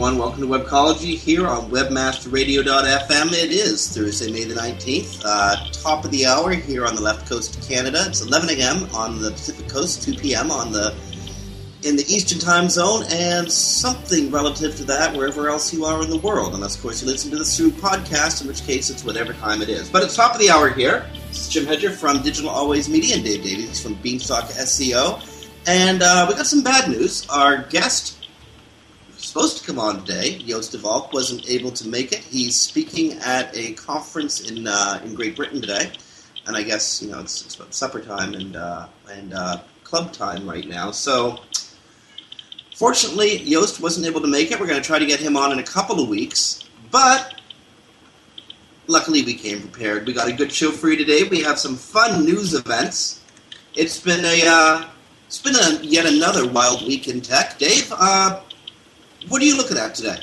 Everyone, 0.00 0.18
welcome 0.18 0.40
to 0.40 0.46
Webcology 0.48 1.14
here 1.14 1.46
on 1.46 1.70
WebmasterRadio.fm. 1.70 3.32
It 3.34 3.50
is 3.50 3.94
Thursday, 3.94 4.32
May 4.32 4.44
the 4.44 4.54
19th, 4.54 5.20
uh, 5.26 5.70
top 5.72 6.06
of 6.06 6.10
the 6.10 6.24
hour 6.24 6.52
here 6.52 6.86
on 6.86 6.94
the 6.94 7.02
left 7.02 7.28
coast 7.28 7.58
of 7.58 7.68
Canada. 7.68 8.04
It's 8.06 8.22
11 8.22 8.48
a.m. 8.48 8.88
on 8.94 9.20
the 9.20 9.30
Pacific 9.32 9.68
coast, 9.68 10.02
2 10.02 10.14
p.m. 10.14 10.50
on 10.50 10.72
the 10.72 10.94
in 11.82 11.96
the 11.96 12.02
Eastern 12.04 12.38
time 12.38 12.70
zone, 12.70 13.04
and 13.10 13.52
something 13.52 14.30
relative 14.30 14.74
to 14.76 14.84
that 14.84 15.14
wherever 15.14 15.50
else 15.50 15.70
you 15.70 15.84
are 15.84 16.02
in 16.02 16.08
the 16.08 16.20
world. 16.20 16.54
Unless, 16.54 16.76
of 16.76 16.82
course, 16.82 17.02
you 17.02 17.06
listen 17.06 17.30
to 17.32 17.36
this 17.36 17.54
through 17.54 17.72
podcast, 17.72 18.40
in 18.40 18.48
which 18.48 18.64
case 18.64 18.88
it's 18.88 19.04
whatever 19.04 19.34
time 19.34 19.60
it 19.60 19.68
is. 19.68 19.90
But 19.90 20.02
it's 20.02 20.16
top 20.16 20.32
of 20.32 20.40
the 20.40 20.48
hour 20.48 20.70
here. 20.70 21.10
This 21.28 21.46
is 21.46 21.48
Jim 21.50 21.66
Hedger 21.66 21.90
from 21.90 22.22
Digital 22.22 22.48
Always 22.48 22.88
Media 22.88 23.16
and 23.16 23.24
Dave 23.24 23.42
Davies 23.42 23.82
from 23.82 23.96
Beanstalk 23.96 24.44
SEO. 24.44 25.26
And 25.66 26.02
uh, 26.02 26.24
we 26.26 26.36
got 26.36 26.46
some 26.46 26.62
bad 26.62 26.88
news. 26.88 27.28
Our 27.28 27.64
guest 27.64 28.19
supposed 29.30 29.58
to 29.58 29.64
come 29.64 29.78
on 29.78 30.04
today. 30.04 30.38
Joost 30.38 30.72
de 30.72 30.78
Valk 30.78 31.12
wasn't 31.12 31.48
able 31.48 31.70
to 31.70 31.86
make 31.86 32.10
it. 32.10 32.18
He's 32.18 32.56
speaking 32.56 33.12
at 33.18 33.56
a 33.56 33.74
conference 33.74 34.50
in 34.50 34.66
uh, 34.66 35.00
in 35.04 35.14
Great 35.14 35.36
Britain 35.36 35.60
today, 35.60 35.92
and 36.46 36.56
I 36.56 36.64
guess 36.64 37.00
you 37.00 37.12
know 37.12 37.20
it's, 37.20 37.44
it's 37.44 37.54
about 37.54 37.72
supper 37.72 38.00
time 38.00 38.34
and 38.34 38.56
uh, 38.56 38.88
and 39.08 39.32
uh, 39.32 39.58
club 39.84 40.12
time 40.12 40.50
right 40.50 40.66
now. 40.66 40.90
So, 40.90 41.38
fortunately, 42.74 43.38
Joost 43.38 43.80
wasn't 43.80 44.06
able 44.06 44.20
to 44.20 44.26
make 44.26 44.50
it. 44.50 44.58
We're 44.58 44.66
going 44.66 44.82
to 44.82 44.86
try 44.86 44.98
to 44.98 45.06
get 45.06 45.20
him 45.20 45.36
on 45.36 45.52
in 45.52 45.60
a 45.60 45.68
couple 45.76 46.00
of 46.02 46.08
weeks, 46.08 46.64
but 46.90 47.40
luckily 48.88 49.22
we 49.22 49.34
came 49.34 49.60
prepared. 49.60 50.08
We 50.08 50.12
got 50.12 50.26
a 50.26 50.32
good 50.32 50.50
show 50.50 50.72
for 50.72 50.88
you 50.88 50.96
today. 50.96 51.22
We 51.28 51.40
have 51.42 51.60
some 51.60 51.76
fun 51.76 52.24
news 52.24 52.52
events. 52.52 53.22
It's 53.76 54.00
been 54.00 54.24
a 54.24 54.42
uh, 54.44 54.88
it's 55.28 55.40
been 55.40 55.54
a, 55.54 55.84
yet 55.84 56.06
another 56.06 56.48
wild 56.48 56.84
week 56.84 57.06
in 57.06 57.20
tech. 57.20 57.58
Dave, 57.58 57.92
uh, 57.96 58.40
what 59.28 59.42
are 59.42 59.44
you 59.44 59.56
looking 59.56 59.76
at 59.76 59.94
today? 59.94 60.18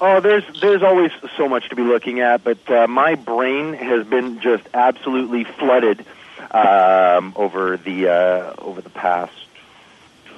Oh, 0.00 0.20
there's 0.20 0.44
there's 0.60 0.82
always 0.82 1.12
so 1.36 1.48
much 1.48 1.68
to 1.70 1.76
be 1.76 1.82
looking 1.82 2.20
at, 2.20 2.42
but 2.42 2.70
uh, 2.70 2.86
my 2.86 3.14
brain 3.14 3.74
has 3.74 4.06
been 4.06 4.40
just 4.40 4.64
absolutely 4.74 5.44
flooded 5.44 6.04
um, 6.50 7.32
over 7.36 7.76
the 7.76 8.08
uh, 8.08 8.54
over 8.58 8.80
the 8.80 8.90
past 8.90 9.32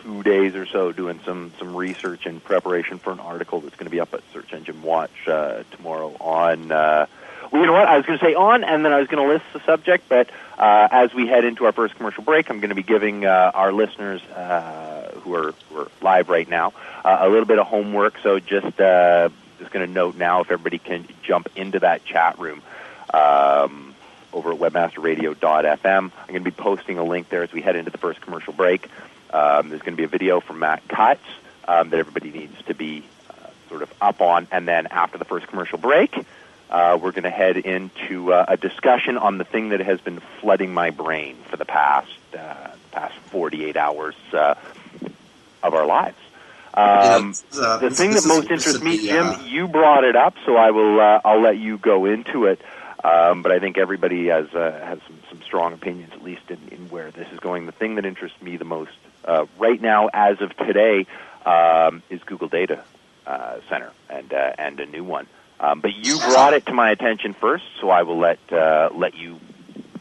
two 0.03 0.23
days 0.23 0.55
or 0.55 0.67
so, 0.67 0.93
doing 0.93 1.21
some 1.25 1.53
some 1.59 1.75
research 1.75 2.27
in 2.27 2.39
preparation 2.41 2.99
for 2.99 3.13
an 3.13 3.21
article 3.21 3.61
that's 3.61 3.75
going 3.77 3.87
to 3.87 3.91
be 3.91 4.01
up 4.01 4.13
at 4.15 4.23
Search 4.33 4.53
Engine 4.53 4.83
Watch 4.83 5.27
uh, 5.27 5.63
tomorrow 5.73 6.15
on. 6.21 6.71
Uh, 6.71 7.07
well, 7.51 7.61
you 7.61 7.67
know 7.67 7.73
what? 7.73 7.89
I 7.89 7.97
was 7.97 8.07
going 8.07 8.19
to 8.19 8.25
say 8.25 8.35
on, 8.35 8.65
and 8.65 8.85
then 8.85 8.93
I 8.93 8.99
was 8.99 9.09
going 9.09 9.27
to 9.27 9.33
list 9.33 9.45
the 9.53 9.61
subject, 9.61 10.09
but 10.09 10.29
uh, 10.59 10.89
as 10.91 11.15
we 11.15 11.27
head 11.29 11.45
into 11.45 11.65
our 11.65 11.73
first 11.73 11.95
commercial 11.95 12.25
break, 12.25 12.51
I'm 12.51 12.61
going 12.61 12.71
to 12.71 12.75
be 12.75 12.83
giving 12.83 13.25
uh, 13.25 13.53
our 13.55 13.73
listeners 13.73 14.21
uh, 14.23 14.96
who, 15.27 15.35
are, 15.35 15.55
who 15.69 15.81
are 15.81 15.89
live 16.01 16.29
right 16.29 16.49
now 16.49 16.73
uh, 17.05 17.19
a 17.21 17.29
little 17.29 17.45
bit 17.45 17.59
of 17.59 17.67
homework. 17.67 18.19
So 18.23 18.39
just 18.39 18.81
uh, 18.81 19.29
just 19.59 19.71
going 19.71 19.87
to 19.87 19.93
note 19.93 20.17
now 20.17 20.41
if 20.41 20.51
everybody 20.51 20.79
can 20.79 21.07
jump 21.23 21.49
into 21.57 21.81
that 21.81 22.05
chat 22.05 22.39
room. 22.39 22.63
Um, 23.13 23.95
over 24.33 24.53
at 24.53 24.59
webmasterradio.fm. 24.59 25.87
I'm 25.87 26.11
going 26.29 26.45
to 26.45 26.51
be 26.51 26.51
posting 26.51 26.99
a 26.99 27.05
link 27.05 27.31
there 27.31 27.43
as 27.43 27.53
we 27.53 27.63
head 27.63 27.75
into 27.75 27.91
the 27.91 27.97
first 27.97 28.21
commercial 28.21 28.53
break. 28.53 28.87
Um, 29.33 29.71
there's 29.71 29.81
going 29.81 29.95
to 29.95 29.97
be 29.97 30.05
a 30.05 30.09
video 30.09 30.41
from 30.41 30.59
Matt 30.59 30.87
Cutts 30.89 31.25
um, 31.67 31.89
that 31.89 31.99
everybody 31.99 32.31
needs 32.31 32.63
to 32.67 32.75
be 32.75 33.03
uh, 33.31 33.49
sort 33.71 33.83
of 33.83 33.93
up 33.99 34.21
on. 34.21 34.47
And 34.53 34.69
then 34.69 34.89
after 34.89 35.17
the 35.17 35.25
first 35.25 35.47
commercial 35.47 35.79
break, 35.79 36.15
uh, 36.69 36.99
we're 37.01 37.13
going 37.13 37.23
to 37.23 37.31
head 37.31 37.57
into 37.57 38.33
uh, 38.33 38.45
a 38.49 38.57
discussion 38.59 39.17
on 39.17 39.39
the 39.39 39.45
thing 39.45 39.71
that 39.71 39.81
has 39.81 40.01
been 40.03 40.21
flooding 40.41 40.75
my 40.75 40.91
brain 40.91 41.37
for 41.49 41.57
the 41.57 41.65
past 41.65 42.11
uh, 42.39 42.69
past 42.97 43.15
48 43.31 43.77
hours 43.77 44.15
uh, 44.33 44.55
of 45.63 45.75
our 45.75 45.87
lives. 45.87 46.17
Um, 46.73 47.35
uh, 47.59 47.79
the 47.79 47.91
thing 47.91 48.13
that 48.13 48.27
most 48.27 48.51
interests 48.51 48.83
me, 48.83 48.99
Jim, 48.99 49.27
uh, 49.27 49.43
you 49.45 49.69
brought 49.69 50.05
it 50.05 50.17
up, 50.17 50.35
so 50.45 50.57
I 50.57 50.71
will. 50.71 51.01
Uh, 51.01 51.21
I'll 51.25 51.41
let 51.41 51.57
you 51.57 51.79
go 51.79 52.05
into 52.07 52.47
it. 52.47 52.61
Um, 53.03 53.43
but 53.43 53.53
I 53.53 53.61
think 53.61 53.79
everybody 53.79 54.27
has 54.27 54.53
uh, 54.55 54.73
has 54.85 54.99
some, 55.07 55.19
some 55.31 55.43
strong 55.43 55.73
opinions, 55.73 56.13
at 56.13 56.23
least 56.23 56.51
in, 56.51 56.59
in 56.71 56.91
where 56.91 57.11
this 57.11 57.29
is 57.33 57.39
going. 57.39 57.67
The 57.67 57.73
thing 57.73 57.95
that 57.95 58.05
interests 58.05 58.41
me 58.43 58.57
the 58.57 58.65
most 58.65 58.91
uh, 59.25 59.47
right 59.59 59.81
now, 59.81 60.09
as 60.13 60.41
of 60.41 60.57
today, 60.57 61.07
um, 61.47 62.03
is 62.11 62.23
Google 62.25 62.49
Data 62.49 62.83
uh, 63.27 63.61
Center 63.69 63.91
and 64.11 64.33
uh, 64.33 64.53
and 64.59 64.81
a 64.81 64.87
new 64.87 65.05
one. 65.05 65.27
Um, 65.59 65.81
but 65.81 65.95
you 65.95 66.19
brought 66.19 66.53
it 66.53 66.67
to 66.67 66.75
my 66.75 66.91
attention 66.91 67.33
first, 67.33 67.65
so 67.81 67.89
I 67.89 68.03
will 68.03 68.19
let 68.19 68.39
uh, 68.53 68.91
let 68.95 69.15
you 69.15 69.41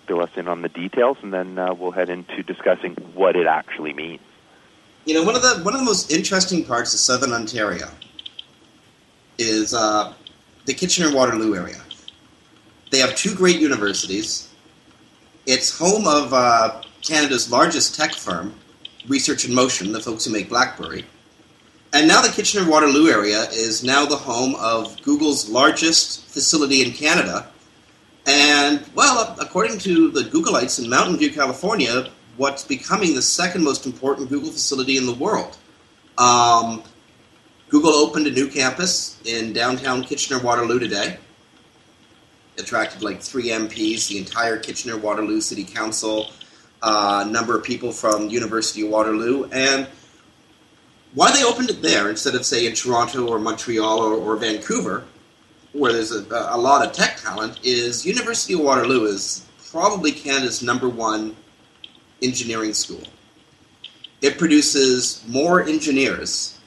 fill 0.06 0.22
us 0.22 0.30
in 0.36 0.48
on 0.48 0.62
the 0.62 0.70
details, 0.70 1.18
and 1.22 1.34
then 1.34 1.58
uh, 1.58 1.74
we'll 1.74 1.92
head 1.92 2.10
into 2.10 2.44
discussing 2.44 2.96
what 3.14 3.36
it 3.36 3.48
actually 3.48 3.94
means. 3.94 4.22
You 5.06 5.14
know, 5.14 5.24
one 5.24 5.36
of 5.36 5.42
the 5.42 5.62
one 5.64 5.74
of 5.74 5.80
the 5.80 5.86
most 5.86 6.12
interesting 6.12 6.66
parts 6.66 6.94
of 6.94 7.00
Southern 7.00 7.32
Ontario 7.32 7.88
is 9.38 9.74
uh, 9.74 10.14
the 10.66 10.74
Kitchener 10.74 11.14
Waterloo 11.14 11.56
area. 11.56 11.82
They 12.92 13.00
have 13.00 13.16
two 13.16 13.36
great 13.36 13.60
universities. 13.60 14.50
It's 15.46 15.78
home 15.78 16.08
of 16.08 16.34
uh, 16.34 16.82
Canada's 17.02 17.52
largest 17.52 17.96
tech 17.96 18.14
firm, 18.14 18.56
Research 19.08 19.46
in 19.46 19.54
Motion, 19.54 19.92
the 19.92 20.00
folks 20.00 20.26
who 20.26 20.32
make 20.32 20.50
BlackBerry. 20.50 21.06
And 21.94 22.08
now 22.08 22.22
the 22.22 22.30
Kitchener 22.30 22.70
Waterloo 22.70 23.08
area 23.10 23.44
is 23.52 23.84
now 23.84 24.06
the 24.06 24.18
home 24.18 24.56
of 24.56 25.02
Google's 25.04 25.48
largest 25.50 26.26
facility 26.26 26.82
in 26.82 26.92
Canada. 26.92 27.48
And, 28.26 28.84
well, 28.96 29.36
according 29.40 29.78
to 29.80 30.10
the 30.10 30.22
Googleites 30.22 30.84
in 30.84 30.90
Mountain 30.90 31.18
View, 31.18 31.32
California, 31.32 32.10
what's 32.38 32.64
becoming 32.64 33.14
the 33.14 33.22
second 33.22 33.64
most 33.64 33.86
important 33.86 34.30
Google 34.30 34.52
facility 34.52 34.98
in 34.98 35.06
the 35.06 35.14
world. 35.14 35.58
Um, 36.18 36.84
Google 37.70 37.94
opened 37.94 38.28
a 38.28 38.32
new 38.32 38.48
campus 38.48 39.20
in 39.26 39.54
downtown 39.54 40.04
Kitchener 40.04 40.40
Waterloo 40.40 40.80
today. 40.80 41.18
Attracted 42.58 43.04
like 43.04 43.22
three 43.22 43.50
MPs, 43.50 44.08
the 44.08 44.18
entire 44.18 44.58
Kitchener 44.58 44.98
Waterloo 44.98 45.42
City 45.42 45.64
Council, 45.64 46.32
a 46.82 46.88
uh, 46.88 47.24
number 47.26 47.58
of 47.58 47.64
people 47.64 47.92
from 47.92 48.30
University 48.30 48.86
of 48.86 48.92
Waterloo, 48.92 49.50
and 49.52 49.88
why 51.16 51.32
they 51.32 51.44
opened 51.44 51.70
it 51.70 51.82
there 51.82 52.10
instead 52.10 52.36
of 52.36 52.46
say 52.46 52.66
in 52.66 52.74
Toronto 52.74 53.28
or 53.28 53.40
Montreal 53.40 54.00
or, 54.00 54.14
or 54.14 54.38
Vancouver, 54.38 55.06
where 55.76 55.92
there's 55.92 56.12
a, 56.12 56.26
a 56.32 56.58
lot 56.58 56.86
of 56.86 56.94
tech 56.94 57.18
talent, 57.18 57.60
is 57.64 58.06
University 58.06 58.54
of 58.54 58.62
Waterloo 58.62 59.06
is 59.06 59.46
probably 59.72 60.12
Canada's 60.12 60.64
number 60.64 60.88
one 60.88 61.36
engineering 62.22 62.74
school. 62.74 63.04
It 64.22 64.38
produces 64.38 65.24
more 65.28 65.64
engineers 65.64 66.60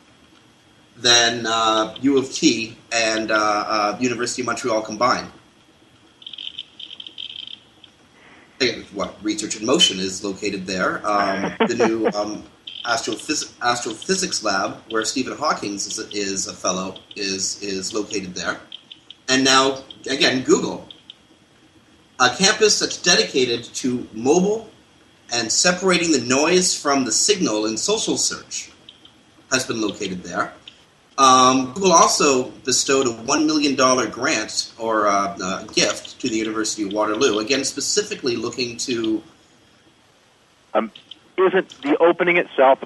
than 0.97 1.47
uh, 1.47 1.97
U 2.01 2.19
of 2.19 2.33
T 2.33 2.77
and 2.93 3.31
uh, 3.31 3.35
uh, 3.35 3.99
University 4.01 4.43
of 4.43 4.47
Montreal 4.47 4.83
combined. 4.83 5.31
Again, 8.61 8.85
What 8.93 9.17
Research 9.23 9.57
in 9.59 9.65
Motion 9.65 10.01
is 10.01 10.23
located 10.23 10.67
there. 10.67 11.07
Um, 11.07 11.55
the 11.67 11.75
new 11.87 12.07
um, 12.15 12.45
astrophys- 12.85 13.55
astrophysics 13.63 14.43
lab, 14.43 14.83
where 14.91 15.05
Stephen 15.05 15.37
Hawking 15.37 15.75
is, 15.75 15.99
is 16.13 16.49
a 16.49 16.53
fellow, 16.53 16.97
is 17.15 17.63
is 17.63 17.95
located 17.95 18.35
there. 18.35 18.61
And 19.29 19.45
now, 19.45 19.83
again, 20.09 20.43
Google, 20.43 20.89
a 22.19 22.31
campus 22.31 22.79
that's 22.79 23.01
dedicated 23.01 23.65
to 23.65 24.09
mobile 24.13 24.71
and 25.33 25.53
separating 25.53 26.13
the 26.13 26.21
noise 26.21 26.75
from 26.81 27.05
the 27.05 27.13
signal 27.13 27.67
in 27.67 27.77
social 27.77 28.17
search 28.17 28.71
has 29.53 29.67
been 29.67 29.81
located 29.81 30.23
there. 30.23 30.53
Um, 31.19 31.73
Google 31.75 31.93
also 31.93 32.51
bestowed 32.65 33.07
a 33.07 33.11
$1 33.11 33.47
million 33.47 33.75
grant 34.11 34.73
or 34.79 35.09
uh, 35.09 35.65
gift 35.65 36.21
to 36.21 36.29
the 36.29 36.37
University 36.37 36.85
of 36.85 36.93
Waterloo, 36.93 37.41
again, 37.41 37.65
specifically 37.65 38.37
looking 38.37 38.77
to. 38.79 39.23
Um, 40.75 40.93
isn't 41.37 41.83
the 41.83 41.97
opening 41.99 42.37
itself? 42.37 42.79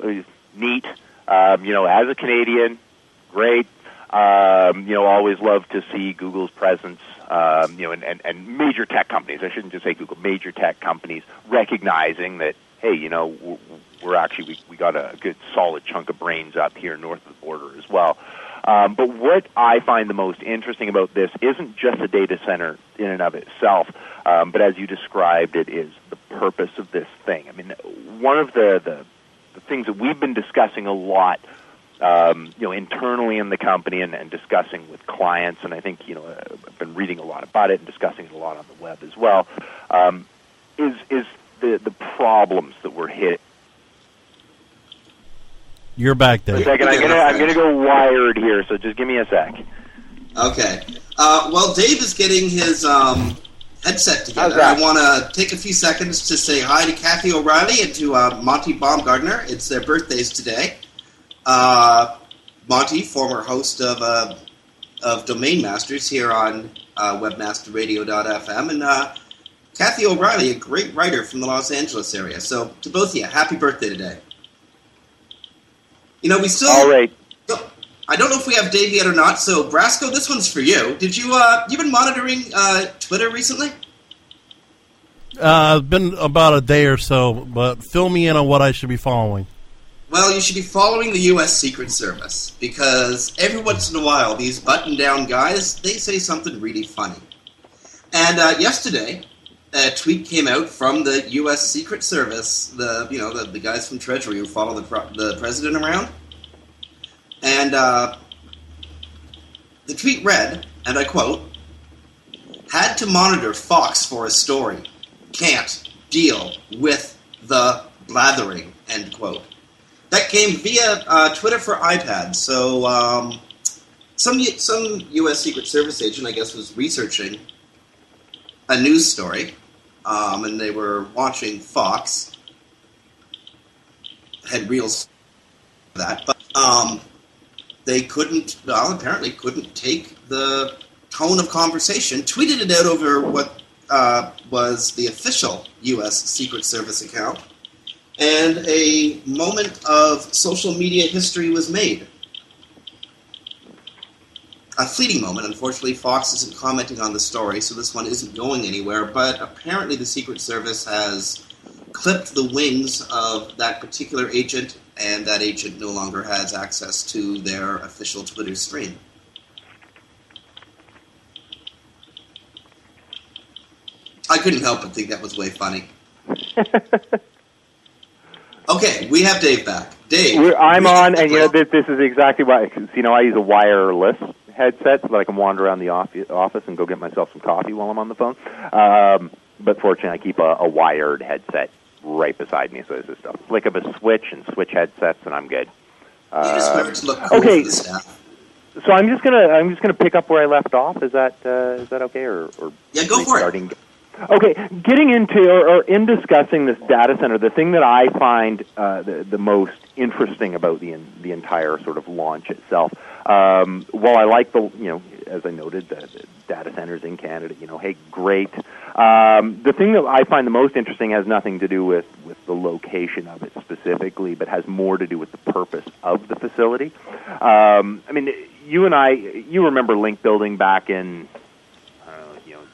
neat. 0.55 0.85
Um, 1.29 1.65
you 1.65 1.73
know, 1.73 1.85
as 1.85 2.09
a 2.09 2.15
Canadian, 2.15 2.79
great. 3.31 3.67
Um, 4.13 4.87
you 4.87 4.95
know, 4.95 5.07
always 5.07 5.39
love 5.39 5.69
to 5.71 5.83
see 5.93 6.13
Google's 6.13 6.51
presence. 6.51 7.01
Um, 7.29 7.79
you 7.79 7.87
know, 7.87 7.93
and, 7.93 8.05
and, 8.05 8.21
and 8.25 8.59
major 8.59 8.85
tech 8.85 9.09
companies. 9.09 9.41
I 9.43 9.51
shouldn't 9.51 9.73
just 9.73 9.85
say 9.85 9.95
Google. 9.95 10.19
Major 10.19 10.53
tech 10.53 10.81
companies 10.81 11.23
recognizing 11.49 12.39
that, 12.39 12.57
hey, 12.81 12.93
you 12.93 13.09
know, 13.09 13.59
we're 14.03 14.17
actually 14.17 14.49
we, 14.49 14.59
we 14.71 14.77
got 14.77 14.97
a 14.97 15.17
good 15.19 15.37
solid 15.55 15.85
chunk 15.85 16.11
of 16.11 16.19
brains 16.19 16.57
up 16.57 16.77
here 16.77 16.97
north 16.97 17.25
of 17.27 17.35
the 17.35 17.41
border 17.41 17.79
as 17.79 17.89
well. 17.89 18.19
Um, 18.65 18.95
but 18.95 19.09
what 19.09 19.47
I 19.57 19.81
find 19.81 20.09
the 20.09 20.15
most 20.15 20.43
interesting 20.43 20.89
about 20.89 21.15
this 21.15 21.31
isn't 21.41 21.77
just 21.77 21.99
the 21.99 22.07
data 22.07 22.39
center 22.47 22.79
in 22.99 23.07
and 23.07 23.21
of 23.21 23.35
itself, 23.35 23.91
um, 24.25 24.53
but 24.53 24.61
as 24.61 24.79
you 24.79 24.87
described, 24.87 25.57
it 25.57 25.69
is 25.69 25.91
the 26.11 26.17
purpose 26.31 26.71
of 26.79 26.91
this 26.93 27.09
thing. 27.25 27.49
I 27.49 27.53
mean, 27.53 27.71
one 28.21 28.39
of 28.39 28.53
the, 28.53 28.81
the, 28.85 29.05
the 29.55 29.61
things 29.61 29.87
that 29.87 29.95
we've 29.95 30.19
been 30.19 30.35
discussing 30.35 30.87
a 30.87 30.93
lot, 30.93 31.41
um, 32.03 32.53
you 32.59 32.67
know, 32.67 32.73
internally 32.73 33.39
in 33.39 33.49
the 33.49 33.57
company 33.57 34.01
and, 34.03 34.15
and 34.15 34.31
discussing 34.31 34.91
with 34.91 35.07
clients, 35.07 35.65
and 35.65 35.73
I 35.73 35.81
think 35.81 36.09
you 36.09 36.15
know 36.15 36.27
I've 36.27 36.79
been 36.79 36.95
reading 36.95 37.19
a 37.19 37.25
lot 37.25 37.45
about 37.45 37.71
it 37.71 37.81
and 37.81 37.87
discussing 37.87 38.27
it 38.27 38.33
a 38.33 38.37
lot 38.37 38.57
on 38.57 38.65
the 38.67 38.83
web 38.83 39.03
as 39.03 39.17
well, 39.17 39.47
um, 39.91 40.27
is 40.77 40.95
is 41.09 41.27
the 41.61 41.79
the 41.79 41.93
problems 41.93 42.75
that 42.83 42.93
we're 42.93 43.09
hit 43.09 43.41
you're 45.97 46.15
back 46.15 46.45
there. 46.45 46.57
A 46.57 46.65
second, 46.65 46.89
I'm 46.89 47.01
gonna 47.01 47.15
I'm 47.15 47.39
gonna 47.39 47.55
go 47.55 47.77
wired 47.77 48.39
here, 48.39 48.65
so 48.65 48.79
just 48.79 48.97
give 48.97 49.07
me 49.07 49.19
a 49.19 49.27
sec. 49.27 49.55
Okay. 50.37 50.83
Uh, 51.19 51.51
well, 51.53 51.75
Dave 51.75 51.99
is 51.99 52.15
getting 52.15 52.49
his 52.49 52.85
um, 52.87 53.37
headset 53.85 54.25
together. 54.25 54.61
I 54.63 54.81
want 54.81 54.97
to 54.97 55.31
take 55.39 55.53
a 55.53 55.57
few 55.57 55.75
seconds 55.75 56.27
to 56.29 56.39
say 56.39 56.61
hi 56.61 56.87
to 56.87 56.93
Kathy 56.93 57.33
O'Reilly 57.33 57.83
and 57.83 57.95
to 57.97 58.15
uh, 58.15 58.41
Monty 58.43 58.73
Baumgardner. 58.73 59.49
It's 59.51 59.69
their 59.69 59.83
birthdays 59.83 60.31
today. 60.31 60.79
Uh, 61.45 62.17
Monty, 62.69 63.03
former 63.03 63.43
host 63.43 63.81
of 63.81 64.01
uh, 64.01 64.37
of 65.03 65.27
Domain 65.27 65.63
Masters 65.63 66.09
here 66.09 66.31
on 66.31 66.71
uh, 66.97 67.19
WebmasterRadio.fm, 67.19 68.71
and 68.71 68.83
uh, 68.83 69.15
Kathy 69.77 70.07
O'Reilly, 70.07 70.51
a 70.51 70.55
great 70.55 70.95
writer 70.95 71.25
from 71.25 71.41
the 71.41 71.47
Los 71.47 71.71
Angeles 71.71 72.15
area. 72.15 72.41
So, 72.41 72.73
to 72.83 72.91
both 72.91 73.11
of 73.11 73.17
you, 73.17 73.25
happy 73.25 73.57
birthday 73.57 73.89
today. 73.89 74.19
You 76.21 76.31
know, 76.31 76.39
we 76.39 76.49
still. 76.49 76.71
All 76.71 76.89
right. 76.89 77.13
I 78.09 78.17
don't 78.17 78.31
know 78.31 78.39
if 78.39 78.47
we 78.47 78.55
have 78.55 78.71
Dave 78.71 78.93
yet 78.93 79.07
or 79.07 79.15
not. 79.15 79.39
So, 79.39 79.65
Brasco, 79.65 80.11
this 80.11 80.29
one's 80.29 80.53
for 80.53 80.61
you. 80.61 80.97
Did 80.97 81.17
you 81.17 81.35
uh, 81.35 81.67
you 81.71 81.79
been 81.79 81.91
monitoring 81.91 82.43
uh, 82.55 82.87
Twitter 83.01 83.31
recently? 83.31 83.71
Uh, 85.41 85.81
been 85.81 86.15
about 86.19 86.55
a 86.55 86.61
day 86.61 86.87
or 86.87 86.99
so, 86.99 87.33
but 87.33 87.83
fill 87.83 88.09
me 88.09 88.29
in 88.29 88.37
on 88.37 88.47
what 88.47 88.61
I 88.61 88.73
should 88.73 88.91
be 88.91 88.97
following. 88.97 89.47
Well, 90.13 90.31
you 90.31 90.43
should 90.43 90.57
be 90.57 90.61
following 90.61 91.11
the 91.11 91.21
U.S. 91.21 91.57
Secret 91.57 91.91
Service 91.91 92.53
because 92.61 93.35
every 93.39 93.63
once 93.63 93.91
in 93.91 93.97
a 93.97 94.05
while, 94.05 94.37
these 94.37 94.61
button-down 94.61 95.25
guys 95.25 95.81
they 95.81 95.95
say 95.95 96.19
something 96.19 96.61
really 96.61 96.83
funny. 96.83 97.19
And 98.13 98.39
uh, 98.39 98.53
yesterday, 98.59 99.23
a 99.73 99.91
tweet 99.93 100.27
came 100.27 100.49
out 100.49 100.69
from 100.69 101.03
the 101.03 101.25
U.S. 101.31 101.67
Secret 101.67 102.05
Service, 102.05 102.67
the 102.77 103.09
you 103.11 103.17
know 103.17 103.33
the, 103.33 103.51
the 103.51 103.59
guys 103.59 103.89
from 103.89 103.99
Treasury 103.99 104.37
who 104.37 104.45
follow 104.45 104.79
the 104.79 104.83
the 105.15 105.39
president 105.39 105.83
around, 105.83 106.09
and 107.43 107.75
uh, 107.75 108.19
the 109.87 109.95
tweet 109.95 110.23
read, 110.23 110.67
and 110.85 110.99
I 110.99 111.05
quote: 111.05 111.41
"Had 112.71 112.97
to 112.99 113.07
monitor 113.07 113.55
Fox 113.55 114.05
for 114.05 114.27
a 114.27 114.31
story, 114.31 114.83
can't 115.33 115.89
deal 116.11 116.53
with 116.77 117.19
the 117.45 117.83
blathering." 118.07 118.75
End 118.91 119.11
quote. 119.15 119.43
That 120.13 120.29
came 120.29 120.57
via 120.59 121.03
uh, 121.09 121.35
Twitter 121.35 121.59
for 121.59 121.75
iPad. 121.75 122.37
So 122.37 122.87
um, 122.87 123.41
some 124.15 124.41
some 124.41 125.03
U.S. 125.11 125.41
Secret 125.41 125.67
Service 125.67 126.01
agent, 126.01 126.29
I 126.29 126.33
guess, 126.33 126.55
was 126.55 126.77
researching 126.77 127.41
a 128.69 128.81
news 128.81 129.11
story 129.11 129.55
um, 130.05 130.45
and 130.45 130.61
they 130.61 130.71
were 130.71 131.07
watching 131.15 131.59
Fox. 131.61 132.33
Had 134.51 134.69
reels 134.69 135.09
that, 135.95 136.25
but 136.27 136.37
um, 136.57 137.01
they 137.85 138.03
couldn't. 138.03 138.57
Well, 138.67 138.93
apparently 138.93 139.31
couldn't 139.31 139.75
take 139.75 140.29
the 140.29 140.77
tone 141.11 141.39
of 141.39 141.49
conversation. 141.49 142.21
Tweeted 142.21 142.61
it 142.61 142.71
out 142.71 142.87
over 142.87 143.21
what 143.21 143.63
uh, 143.89 144.33
was 144.51 144.93
the 144.93 145.07
official 145.07 145.67
U.S. 145.83 146.23
Secret 146.25 146.65
Service 146.65 147.03
account, 147.03 147.39
and 148.19 148.59
a 148.67 149.21
moment 149.27 149.81
of 149.89 150.23
social 150.35 150.75
media 150.75 151.07
history 151.07 151.51
was 151.51 151.71
made 151.71 152.07
a 154.79 154.87
fleeting 154.87 155.21
moment. 155.21 155.47
Unfortunately, 155.47 155.95
Fox 155.95 156.33
isn't 156.33 156.57
commenting 156.57 157.01
on 157.01 157.13
the 157.13 157.21
story, 157.21 157.61
so 157.61 157.75
this 157.75 157.95
one 157.95 158.07
isn't 158.07 158.35
going 158.35 158.65
anywhere. 158.65 159.05
But 159.05 159.41
apparently, 159.41 159.97
the 159.97 160.07
Secret 160.07 160.41
Service 160.41 160.85
has 160.85 161.47
clipped 161.93 162.35
the 162.35 162.51
wings 162.53 163.07
of 163.13 163.57
that 163.59 163.81
particular 163.81 164.31
agent, 164.31 164.79
and 164.97 165.27
that 165.27 165.43
agent 165.43 165.79
no 165.79 165.91
longer 165.91 166.23
has 166.23 166.55
access 166.55 167.03
to 167.13 167.39
their 167.39 167.77
official 167.79 168.25
Twitter 168.25 168.55
stream. 168.55 168.99
I 174.31 174.39
couldn't 174.39 174.63
help 174.63 174.81
but 174.81 174.93
think 174.93 175.11
that 175.11 175.21
was 175.21 175.37
way 175.37 175.51
funny. 175.51 175.89
okay, 178.77 179.09
we 179.11 179.23
have 179.23 179.41
Dave 179.41 179.65
back. 179.65 179.93
Dave, 180.09 180.39
We're, 180.39 180.57
I'm 180.57 180.87
on, 180.87 181.19
and 181.19 181.31
you 181.31 181.39
know 181.39 181.49
this, 181.49 181.69
this 181.71 181.89
is 181.89 181.99
exactly 181.99 182.45
why. 182.45 182.69
Cause, 182.69 182.89
you 182.95 183.03
know, 183.03 183.13
I 183.13 183.23
use 183.23 183.35
a 183.35 183.41
wireless 183.41 184.17
headset 184.55 185.03
so 185.03 185.09
that 185.09 185.17
I 185.17 185.25
can 185.25 185.37
wander 185.37 185.65
around 185.65 185.79
the 185.79 185.89
office 185.89 186.29
office 186.31 186.65
and 186.67 186.77
go 186.77 186.85
get 186.87 186.99
myself 186.99 187.33
some 187.33 187.41
coffee 187.41 187.73
while 187.73 187.91
I'm 187.91 187.99
on 187.99 188.09
the 188.09 188.15
phone. 188.15 188.37
Um, 188.73 189.31
but 189.59 189.81
fortunately, 189.81 190.11
I 190.11 190.19
keep 190.19 190.39
a, 190.39 190.57
a 190.61 190.69
wired 190.69 191.23
headset 191.23 191.71
right 192.03 192.37
beside 192.37 192.73
me, 192.73 192.83
so 192.87 192.95
it's 192.95 193.07
just 193.07 193.25
a 193.25 193.37
flick 193.49 193.67
of 193.67 193.77
a 193.77 193.99
switch 193.99 194.27
and 194.33 194.45
switch 194.53 194.71
headsets, 194.73 195.21
and 195.25 195.35
I'm 195.35 195.49
good. 195.49 195.69
Uh, 196.31 196.93
cool 196.93 197.39
okay. 197.39 197.65
So 198.85 198.91
I'm 198.91 199.09
just 199.09 199.23
gonna 199.23 199.49
I'm 199.49 199.71
just 199.71 199.83
gonna 199.83 199.95
pick 199.95 200.15
up 200.15 200.31
where 200.31 200.43
I 200.43 200.47
left 200.47 200.73
off. 200.75 201.03
Is 201.03 201.13
that 201.13 201.37
uh, 201.45 201.83
is 201.83 201.91
that 201.91 202.03
okay? 202.03 202.25
Or, 202.25 202.51
or 202.59 202.73
yeah, 202.93 203.05
go 203.05 203.23
for 203.25 203.39
it. 203.39 203.73
Okay, 204.31 204.55
getting 204.83 205.11
into 205.11 205.51
or, 205.51 205.69
or, 205.69 205.83
in 205.83 206.07
discussing 206.07 206.67
this 206.67 206.79
data 206.87 207.17
center, 207.19 207.39
the 207.39 207.51
thing 207.51 207.73
that 207.73 207.83
I 207.83 208.09
find 208.09 208.65
uh, 208.77 209.03
the, 209.03 209.25
the 209.25 209.39
most 209.39 209.73
interesting 209.97 210.55
about 210.55 210.81
the 210.81 210.97
the 211.21 211.33
entire 211.33 211.79
sort 211.83 211.97
of 211.97 212.09
launch 212.09 212.51
itself 212.51 212.93
um, 213.27 213.87
while 213.93 214.17
I 214.17 214.25
like 214.25 214.53
the, 214.53 214.63
you 214.63 214.89
know, 214.89 215.03
as 215.27 215.47
I 215.47 215.51
noted, 215.51 215.89
the, 215.89 215.97
the 215.97 216.25
data 216.49 216.73
centers 216.75 217.05
in 217.05 217.17
Canada, 217.17 217.55
you 217.61 217.67
know, 217.67 217.79
hey, 217.79 217.97
great. 218.11 218.53
Um, 218.97 219.63
the 219.63 219.73
thing 219.73 219.93
that 219.93 220.05
I 220.05 220.25
find 220.25 220.47
the 220.47 220.51
most 220.51 220.77
interesting 220.77 221.13
has 221.13 221.27
nothing 221.27 221.61
to 221.61 221.69
do 221.69 221.85
with, 221.85 222.07
with 222.25 222.45
the 222.47 222.55
location 222.55 223.29
of 223.29 223.43
it 223.43 223.53
specifically, 223.61 224.35
but 224.35 224.49
has 224.49 224.67
more 224.67 224.99
to 224.99 225.07
do 225.07 225.19
with 225.19 225.31
the 225.31 225.39
purpose 225.53 225.85
of 226.03 226.29
the 226.29 226.37
facility. 226.37 226.93
Um, 227.41 228.03
I 228.09 228.13
mean, 228.13 228.33
you 228.67 228.87
and 228.87 228.95
I, 228.95 229.11
you 229.11 229.67
remember 229.67 229.97
link 229.97 230.21
building 230.21 230.57
back 230.57 230.91
in, 230.91 231.29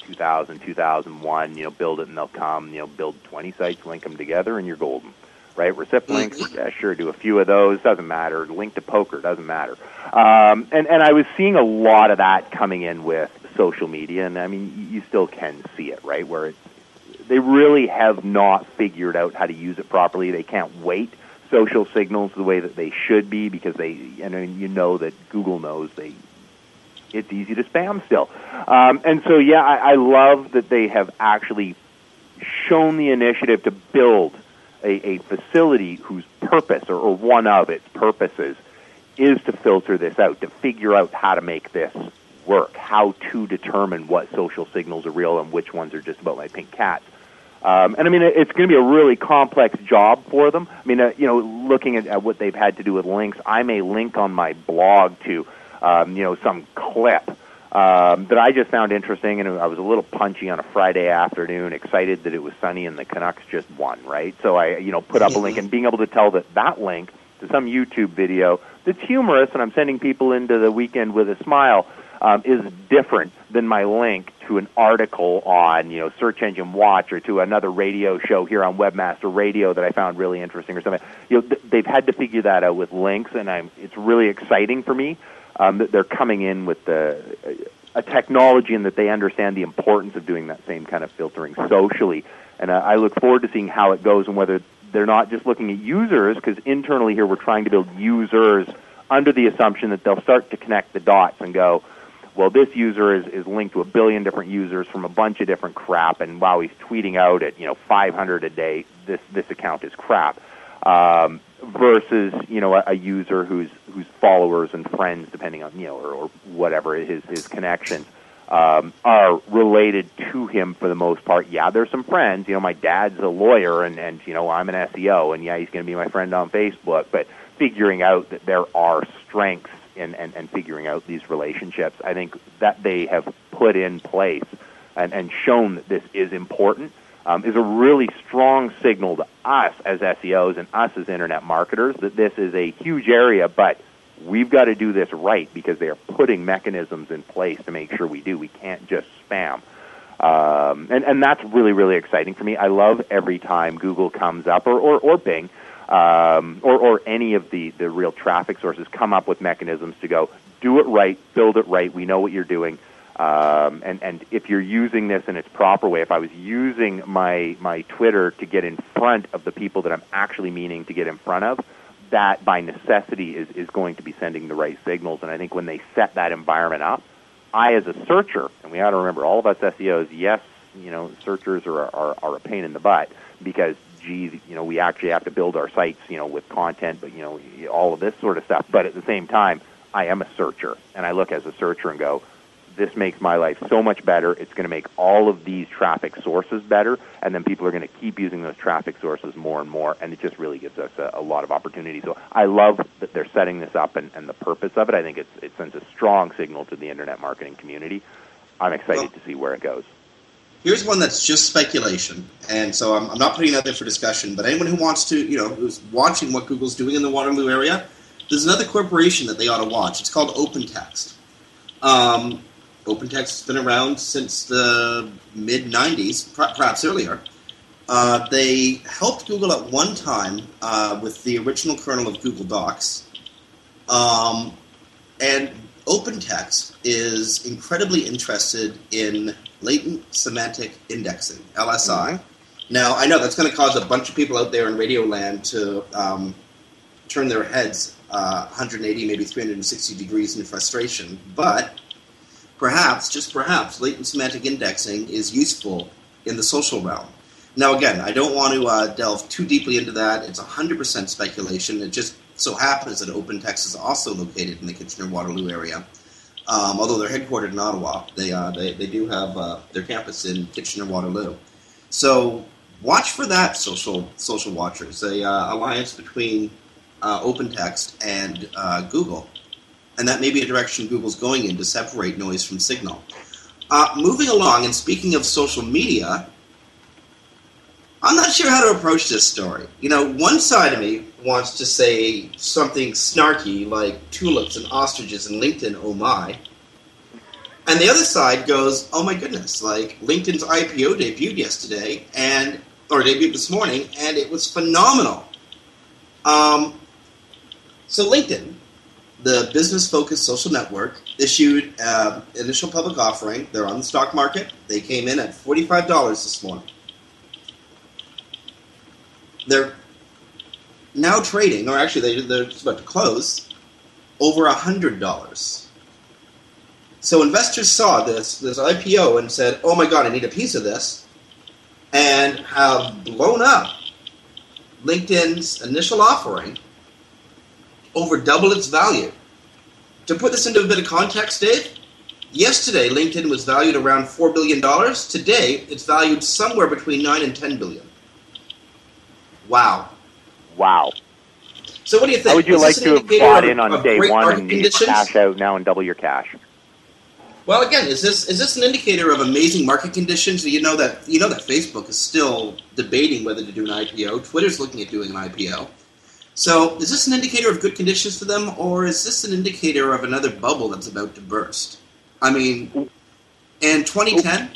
2000, 0.08 0.60
2001, 0.60 1.56
you 1.56 1.64
know, 1.64 1.70
build 1.70 2.00
it 2.00 2.08
and 2.08 2.16
they'll 2.16 2.28
come, 2.28 2.72
you 2.72 2.80
know, 2.80 2.86
build 2.86 3.22
20 3.24 3.52
sites, 3.52 3.86
link 3.86 4.02
them 4.02 4.16
together, 4.16 4.58
and 4.58 4.66
you're 4.66 4.76
golden 4.76 5.14
right? 5.58 5.74
Recip 5.74 6.08
links, 6.08 6.40
yeah, 6.54 6.70
sure, 6.70 6.94
do 6.94 7.08
a 7.08 7.12
few 7.12 7.40
of 7.40 7.48
those, 7.48 7.82
doesn't 7.82 8.06
matter. 8.06 8.46
Link 8.46 8.76
to 8.76 8.80
poker, 8.80 9.20
doesn't 9.20 9.44
matter. 9.44 9.76
Um, 10.12 10.68
and, 10.70 10.86
and 10.86 11.02
I 11.02 11.12
was 11.12 11.26
seeing 11.36 11.56
a 11.56 11.62
lot 11.62 12.12
of 12.12 12.18
that 12.18 12.52
coming 12.52 12.82
in 12.82 13.02
with 13.02 13.28
social 13.56 13.88
media, 13.88 14.24
and 14.24 14.38
I 14.38 14.46
mean, 14.46 14.88
you 14.92 15.02
still 15.08 15.26
can 15.26 15.64
see 15.76 15.90
it, 15.90 16.02
right? 16.04 16.26
Where 16.26 16.46
it's, 16.46 16.58
they 17.26 17.40
really 17.40 17.88
have 17.88 18.24
not 18.24 18.66
figured 18.66 19.16
out 19.16 19.34
how 19.34 19.46
to 19.46 19.52
use 19.52 19.78
it 19.78 19.88
properly. 19.88 20.30
They 20.30 20.44
can't 20.44 20.80
wait 20.80 21.12
social 21.50 21.86
signals 21.86 22.30
the 22.36 22.42
way 22.42 22.60
that 22.60 22.76
they 22.76 22.90
should 22.90 23.28
be 23.28 23.48
because 23.48 23.74
they, 23.74 23.92
and 24.22 24.36
I 24.36 24.46
mean, 24.46 24.60
you 24.60 24.68
know 24.68 24.98
that 24.98 25.14
Google 25.28 25.58
knows 25.58 25.90
they 25.96 26.12
it's 27.12 27.32
easy 27.32 27.54
to 27.54 27.64
spam 27.64 28.04
still. 28.06 28.28
Um, 28.66 29.00
and 29.04 29.22
so, 29.24 29.38
yeah, 29.38 29.64
I, 29.64 29.92
I 29.92 29.94
love 29.94 30.52
that 30.52 30.68
they 30.68 30.88
have 30.88 31.10
actually 31.18 31.74
shown 32.66 32.96
the 32.96 33.10
initiative 33.10 33.62
to 33.64 33.70
build 33.70 34.34
a, 34.82 35.14
a 35.14 35.18
facility 35.18 35.96
whose 35.96 36.24
purpose, 36.40 36.84
or, 36.88 36.96
or 36.96 37.16
one 37.16 37.46
of 37.46 37.70
its 37.70 37.86
purposes, 37.88 38.56
is 39.16 39.42
to 39.44 39.52
filter 39.52 39.98
this 39.98 40.18
out, 40.18 40.40
to 40.42 40.48
figure 40.48 40.94
out 40.94 41.12
how 41.12 41.34
to 41.34 41.40
make 41.40 41.72
this 41.72 41.94
work, 42.46 42.76
how 42.76 43.14
to 43.30 43.46
determine 43.46 44.06
what 44.06 44.30
social 44.32 44.66
signals 44.66 45.04
are 45.06 45.10
real 45.10 45.40
and 45.40 45.52
which 45.52 45.74
ones 45.74 45.92
are 45.94 46.00
just 46.00 46.20
about 46.20 46.36
my 46.36 46.48
pink 46.48 46.70
cats. 46.70 47.04
Um, 47.60 47.96
and 47.98 48.06
I 48.06 48.10
mean, 48.10 48.22
it's 48.22 48.52
going 48.52 48.68
to 48.68 48.72
be 48.72 48.78
a 48.78 48.80
really 48.80 49.16
complex 49.16 49.76
job 49.80 50.24
for 50.26 50.52
them. 50.52 50.68
I 50.70 50.86
mean, 50.86 51.00
uh, 51.00 51.12
you 51.18 51.26
know, 51.26 51.40
looking 51.40 51.96
at, 51.96 52.06
at 52.06 52.22
what 52.22 52.38
they've 52.38 52.54
had 52.54 52.76
to 52.76 52.84
do 52.84 52.92
with 52.92 53.04
links, 53.04 53.38
I 53.44 53.64
may 53.64 53.82
link 53.82 54.16
on 54.16 54.32
my 54.32 54.52
blog 54.52 55.18
to, 55.24 55.44
um, 55.82 56.16
you 56.16 56.24
know, 56.24 56.36
some 56.36 56.66
clip 56.74 57.28
um, 57.70 58.26
that 58.26 58.38
I 58.38 58.52
just 58.52 58.70
found 58.70 58.92
interesting, 58.92 59.40
and 59.40 59.48
I 59.48 59.66
was 59.66 59.78
a 59.78 59.82
little 59.82 60.02
punchy 60.02 60.48
on 60.48 60.58
a 60.58 60.62
Friday 60.62 61.08
afternoon, 61.08 61.72
excited 61.72 62.24
that 62.24 62.34
it 62.34 62.42
was 62.42 62.54
sunny 62.60 62.86
and 62.86 62.98
the 62.98 63.04
Canucks 63.04 63.42
just 63.50 63.70
won, 63.72 64.02
right? 64.04 64.34
So 64.42 64.56
I, 64.56 64.78
you 64.78 64.90
know, 64.90 65.02
put 65.02 65.22
up 65.22 65.34
a 65.34 65.38
link, 65.38 65.58
and 65.58 65.70
being 65.70 65.84
able 65.84 65.98
to 65.98 66.06
tell 66.06 66.30
that 66.32 66.52
that 66.54 66.80
link 66.80 67.12
to 67.40 67.48
some 67.48 67.66
YouTube 67.66 68.08
video 68.08 68.60
that's 68.84 69.00
humorous 69.00 69.50
and 69.52 69.62
I'm 69.62 69.72
sending 69.72 69.98
people 69.98 70.32
into 70.32 70.58
the 70.58 70.72
weekend 70.72 71.14
with 71.14 71.28
a 71.28 71.42
smile 71.44 71.86
um, 72.20 72.42
is 72.44 72.60
different 72.88 73.32
than 73.50 73.68
my 73.68 73.84
link 73.84 74.32
to 74.46 74.58
an 74.58 74.66
article 74.76 75.40
on 75.44 75.90
you 75.90 76.00
know 76.00 76.12
Search 76.18 76.42
Engine 76.42 76.72
Watch 76.72 77.12
or 77.12 77.20
to 77.20 77.40
another 77.40 77.70
radio 77.70 78.18
show 78.18 78.44
here 78.44 78.64
on 78.64 78.76
Webmaster 78.76 79.32
Radio 79.32 79.72
that 79.72 79.84
I 79.84 79.90
found 79.90 80.18
really 80.18 80.40
interesting 80.40 80.76
or 80.76 80.82
something. 80.82 81.06
You 81.28 81.36
know, 81.36 81.48
th- 81.48 81.62
they've 81.68 81.86
had 81.86 82.06
to 82.06 82.12
figure 82.12 82.42
that 82.42 82.64
out 82.64 82.76
with 82.76 82.92
links, 82.92 83.32
and 83.34 83.48
I'm 83.48 83.70
it's 83.78 83.96
really 83.96 84.28
exciting 84.28 84.82
for 84.82 84.94
me 84.94 85.16
um, 85.58 85.78
that 85.78 85.90
they're 85.90 86.04
coming 86.04 86.42
in 86.42 86.66
with 86.66 86.84
the 86.84 87.68
a 87.94 88.02
technology 88.02 88.74
and 88.74 88.84
that 88.84 88.96
they 88.96 89.08
understand 89.08 89.56
the 89.56 89.62
importance 89.62 90.14
of 90.14 90.24
doing 90.26 90.48
that 90.48 90.64
same 90.66 90.86
kind 90.86 91.02
of 91.02 91.10
filtering 91.12 91.54
socially. 91.54 92.24
And 92.58 92.70
uh, 92.70 92.74
I 92.84 92.96
look 92.96 93.14
forward 93.18 93.42
to 93.42 93.48
seeing 93.52 93.68
how 93.68 93.92
it 93.92 94.02
goes 94.02 94.26
and 94.26 94.36
whether 94.36 94.62
they're 94.92 95.06
not 95.06 95.30
just 95.30 95.46
looking 95.46 95.70
at 95.70 95.78
users 95.78 96.36
because 96.36 96.58
internally 96.64 97.14
here 97.14 97.26
we're 97.26 97.36
trying 97.36 97.64
to 97.64 97.70
build 97.70 97.88
users 97.96 98.68
under 99.10 99.32
the 99.32 99.46
assumption 99.46 99.90
that 99.90 100.04
they'll 100.04 100.20
start 100.20 100.50
to 100.50 100.56
connect 100.56 100.92
the 100.92 101.00
dots 101.00 101.40
and 101.40 101.54
go, 101.54 101.82
well, 102.34 102.50
this 102.50 102.74
user 102.76 103.14
is, 103.16 103.26
is 103.26 103.46
linked 103.46 103.72
to 103.72 103.80
a 103.80 103.84
billion 103.84 104.22
different 104.22 104.50
users 104.50 104.86
from 104.86 105.04
a 105.04 105.08
bunch 105.08 105.40
of 105.40 105.48
different 105.48 105.74
crap, 105.74 106.20
and 106.20 106.40
while 106.40 106.60
he's 106.60 106.70
tweeting 106.78 107.16
out 107.16 107.42
at 107.42 107.58
you 107.58 107.66
know 107.66 107.74
500 107.74 108.44
a 108.44 108.50
day, 108.50 108.84
this 109.06 109.20
this 109.32 109.50
account 109.50 109.82
is 109.82 109.92
crap. 109.96 110.40
Um, 110.86 111.40
versus 111.62 112.32
you 112.48 112.60
know 112.60 112.74
a, 112.74 112.84
a 112.88 112.94
user 112.94 113.44
whose 113.44 113.70
whose 113.92 114.06
followers 114.20 114.70
and 114.72 114.88
friends, 114.88 115.30
depending 115.30 115.62
on 115.62 115.78
you 115.78 115.86
know 115.86 115.96
or, 115.96 116.12
or 116.12 116.30
whatever 116.46 116.94
his 116.94 117.24
his 117.24 117.48
connections, 117.48 118.06
um, 118.48 118.92
are 119.04 119.40
related 119.48 120.08
to 120.32 120.46
him 120.46 120.74
for 120.74 120.88
the 120.88 120.94
most 120.94 121.24
part. 121.24 121.48
Yeah, 121.48 121.70
there's 121.70 121.90
some 121.90 122.04
friends. 122.04 122.48
You 122.48 122.54
know, 122.54 122.60
my 122.60 122.72
dad's 122.72 123.18
a 123.18 123.28
lawyer, 123.28 123.84
and 123.84 123.98
and 123.98 124.20
you 124.26 124.34
know 124.34 124.48
I'm 124.48 124.68
an 124.68 124.74
SEO, 124.74 125.34
and 125.34 125.44
yeah, 125.44 125.58
he's 125.58 125.70
going 125.70 125.84
to 125.84 125.90
be 125.90 125.96
my 125.96 126.08
friend 126.08 126.32
on 126.34 126.50
Facebook. 126.50 127.06
But 127.10 127.26
figuring 127.56 128.02
out 128.02 128.30
that 128.30 128.46
there 128.46 128.64
are 128.76 129.02
strengths 129.26 129.70
in 129.96 130.14
and, 130.14 130.34
and 130.34 130.48
figuring 130.48 130.86
out 130.86 131.06
these 131.06 131.28
relationships, 131.28 132.00
I 132.02 132.14
think 132.14 132.36
that 132.60 132.82
they 132.82 133.06
have 133.06 133.32
put 133.50 133.76
in 133.76 134.00
place 134.00 134.44
and, 134.96 135.12
and 135.12 135.30
shown 135.32 135.74
that 135.74 135.88
this 135.88 136.02
is 136.14 136.32
important 136.32 136.92
um, 137.26 137.44
is 137.44 137.56
a 137.56 137.60
really 137.60 138.08
strong 138.26 138.72
signal 138.80 139.16
to 139.16 139.26
us 139.48 139.74
as 139.84 140.00
SEOs 140.00 140.58
and 140.58 140.68
us 140.72 140.92
as 140.96 141.08
internet 141.08 141.42
marketers 141.42 141.96
that 141.96 142.14
this 142.14 142.32
is 142.36 142.54
a 142.54 142.70
huge 142.70 143.08
area, 143.08 143.48
but 143.48 143.80
we've 144.24 144.50
got 144.50 144.64
to 144.64 144.74
do 144.74 144.92
this 144.92 145.12
right 145.12 145.48
because 145.54 145.78
they 145.78 145.88
are 145.88 145.94
putting 145.94 146.44
mechanisms 146.44 147.10
in 147.10 147.22
place 147.22 147.58
to 147.64 147.70
make 147.70 147.96
sure 147.96 148.06
we 148.06 148.20
do. 148.20 148.36
We 148.36 148.48
can't 148.48 148.86
just 148.86 149.08
spam. 149.28 149.60
Um, 150.20 150.88
and, 150.90 151.04
and 151.04 151.22
that's 151.22 151.42
really, 151.44 151.72
really 151.72 151.96
exciting 151.96 152.34
for 152.34 152.44
me. 152.44 152.56
I 152.56 152.66
love 152.66 153.06
every 153.10 153.38
time 153.38 153.78
Google 153.78 154.10
comes 154.10 154.46
up, 154.46 154.66
or, 154.66 154.78
or, 154.78 154.98
or 154.98 155.16
Bing, 155.16 155.48
um, 155.88 156.60
or, 156.62 156.78
or 156.78 157.02
any 157.06 157.34
of 157.34 157.50
the, 157.50 157.70
the 157.70 157.88
real 157.88 158.12
traffic 158.12 158.58
sources 158.58 158.86
come 158.88 159.12
up 159.12 159.28
with 159.28 159.40
mechanisms 159.40 159.94
to 160.00 160.08
go, 160.08 160.28
do 160.60 160.80
it 160.80 160.86
right, 160.86 161.18
build 161.34 161.56
it 161.56 161.68
right, 161.68 161.92
we 161.92 162.04
know 162.04 162.20
what 162.20 162.32
you're 162.32 162.44
doing. 162.44 162.78
Um, 163.18 163.82
and, 163.84 164.02
and 164.02 164.24
if 164.30 164.48
you're 164.48 164.60
using 164.60 165.08
this 165.08 165.24
in 165.26 165.36
its 165.36 165.48
proper 165.48 165.88
way, 165.88 166.02
if 166.02 166.12
I 166.12 166.18
was 166.18 166.30
using 166.32 167.02
my, 167.06 167.56
my 167.58 167.82
Twitter 167.82 168.30
to 168.32 168.46
get 168.46 168.64
in 168.64 168.76
front 168.76 169.26
of 169.32 169.44
the 169.44 169.50
people 169.50 169.82
that 169.82 169.92
I'm 169.92 170.02
actually 170.12 170.50
meaning 170.50 170.84
to 170.84 170.94
get 170.94 171.08
in 171.08 171.18
front 171.18 171.44
of, 171.44 171.60
that 172.10 172.44
by 172.44 172.60
necessity 172.60 173.36
is, 173.36 173.50
is 173.50 173.68
going 173.68 173.96
to 173.96 174.02
be 174.02 174.12
sending 174.12 174.48
the 174.48 174.54
right 174.54 174.78
signals. 174.84 175.20
And 175.22 175.30
I 175.30 175.36
think 175.36 175.54
when 175.54 175.66
they 175.66 175.80
set 175.94 176.14
that 176.14 176.30
environment 176.30 176.82
up, 176.82 177.02
I 177.52 177.74
as 177.74 177.86
a 177.86 178.06
searcher, 178.06 178.48
and 178.62 178.70
we 178.70 178.80
ought 178.80 178.90
to 178.90 178.96
remember 178.98 179.24
all 179.24 179.38
of 179.38 179.46
us 179.46 179.56
SEOs, 179.58 180.08
yes, 180.12 180.40
you 180.76 180.90
know, 180.90 181.10
searchers 181.24 181.66
are, 181.66 181.80
are, 181.80 182.16
are 182.22 182.36
a 182.36 182.40
pain 182.40 182.64
in 182.64 182.72
the 182.72 182.78
butt 182.78 183.10
because 183.42 183.74
geez, 184.00 184.32
you 184.48 184.54
know, 184.54 184.64
we 184.64 184.78
actually 184.78 185.10
have 185.10 185.24
to 185.24 185.30
build 185.30 185.56
our 185.56 185.68
sites, 185.70 186.00
you 186.08 186.16
know, 186.16 186.26
with 186.26 186.48
content, 186.48 187.00
but 187.00 187.12
you 187.12 187.22
know, 187.22 187.40
all 187.68 187.92
of 187.92 188.00
this 188.00 188.14
sort 188.20 188.38
of 188.38 188.44
stuff. 188.44 188.66
But 188.70 188.86
at 188.86 188.94
the 188.94 189.02
same 189.02 189.26
time, 189.26 189.60
I 189.92 190.06
am 190.06 190.22
a 190.22 190.28
searcher, 190.36 190.76
and 190.94 191.04
I 191.04 191.12
look 191.12 191.32
as 191.32 191.46
a 191.46 191.52
searcher 191.52 191.90
and 191.90 191.98
go, 191.98 192.22
this 192.78 192.96
makes 192.96 193.20
my 193.20 193.36
life 193.36 193.62
so 193.68 193.82
much 193.82 194.04
better. 194.04 194.32
It's 194.32 194.54
going 194.54 194.64
to 194.64 194.70
make 194.70 194.86
all 194.96 195.28
of 195.28 195.44
these 195.44 195.68
traffic 195.68 196.16
sources 196.16 196.62
better, 196.62 196.98
and 197.20 197.34
then 197.34 197.44
people 197.44 197.66
are 197.66 197.70
going 197.70 197.82
to 197.82 197.88
keep 197.88 198.18
using 198.18 198.42
those 198.42 198.56
traffic 198.56 198.96
sources 199.00 199.36
more 199.36 199.60
and 199.60 199.68
more, 199.68 199.96
and 200.00 200.12
it 200.12 200.20
just 200.20 200.38
really 200.38 200.58
gives 200.58 200.78
us 200.78 200.90
a, 200.96 201.10
a 201.14 201.20
lot 201.20 201.44
of 201.44 201.50
opportunity. 201.50 202.00
So 202.00 202.16
I 202.32 202.46
love 202.46 202.80
that 203.00 203.12
they're 203.12 203.28
setting 203.28 203.60
this 203.60 203.74
up 203.74 203.96
and, 203.96 204.10
and 204.14 204.28
the 204.28 204.32
purpose 204.32 204.72
of 204.76 204.88
it. 204.88 204.94
I 204.94 205.02
think 205.02 205.18
it's, 205.18 205.42
it 205.42 205.52
sends 205.58 205.74
a 205.74 205.84
strong 205.92 206.32
signal 206.32 206.64
to 206.66 206.76
the 206.76 206.88
internet 206.88 207.20
marketing 207.20 207.56
community. 207.56 208.00
I'm 208.60 208.72
excited 208.72 209.02
well, 209.02 209.10
to 209.10 209.20
see 209.26 209.34
where 209.34 209.52
it 209.54 209.60
goes. 209.60 209.84
Here's 210.64 210.84
one 210.84 210.98
that's 210.98 211.24
just 211.24 211.46
speculation, 211.46 212.28
and 212.48 212.74
so 212.74 212.94
I'm, 212.94 213.10
I'm 213.10 213.18
not 213.18 213.34
putting 213.34 213.52
it 213.52 213.56
out 213.56 213.64
there 213.64 213.74
for 213.74 213.84
discussion. 213.84 214.34
But 214.34 214.46
anyone 214.46 214.66
who 214.66 214.76
wants 214.76 215.04
to, 215.10 215.16
you 215.16 215.36
know, 215.36 215.48
who's 215.48 215.80
watching 215.92 216.32
what 216.32 216.46
Google's 216.46 216.74
doing 216.74 216.96
in 216.96 217.02
the 217.02 217.10
Waterloo 217.10 217.50
area, 217.50 217.86
there's 218.28 218.44
another 218.44 218.64
corporation 218.64 219.26
that 219.26 219.38
they 219.38 219.48
ought 219.48 219.62
to 219.62 219.68
watch. 219.68 220.00
It's 220.00 220.10
called 220.10 220.30
OpenText. 220.34 221.14
Um, 221.82 222.42
OpenText 222.88 223.12
has 223.12 223.42
been 223.42 223.58
around 223.58 224.00
since 224.00 224.44
the 224.44 225.10
mid 225.34 225.66
90s, 225.66 226.34
perhaps 226.34 226.84
earlier. 226.84 227.20
Uh, 227.88 228.26
they 228.28 228.82
helped 228.86 229.26
Google 229.26 229.52
at 229.52 229.70
one 229.70 229.94
time 229.94 230.40
uh, 230.62 230.98
with 231.02 231.22
the 231.24 231.38
original 231.38 231.76
kernel 231.76 232.08
of 232.08 232.20
Google 232.20 232.44
Docs. 232.44 233.06
Um, 233.88 234.52
and 235.20 235.50
OpenText 235.86 236.76
is 236.84 237.46
incredibly 237.46 238.00
interested 238.00 238.78
in 238.90 239.34
latent 239.60 240.14
semantic 240.14 240.72
indexing, 240.88 241.42
LSI. 241.54 242.12
Mm-hmm. 242.12 242.74
Now, 242.74 242.94
I 242.96 243.06
know 243.06 243.18
that's 243.18 243.34
going 243.34 243.50
to 243.50 243.56
cause 243.56 243.76
a 243.76 243.84
bunch 243.84 244.10
of 244.10 244.14
people 244.14 244.36
out 244.36 244.52
there 244.52 244.68
in 244.68 244.76
radio 244.76 245.02
land 245.02 245.44
to 245.46 245.84
um, 245.98 246.34
turn 247.08 247.28
their 247.28 247.42
heads 247.42 247.96
uh, 248.10 248.46
180, 248.46 249.06
maybe 249.06 249.24
360 249.24 249.94
degrees 249.96 250.38
in 250.38 250.44
frustration, 250.44 251.18
but 251.34 251.80
perhaps, 252.58 253.08
just 253.08 253.32
perhaps, 253.32 253.80
latent 253.80 254.06
semantic 254.06 254.44
indexing 254.44 255.08
is 255.08 255.34
useful 255.34 255.90
in 256.26 256.36
the 256.36 256.42
social 256.42 256.80
realm. 256.80 257.06
Now, 257.56 257.76
again, 257.76 258.00
I 258.00 258.12
don't 258.12 258.34
want 258.34 258.54
to 258.54 258.66
uh, 258.66 258.94
delve 258.94 259.28
too 259.28 259.44
deeply 259.44 259.78
into 259.78 259.92
that. 259.92 260.24
It's 260.28 260.40
100% 260.40 261.08
speculation. 261.08 261.82
It 261.82 261.90
just 261.90 262.16
so 262.36 262.54
happens 262.54 263.00
that 263.00 263.08
OpenText 263.08 263.66
is 263.66 263.74
also 263.74 264.14
located 264.14 264.60
in 264.60 264.66
the 264.66 264.72
Kitchener-Waterloo 264.72 265.50
area. 265.50 265.78
Um, 266.46 266.78
although 266.78 266.98
they're 266.98 267.08
headquartered 267.08 267.52
in 267.52 267.58
Ottawa, 267.58 268.06
they, 268.14 268.32
uh, 268.32 268.52
they, 268.52 268.74
they 268.74 268.86
do 268.86 269.08
have 269.08 269.36
uh, 269.36 269.58
their 269.72 269.82
campus 269.82 270.24
in 270.24 270.46
Kitchener-Waterloo. 270.46 271.36
So 271.90 272.44
watch 272.82 273.10
for 273.10 273.26
that, 273.26 273.56
social 273.56 274.08
social 274.16 274.52
watchers. 274.52 275.02
A 275.02 275.24
uh, 275.24 275.54
alliance 275.54 275.94
between 275.94 276.50
uh, 277.02 277.22
OpenText 277.22 277.96
and 278.04 278.48
uh, 278.56 278.82
Google 278.82 279.28
and 279.98 280.06
that 280.06 280.20
may 280.20 280.30
be 280.30 280.42
a 280.42 280.46
direction 280.46 280.86
Google's 280.86 281.16
going 281.16 281.44
in 281.44 281.56
to 281.56 281.64
separate 281.64 282.16
noise 282.18 282.44
from 282.44 282.58
signal. 282.58 283.02
Uh, 283.70 283.88
moving 283.96 284.28
along, 284.28 284.64
and 284.64 284.74
speaking 284.74 285.14
of 285.14 285.26
social 285.26 285.62
media, 285.62 286.26
I'm 288.02 288.16
not 288.16 288.30
sure 288.30 288.48
how 288.48 288.70
to 288.70 288.78
approach 288.78 289.08
this 289.08 289.26
story. 289.26 289.66
You 289.80 289.90
know, 289.90 290.12
one 290.12 290.40
side 290.40 290.72
of 290.72 290.78
me 290.78 291.04
wants 291.24 291.58
to 291.58 291.66
say 291.66 292.30
something 292.36 292.92
snarky 292.92 293.68
like 293.68 293.98
tulips 294.10 294.56
and 294.56 294.66
ostriches 294.70 295.26
and 295.26 295.42
LinkedIn, 295.42 295.78
oh 295.82 295.92
my. 295.92 296.38
And 297.66 297.78
the 297.78 297.88
other 297.88 298.04
side 298.04 298.46
goes, 298.46 298.88
oh 298.92 299.02
my 299.02 299.14
goodness, 299.14 299.62
like 299.62 299.98
LinkedIn's 300.00 300.44
IPO 300.44 300.94
debuted 300.94 301.36
yesterday, 301.36 302.06
and 302.14 302.60
or 302.90 303.02
debuted 303.02 303.32
this 303.32 303.50
morning, 303.50 303.88
and 303.98 304.16
it 304.16 304.30
was 304.30 304.50
phenomenal. 304.50 305.24
Um, 306.24 306.80
so 307.88 308.10
LinkedIn, 308.10 308.54
the 309.22 309.50
business 309.52 309.90
focused 309.90 310.24
social 310.24 310.52
network 310.52 311.00
issued 311.18 311.74
uh, 311.80 312.20
initial 312.36 312.70
public 312.70 312.98
offering. 312.98 313.48
They're 313.52 313.66
on 313.66 313.78
the 313.78 313.84
stock 313.84 314.14
market. 314.14 314.52
They 314.68 314.80
came 314.80 315.08
in 315.08 315.18
at 315.18 315.30
$45 315.30 316.10
this 316.10 316.42
morning. 316.42 316.64
They're 319.46 319.72
now 320.94 321.20
trading, 321.20 321.68
or 321.68 321.76
actually 321.76 322.02
they, 322.02 322.26
they're 322.26 322.44
just 322.44 322.62
about 322.62 322.78
to 322.78 322.84
close, 322.84 323.52
over 324.20 324.42
$100. 324.44 325.66
So 327.00 327.22
investors 327.22 327.70
saw 327.70 328.04
this, 328.04 328.38
this 328.40 328.58
IPO 328.58 329.18
and 329.18 329.30
said, 329.30 329.60
oh 329.64 329.74
my 329.74 329.86
god, 329.86 330.06
I 330.06 330.10
need 330.10 330.24
a 330.24 330.28
piece 330.28 330.54
of 330.54 330.64
this, 330.64 331.06
and 331.92 332.40
have 332.40 333.04
blown 333.04 333.40
up 333.42 333.70
LinkedIn's 334.84 335.62
initial 335.62 336.00
offering 336.00 336.58
over 337.98 338.16
double 338.16 338.52
its 338.52 338.68
value. 338.68 339.12
To 340.06 340.14
put 340.14 340.32
this 340.32 340.46
into 340.46 340.60
a 340.60 340.66
bit 340.66 340.78
of 340.78 340.86
context, 340.86 341.40
Dave, 341.40 341.74
yesterday 342.32 342.88
LinkedIn 342.88 343.28
was 343.28 343.44
valued 343.44 343.76
around 343.76 344.04
$4 344.04 344.32
billion. 344.32 344.60
Today, 344.94 345.66
it's 345.68 345.84
valued 345.84 346.22
somewhere 346.24 346.66
between 346.66 347.02
9 347.02 347.22
and 347.22 347.36
10 347.36 347.58
billion. 347.58 347.86
Wow. 349.48 349.90
Wow. 350.56 350.92
So 351.84 351.98
what 351.98 352.06
do 352.06 352.12
you 352.12 352.18
think? 352.18 352.28
How 352.28 352.36
would 352.36 352.46
you 352.46 352.60
like 352.60 352.76
to 352.76 352.96
have 352.96 353.08
bought 353.08 353.44
in 353.44 353.58
on 353.58 353.82
day 353.82 353.98
one 353.98 354.50
and 354.50 354.50
cash 354.50 355.16
out 355.16 355.36
now 355.36 355.56
and 355.56 355.64
double 355.64 355.82
your 355.82 355.94
cash? 355.94 356.36
Well, 357.46 357.66
again, 357.66 357.88
is 357.88 358.02
this 358.02 358.28
is 358.28 358.38
this 358.38 358.58
an 358.58 358.62
indicator 358.62 359.10
of 359.10 359.20
amazing 359.20 359.64
market 359.64 359.94
conditions? 359.94 360.44
You 360.44 360.60
know 360.60 360.76
that 360.76 361.08
you 361.08 361.18
know 361.18 361.30
that 361.30 361.40
Facebook 361.40 361.88
is 361.88 361.98
still 361.98 362.56
debating 362.76 363.24
whether 363.24 363.42
to 363.42 363.50
do 363.50 363.64
an 363.64 363.70
IPO. 363.70 364.28
Twitter's 364.28 364.60
looking 364.60 364.82
at 364.82 364.90
doing 364.90 365.08
an 365.08 365.16
IPO. 365.16 365.66
So, 366.38 366.76
is 366.76 366.88
this 366.88 367.08
an 367.08 367.14
indicator 367.14 367.50
of 367.50 367.58
good 367.58 367.74
conditions 367.74 368.16
for 368.16 368.24
them, 368.24 368.54
or 368.56 368.86
is 368.86 369.04
this 369.04 369.24
an 369.24 369.32
indicator 369.32 369.92
of 369.92 370.04
another 370.04 370.30
bubble 370.30 370.68
that's 370.68 370.86
about 370.86 371.16
to 371.16 371.20
burst? 371.20 371.80
I 372.22 372.30
mean, 372.30 372.70
in 373.60 373.82
2010, 373.82 374.48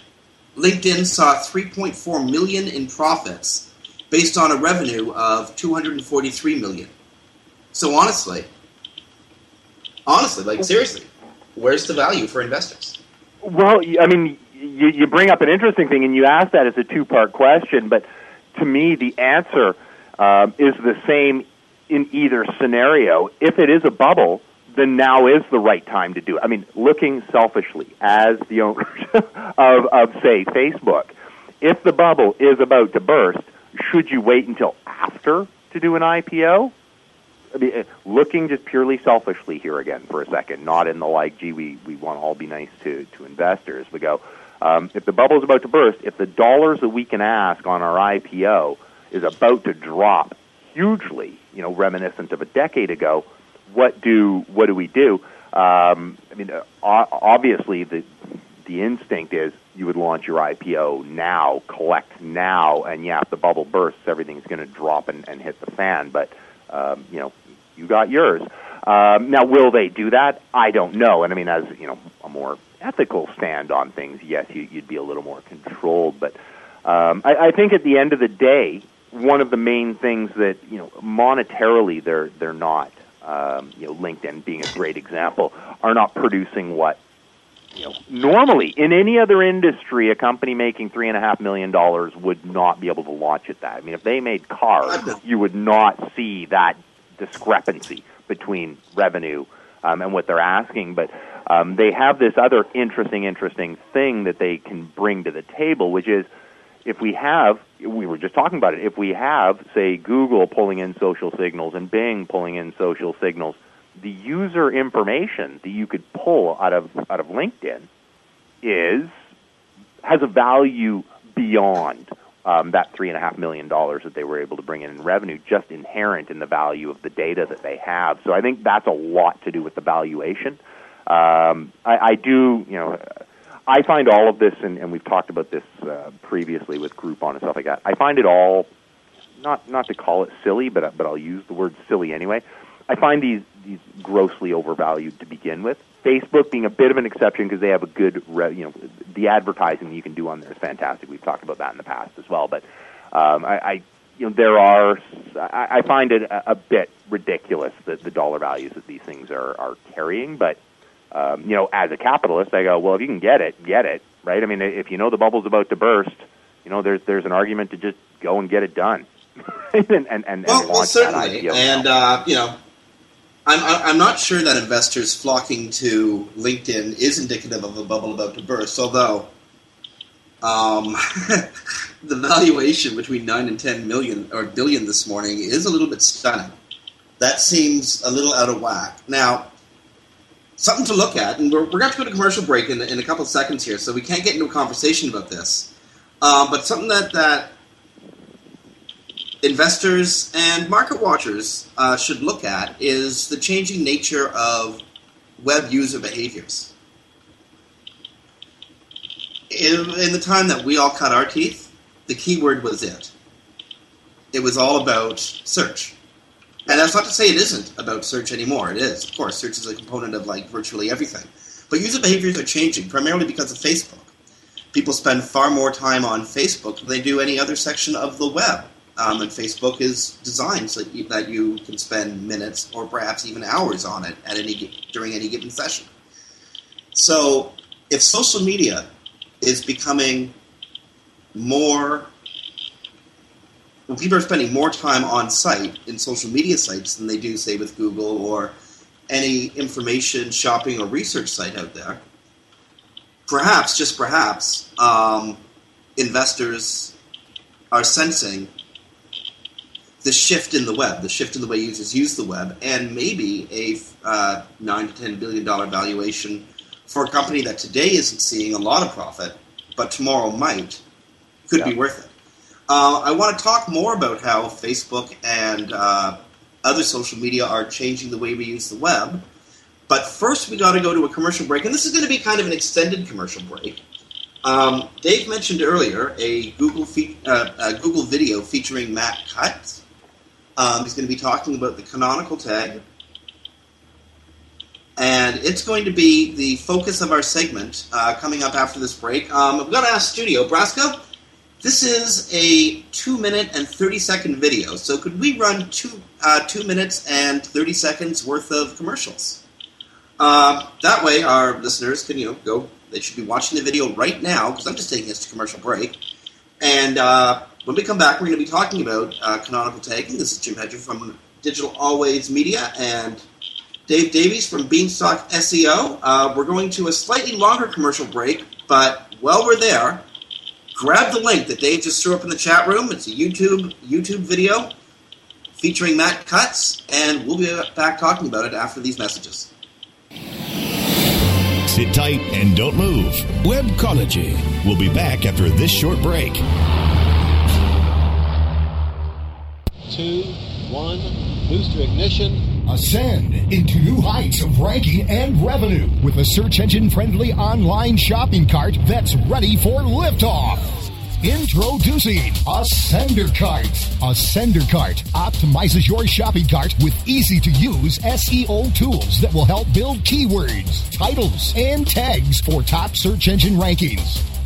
LinkedIn 0.56 1.04
saw 1.04 1.42
3.4 1.42 2.30
million 2.30 2.68
in 2.68 2.86
profits 2.86 3.74
based 4.10 4.38
on 4.38 4.52
a 4.52 4.54
revenue 4.54 5.12
of 5.12 5.56
243 5.56 6.60
million. 6.60 6.88
So 7.72 7.96
honestly, 7.96 8.44
honestly, 10.06 10.44
like 10.44 10.62
seriously, 10.62 11.04
where's 11.56 11.88
the 11.88 11.94
value 11.94 12.28
for 12.28 12.42
investors? 12.42 12.96
Well, 13.40 13.80
I 14.00 14.06
mean, 14.06 14.38
you, 14.54 14.86
you 14.86 15.08
bring 15.08 15.30
up 15.30 15.40
an 15.40 15.48
interesting 15.48 15.88
thing, 15.88 16.04
and 16.04 16.14
you 16.14 16.26
ask 16.26 16.52
that 16.52 16.68
as 16.68 16.78
a 16.78 16.84
two-part 16.84 17.32
question. 17.32 17.88
But 17.88 18.04
to 18.60 18.64
me, 18.64 18.94
the 18.94 19.18
answer 19.18 19.74
um, 20.20 20.54
is 20.58 20.76
the 20.76 20.96
same 21.08 21.44
in 21.92 22.08
either 22.12 22.46
scenario. 22.58 23.28
If 23.38 23.58
it 23.58 23.68
is 23.68 23.82
a 23.84 23.90
bubble, 23.90 24.40
then 24.74 24.96
now 24.96 25.26
is 25.26 25.42
the 25.50 25.58
right 25.58 25.84
time 25.84 26.14
to 26.14 26.22
do 26.22 26.38
it. 26.38 26.40
I 26.42 26.46
mean, 26.46 26.64
looking 26.74 27.22
selfishly 27.30 27.86
as 28.00 28.38
the 28.48 28.62
owners 28.62 28.86
of, 29.14 29.86
of, 29.86 30.12
say, 30.22 30.44
Facebook, 30.46 31.10
if 31.60 31.82
the 31.82 31.92
bubble 31.92 32.34
is 32.38 32.60
about 32.60 32.94
to 32.94 33.00
burst, 33.00 33.40
should 33.90 34.10
you 34.10 34.22
wait 34.22 34.48
until 34.48 34.74
after 34.86 35.46
to 35.72 35.80
do 35.80 35.94
an 35.94 36.02
IPO? 36.02 36.72
I 37.54 37.58
mean, 37.58 37.72
eh, 37.74 37.82
looking 38.06 38.48
just 38.48 38.64
purely 38.64 38.96
selfishly 38.96 39.58
here 39.58 39.78
again 39.78 40.00
for 40.00 40.22
a 40.22 40.26
second, 40.26 40.64
not 40.64 40.88
in 40.88 40.98
the 40.98 41.06
like, 41.06 41.36
gee, 41.36 41.52
we, 41.52 41.76
we 41.84 41.96
want 41.96 42.18
to 42.18 42.22
all 42.22 42.34
be 42.34 42.46
nice 42.46 42.70
to, 42.84 43.04
to 43.16 43.26
investors. 43.26 43.86
We 43.92 44.00
go, 44.00 44.22
um, 44.62 44.90
if 44.94 45.04
the 45.04 45.12
bubble 45.12 45.36
is 45.36 45.44
about 45.44 45.60
to 45.62 45.68
burst, 45.68 45.98
if 46.02 46.16
the 46.16 46.26
dollars 46.26 46.80
that 46.80 46.88
we 46.88 47.04
can 47.04 47.20
ask 47.20 47.66
on 47.66 47.82
our 47.82 47.98
IPO 48.18 48.78
is 49.10 49.24
about 49.24 49.64
to 49.64 49.74
drop 49.74 50.34
hugely, 50.72 51.38
you 51.54 51.62
know, 51.62 51.72
reminiscent 51.72 52.32
of 52.32 52.42
a 52.42 52.44
decade 52.44 52.90
ago, 52.90 53.24
what 53.72 54.00
do 54.00 54.40
what 54.48 54.66
do 54.66 54.74
we 54.74 54.86
do? 54.86 55.14
Um, 55.52 56.16
I 56.30 56.34
mean, 56.34 56.50
uh, 56.50 56.62
obviously 56.82 57.84
the 57.84 58.04
the 58.64 58.82
instinct 58.82 59.32
is 59.32 59.52
you 59.74 59.86
would 59.86 59.96
launch 59.96 60.26
your 60.26 60.38
IPO 60.38 61.06
now, 61.06 61.62
collect 61.66 62.20
now, 62.20 62.82
and 62.82 63.04
yeah, 63.04 63.20
if 63.20 63.30
the 63.30 63.36
bubble 63.36 63.64
bursts, 63.64 64.00
everything's 64.06 64.46
going 64.46 64.60
to 64.60 64.66
drop 64.66 65.08
and, 65.08 65.28
and 65.28 65.40
hit 65.40 65.60
the 65.60 65.70
fan. 65.70 66.10
But 66.10 66.30
um, 66.70 67.04
you 67.10 67.18
know, 67.20 67.32
you 67.76 67.86
got 67.86 68.10
yours. 68.10 68.42
Um, 68.84 69.30
now, 69.30 69.44
will 69.44 69.70
they 69.70 69.88
do 69.88 70.10
that? 70.10 70.42
I 70.52 70.70
don't 70.70 70.94
know. 70.96 71.22
And 71.22 71.32
I 71.32 71.36
mean, 71.36 71.48
as 71.48 71.64
you 71.78 71.86
know, 71.86 71.98
a 72.24 72.28
more 72.28 72.58
ethical 72.80 73.28
stand 73.36 73.70
on 73.70 73.90
things, 73.92 74.22
yes, 74.22 74.46
you, 74.50 74.62
you'd 74.70 74.88
be 74.88 74.96
a 74.96 75.02
little 75.02 75.22
more 75.22 75.40
controlled. 75.42 76.18
But 76.18 76.34
um, 76.84 77.22
I, 77.24 77.36
I 77.36 77.50
think 77.52 77.72
at 77.72 77.84
the 77.84 77.98
end 77.98 78.12
of 78.12 78.18
the 78.18 78.28
day, 78.28 78.82
one 79.12 79.40
of 79.40 79.50
the 79.50 79.56
main 79.56 79.94
things 79.94 80.30
that 80.36 80.56
you 80.70 80.78
know 80.78 80.88
monetarily 81.02 82.02
they're 82.02 82.30
they're 82.38 82.52
not 82.52 82.92
um, 83.22 83.70
you 83.76 83.86
know 83.86 83.94
LinkedIn 83.94 84.44
being 84.44 84.62
a 84.62 84.66
great 84.66 84.96
example 84.96 85.52
are 85.82 85.94
not 85.94 86.14
producing 86.14 86.76
what 86.76 86.98
you 87.74 87.84
know 87.84 87.94
normally 88.08 88.68
in 88.76 88.92
any 88.92 89.18
other 89.18 89.42
industry 89.42 90.10
a 90.10 90.14
company 90.14 90.54
making 90.54 90.90
three 90.90 91.08
and 91.08 91.16
a 91.16 91.20
half 91.20 91.40
million 91.40 91.70
dollars 91.70 92.14
would 92.16 92.44
not 92.44 92.80
be 92.80 92.88
able 92.88 93.04
to 93.04 93.10
launch 93.10 93.48
at 93.50 93.60
that. 93.60 93.76
I 93.76 93.80
mean 93.82 93.94
if 93.94 94.02
they 94.02 94.20
made 94.20 94.48
cars 94.48 95.04
you 95.22 95.38
would 95.38 95.54
not 95.54 96.12
see 96.16 96.46
that 96.46 96.76
discrepancy 97.18 98.02
between 98.28 98.78
revenue 98.94 99.44
um, 99.84 100.00
and 100.00 100.12
what 100.12 100.26
they're 100.26 100.40
asking 100.40 100.94
but 100.94 101.10
um, 101.50 101.76
they 101.76 101.92
have 101.92 102.18
this 102.18 102.34
other 102.38 102.64
interesting 102.74 103.24
interesting 103.24 103.76
thing 103.92 104.24
that 104.24 104.38
they 104.38 104.56
can 104.56 104.86
bring 104.86 105.24
to 105.24 105.30
the 105.30 105.42
table 105.42 105.92
which 105.92 106.08
is 106.08 106.24
if 106.84 107.00
we 107.00 107.12
have, 107.14 107.60
we 107.86 108.06
were 108.06 108.18
just 108.18 108.34
talking 108.34 108.58
about 108.58 108.74
it, 108.74 108.84
if 108.84 108.96
we 108.96 109.10
have, 109.10 109.64
say, 109.74 109.96
Google 109.96 110.46
pulling 110.46 110.78
in 110.78 110.94
social 110.98 111.30
signals 111.36 111.74
and 111.74 111.90
Bing 111.90 112.26
pulling 112.26 112.56
in 112.56 112.74
social 112.78 113.14
signals, 113.20 113.56
the 114.00 114.10
user 114.10 114.70
information 114.70 115.60
that 115.62 115.70
you 115.70 115.86
could 115.86 116.04
pull 116.12 116.56
out 116.60 116.72
of 116.72 116.90
out 117.10 117.20
of 117.20 117.26
LinkedIn 117.26 117.82
is 118.62 119.08
has 120.02 120.22
a 120.22 120.26
value 120.26 121.02
beyond 121.34 122.08
um, 122.44 122.72
that 122.72 122.92
three 122.92 123.08
and 123.08 123.16
a 123.16 123.20
half 123.20 123.38
million 123.38 123.68
dollars 123.68 124.02
that 124.04 124.14
they 124.14 124.24
were 124.24 124.40
able 124.40 124.56
to 124.56 124.62
bring 124.62 124.82
in 124.82 124.90
in 124.90 125.02
revenue, 125.02 125.38
just 125.46 125.70
inherent 125.70 126.30
in 126.30 126.38
the 126.38 126.46
value 126.46 126.90
of 126.90 127.00
the 127.02 127.10
data 127.10 127.46
that 127.48 127.62
they 127.62 127.76
have. 127.76 128.18
So 128.24 128.32
I 128.32 128.40
think 128.40 128.62
that's 128.64 128.86
a 128.86 128.92
lot 128.92 129.42
to 129.44 129.52
do 129.52 129.62
with 129.62 129.74
the 129.74 129.80
valuation. 129.80 130.58
Um, 131.06 131.72
I, 131.84 131.98
I 131.98 132.14
do, 132.14 132.64
you 132.68 132.78
know 132.78 132.98
I 133.66 133.82
find 133.82 134.08
all 134.08 134.28
of 134.28 134.38
this, 134.38 134.54
and, 134.62 134.78
and 134.78 134.90
we've 134.90 135.04
talked 135.04 135.30
about 135.30 135.50
this 135.50 135.62
uh, 135.82 136.10
previously 136.22 136.78
with 136.78 136.96
Groupon 136.96 137.30
and 137.30 137.38
stuff 137.38 137.56
like 137.56 137.66
that. 137.66 137.80
I 137.84 137.94
find 137.94 138.18
it 138.18 138.26
all 138.26 138.66
not 139.42 139.68
not 139.68 139.86
to 139.88 139.94
call 139.94 140.24
it 140.24 140.30
silly, 140.42 140.68
but 140.68 140.96
but 140.96 141.06
I'll 141.06 141.18
use 141.18 141.44
the 141.46 141.54
word 141.54 141.74
silly 141.88 142.12
anyway. 142.12 142.42
I 142.88 142.96
find 142.96 143.22
these 143.22 143.42
these 143.64 143.78
grossly 144.02 144.52
overvalued 144.52 145.20
to 145.20 145.26
begin 145.26 145.62
with. 145.62 145.82
Facebook 146.04 146.50
being 146.50 146.64
a 146.64 146.70
bit 146.70 146.90
of 146.90 146.96
an 146.96 147.06
exception 147.06 147.46
because 147.46 147.60
they 147.60 147.68
have 147.68 147.84
a 147.84 147.86
good, 147.86 148.24
re, 148.26 148.52
you 148.52 148.64
know, 148.64 148.74
the 149.14 149.28
advertising 149.28 149.92
you 149.92 150.02
can 150.02 150.14
do 150.14 150.28
on 150.28 150.40
there 150.40 150.50
is 150.50 150.58
fantastic. 150.58 151.08
We've 151.08 151.22
talked 151.22 151.44
about 151.44 151.58
that 151.58 151.70
in 151.70 151.76
the 151.76 151.84
past 151.84 152.10
as 152.18 152.28
well. 152.28 152.48
But 152.48 152.64
um, 153.12 153.44
I, 153.44 153.58
I, 153.58 153.72
you 154.18 154.28
know, 154.28 154.30
there 154.30 154.58
are. 154.58 154.98
I, 155.36 155.82
find 155.82 156.12
it 156.12 156.22
a, 156.22 156.52
a 156.52 156.54
bit 156.54 156.90
ridiculous 157.08 157.72
that 157.84 158.02
the 158.02 158.10
dollar 158.10 158.38
values 158.38 158.72
that 158.72 158.86
these 158.86 159.02
things 159.02 159.30
are 159.30 159.58
are 159.58 159.76
carrying, 159.94 160.36
but 160.36 160.58
um, 161.14 161.42
you 161.42 161.54
know, 161.54 161.68
as 161.72 161.90
a 161.90 161.96
capitalist, 161.96 162.54
I 162.54 162.64
go, 162.64 162.78
well, 162.78 162.94
if 162.94 163.00
you 163.00 163.06
can 163.06 163.18
get 163.18 163.40
it, 163.40 163.62
get 163.64 163.84
it, 163.84 164.02
right? 164.24 164.42
I 164.42 164.46
mean, 164.46 164.62
if 164.62 164.90
you 164.90 164.96
know 164.96 165.10
the 165.10 165.18
bubble's 165.18 165.46
about 165.46 165.68
to 165.68 165.76
burst, 165.76 166.16
you 166.64 166.70
know, 166.70 166.82
there's 166.82 167.00
there's 167.06 167.24
an 167.24 167.32
argument 167.32 167.70
to 167.70 167.76
just 167.76 167.98
go 168.20 168.38
and 168.38 168.48
get 168.48 168.62
it 168.62 168.74
done, 168.74 169.06
and 169.74 169.90
and 169.90 170.06
and, 170.06 170.24
and 170.26 170.46
well, 170.46 170.60
launch 170.60 170.72
well, 170.72 170.84
certainly, 170.84 171.48
and 171.48 171.86
uh, 171.86 172.24
you 172.26 172.34
know. 172.34 172.56
I'm, 173.44 173.58
I'm 173.60 173.98
not 173.98 174.20
sure 174.20 174.40
that 174.40 174.56
investors 174.56 175.16
flocking 175.16 175.70
to 175.70 176.28
LinkedIn 176.36 176.96
is 177.00 177.18
indicative 177.18 177.64
of 177.64 177.76
a 177.76 177.82
bubble 177.82 178.14
about 178.14 178.34
to 178.34 178.40
burst, 178.40 178.78
although 178.78 179.26
um, 180.42 180.92
the 182.04 182.16
valuation 182.16 182.96
between 182.96 183.24
9 183.24 183.48
and 183.48 183.58
10 183.58 183.88
million 183.88 184.30
or 184.32 184.44
billion 184.44 184.86
this 184.86 185.08
morning 185.08 185.38
is 185.40 185.66
a 185.66 185.70
little 185.70 185.88
bit 185.88 186.02
stunning. 186.02 186.52
That 187.18 187.40
seems 187.40 188.02
a 188.02 188.10
little 188.12 188.32
out 188.32 188.48
of 188.48 188.60
whack. 188.60 188.98
Now, 189.08 189.51
something 190.62 190.86
to 190.86 190.94
look 190.94 191.16
at. 191.16 191.40
And 191.40 191.52
we're, 191.52 191.64
we're 191.64 191.80
going 191.80 191.90
to 191.90 191.98
go 191.98 192.04
to 192.04 192.10
commercial 192.10 192.44
break 192.44 192.70
in, 192.70 192.80
in 192.80 192.98
a 192.98 193.02
couple 193.02 193.22
of 193.22 193.28
seconds 193.28 193.64
here, 193.64 193.78
so 193.78 193.92
we 193.92 194.00
can't 194.00 194.24
get 194.24 194.34
into 194.34 194.46
a 194.46 194.50
conversation 194.50 195.10
about 195.10 195.28
this. 195.28 195.74
Uh, 196.22 196.48
but 196.50 196.64
something 196.64 196.88
that, 196.88 197.12
that 197.12 197.50
investors 199.42 200.32
and 200.36 200.70
market 200.70 201.02
watchers 201.02 201.68
uh, 201.76 201.96
should 201.96 202.22
look 202.22 202.44
at 202.44 202.80
is 202.80 203.28
the 203.28 203.36
changing 203.36 203.82
nature 203.82 204.28
of 204.28 204.80
web 205.42 205.72
user 205.72 205.98
behaviors. 205.98 206.72
In, 209.50 209.80
in 209.98 210.12
the 210.12 210.20
time 210.22 210.46
that 210.46 210.64
we 210.64 210.78
all 210.78 210.90
cut 210.90 211.10
our 211.10 211.24
teeth, 211.24 211.74
the 212.06 212.14
keyword 212.14 212.62
was 212.62 212.84
it. 212.84 213.10
It 214.32 214.40
was 214.40 214.56
all 214.56 214.80
about 214.80 215.18
search. 215.18 215.96
And 216.68 216.78
that's 216.78 216.94
not 216.94 217.04
to 217.04 217.10
say 217.10 217.28
it 217.28 217.36
isn't 217.36 217.76
about 217.78 218.04
search 218.04 218.32
anymore. 218.32 218.70
It 218.70 218.76
is, 218.76 219.04
of 219.04 219.16
course. 219.16 219.36
Search 219.36 219.58
is 219.58 219.66
a 219.66 219.74
component 219.74 220.14
of 220.14 220.26
like 220.26 220.48
virtually 220.48 220.90
everything. 220.90 221.28
But 221.68 221.80
user 221.80 222.00
behaviors 222.00 222.38
are 222.38 222.44
changing 222.44 222.88
primarily 222.88 223.26
because 223.26 223.50
of 223.50 223.58
Facebook. 223.58 223.98
People 224.72 224.92
spend 224.92 225.22
far 225.22 225.50
more 225.50 225.72
time 225.72 226.04
on 226.04 226.22
Facebook 226.22 226.78
than 226.78 226.88
they 226.88 227.00
do 227.00 227.20
any 227.20 227.38
other 227.38 227.56
section 227.56 227.96
of 227.96 228.18
the 228.18 228.28
web. 228.28 228.64
Um, 228.98 229.22
and 229.22 229.30
Facebook 229.30 229.80
is 229.80 230.18
designed 230.22 230.70
so 230.70 230.82
that 230.82 231.28
you 231.28 231.56
can 231.56 231.78
spend 231.78 232.26
minutes 232.26 232.70
or 232.74 232.86
perhaps 232.86 233.26
even 233.26 233.42
hours 233.42 233.84
on 233.84 234.04
it 234.04 234.16
at 234.26 234.36
any 234.36 234.86
during 234.92 235.14
any 235.14 235.28
given 235.28 235.50
session. 235.50 235.86
So, 236.94 237.52
if 237.90 238.02
social 238.02 238.42
media 238.42 238.86
is 239.40 239.64
becoming 239.64 240.32
more 241.34 242.06
when 243.86 243.98
people 243.98 244.16
are 244.16 244.22
spending 244.22 244.52
more 244.52 244.70
time 244.70 245.04
on 245.04 245.30
site 245.30 245.78
in 245.86 245.98
social 245.98 246.30
media 246.30 246.56
sites 246.56 246.96
than 246.96 247.06
they 247.06 247.18
do, 247.18 247.36
say, 247.36 247.56
with 247.56 247.76
Google 247.76 248.24
or 248.24 248.52
any 249.10 249.46
information, 249.48 250.30
shopping, 250.30 250.80
or 250.80 250.86
research 250.86 251.28
site 251.28 251.56
out 251.56 251.74
there, 251.74 252.00
perhaps, 253.26 253.76
just 253.76 253.96
perhaps, 253.96 254.72
um, 254.78 255.36
investors 255.96 256.96
are 257.70 257.84
sensing 257.84 258.48
the 260.02 260.12
shift 260.12 260.54
in 260.54 260.64
the 260.64 260.74
web, 260.74 261.02
the 261.02 261.08
shift 261.08 261.36
in 261.36 261.42
the 261.42 261.48
way 261.48 261.56
users 261.56 261.94
use 261.94 262.16
the 262.16 262.24
web, 262.24 262.56
and 262.62 262.94
maybe 262.94 263.48
a 263.52 263.80
uh, 264.06 264.44
nine 264.60 264.88
to 264.88 264.94
ten 264.94 265.18
billion 265.18 265.44
dollar 265.44 265.66
valuation 265.66 266.46
for 266.86 267.04
a 267.04 267.08
company 267.08 267.42
that 267.42 267.58
today 267.58 267.90
isn't 267.92 268.20
seeing 268.20 268.54
a 268.54 268.58
lot 268.58 268.82
of 268.82 268.92
profit, 268.92 269.32
but 269.76 269.90
tomorrow 269.90 270.30
might, 270.30 270.80
could 271.48 271.60
yeah. 271.60 271.70
be 271.70 271.74
worth 271.74 272.04
it. 272.04 272.11
Uh, 272.68 273.02
I 273.04 273.12
want 273.12 273.36
to 273.38 273.44
talk 273.44 273.68
more 273.68 273.94
about 273.94 274.20
how 274.20 274.44
Facebook 274.44 275.14
and 275.24 275.72
uh, 275.72 276.18
other 276.64 276.82
social 276.82 277.18
media 277.18 277.44
are 277.44 277.64
changing 277.64 278.10
the 278.10 278.18
way 278.18 278.34
we 278.34 278.44
use 278.44 278.68
the 278.68 278.76
web. 278.76 279.22
But 279.88 280.06
first, 280.06 280.48
we 280.48 280.56
got 280.56 280.72
to 280.72 280.80
go 280.80 280.94
to 280.94 281.04
a 281.04 281.08
commercial 281.08 281.46
break, 281.46 281.64
and 281.64 281.74
this 281.74 281.84
is 281.84 281.92
going 281.92 282.04
to 282.04 282.08
be 282.08 282.18
kind 282.18 282.40
of 282.40 282.46
an 282.46 282.52
extended 282.52 283.06
commercial 283.06 283.42
break. 283.42 283.82
Um, 284.44 284.88
Dave 285.00 285.28
mentioned 285.28 285.62
earlier 285.62 286.14
a 286.18 286.52
Google 286.52 286.84
fe- 286.86 287.16
uh, 287.26 287.50
a 287.58 287.74
Google 287.74 288.02
video 288.02 288.40
featuring 288.40 288.94
Matt 288.94 289.18
Cutts. 289.28 289.82
Um, 290.56 290.84
he's 290.84 290.94
going 290.94 291.06
to 291.06 291.14
be 291.14 291.20
talking 291.20 291.56
about 291.56 291.76
the 291.76 291.82
canonical 291.82 292.36
tag. 292.36 292.80
And 294.98 295.36
it's 295.38 295.64
going 295.64 295.84
to 295.86 295.90
be 295.90 296.34
the 296.34 296.56
focus 296.56 297.00
of 297.00 297.12
our 297.12 297.22
segment 297.22 297.86
uh, 297.92 298.14
coming 298.18 298.42
up 298.42 298.54
after 298.54 298.78
this 298.78 298.94
break. 298.94 299.32
Um, 299.32 299.60
I've 299.60 299.70
got 299.70 299.86
to 299.86 299.92
ask 299.92 300.12
Studio, 300.12 300.46
Brasco, 300.46 301.00
this 301.62 301.84
is 301.84 302.28
a 302.34 302.82
two 302.90 303.16
minute 303.16 303.50
and 303.54 303.66
30 303.66 303.98
second 303.98 304.36
video. 304.36 304.76
So 304.76 304.98
could 304.98 305.18
we 305.18 305.38
run 305.38 305.70
two, 305.70 306.00
uh, 306.22 306.40
two 306.46 306.64
minutes 306.64 307.08
and 307.10 307.44
30 307.44 307.72
seconds 307.72 308.26
worth 308.26 308.50
of 308.50 308.76
commercials? 308.76 309.46
Uh, 310.18 310.68
that 310.82 311.02
way, 311.04 311.22
our 311.22 311.58
listeners 311.60 312.04
can, 312.04 312.18
you 312.18 312.26
know, 312.26 312.36
go, 312.44 312.68
they 312.90 313.00
should 313.00 313.16
be 313.16 313.22
watching 313.22 313.58
the 313.58 313.64
video 313.64 313.94
right 313.94 314.20
now 314.22 314.50
because 314.50 314.66
I'm 314.66 314.74
just 314.74 314.90
taking 314.90 315.08
this 315.08 315.24
to 315.24 315.30
commercial 315.30 315.60
break. 315.60 315.96
And 316.60 316.98
uh, 316.98 317.44
when 317.64 317.76
we 317.76 317.82
come 317.82 317.98
back, 317.98 318.20
we're 318.20 318.26
going 318.26 318.38
to 318.38 318.44
be 318.44 318.50
talking 318.50 318.82
about 318.82 319.14
uh, 319.22 319.38
canonical 319.38 319.80
tagging. 319.80 320.18
This 320.18 320.32
is 320.32 320.38
Jim 320.38 320.56
Hedger 320.56 320.78
from 320.78 321.18
Digital 321.42 321.74
Always 321.78 322.30
Media 322.30 322.72
and 322.78 323.22
Dave 323.86 324.12
Davies 324.12 324.48
from 324.48 324.66
Beanstalk 324.66 325.28
SEO. 325.30 325.98
Uh, 326.02 326.34
we're 326.36 326.44
going 326.44 326.70
to 326.70 326.88
a 326.88 326.92
slightly 326.92 327.36
longer 327.36 327.66
commercial 327.66 328.06
break, 328.06 328.44
but 328.68 329.14
while 329.20 329.44
we're 329.44 329.58
there, 329.58 330.02
grab 330.82 331.12
the 331.12 331.20
link 331.20 331.46
that 331.46 331.60
Dave 331.60 331.82
just 331.82 332.02
threw 332.02 332.12
up 332.12 332.24
in 332.24 332.28
the 332.28 332.36
chat 332.36 332.66
room. 332.66 332.90
It's 332.90 333.06
a 333.06 333.10
YouTube 333.10 333.72
YouTube 333.84 334.18
video 334.18 334.70
featuring 335.52 335.96
Matt 335.96 336.26
Cutts, 336.26 336.82
and 336.92 337.24
we'll 337.24 337.38
be 337.38 337.46
back 337.76 338.00
talking 338.00 338.26
about 338.26 338.46
it 338.46 338.52
after 338.52 338.80
these 338.80 338.98
messages. 338.98 339.54
Sit 341.68 341.94
tight 341.94 342.20
and 342.32 342.56
don't 342.56 342.76
move. 342.76 343.14
Webcology. 343.44 344.34
We'll 344.64 344.76
be 344.76 344.92
back 344.92 345.24
after 345.24 345.48
this 345.48 345.70
short 345.70 346.02
break. 346.02 346.34
Two, 349.88 350.24
one, 350.68 350.98
booster 351.48 351.82
ignition. 351.82 352.51
Ascend 352.68 353.52
into 353.52 353.78
new 353.78 354.00
heights 354.00 354.42
of 354.42 354.58
ranking 354.60 355.08
and 355.10 355.44
revenue 355.44 355.88
with 356.02 356.16
a 356.18 356.24
search 356.24 356.60
engine 356.60 356.88
friendly 356.88 357.32
online 357.32 357.96
shopping 357.96 358.48
cart 358.48 358.76
that's 358.86 359.14
ready 359.26 359.56
for 359.56 359.80
liftoff. 359.80 360.58
Introducing 361.22 362.32
Ascender 362.46 363.32
Cart. 363.36 363.66
Ascender 364.00 364.68
Cart 364.70 364.96
optimizes 365.14 365.88
your 365.88 366.06
shopping 366.06 366.48
cart 366.48 366.74
with 366.82 366.94
easy 367.06 367.38
to 367.40 367.50
use 367.50 367.98
SEO 367.98 368.74
tools 368.74 369.20
that 369.20 369.32
will 369.32 369.44
help 369.44 369.72
build 369.72 369.98
keywords, 369.98 370.90
titles, 370.96 371.52
and 371.56 371.86
tags 371.86 372.40
for 372.40 372.62
top 372.62 372.96
search 372.96 373.28
engine 373.28 373.54
rankings. 373.54 374.31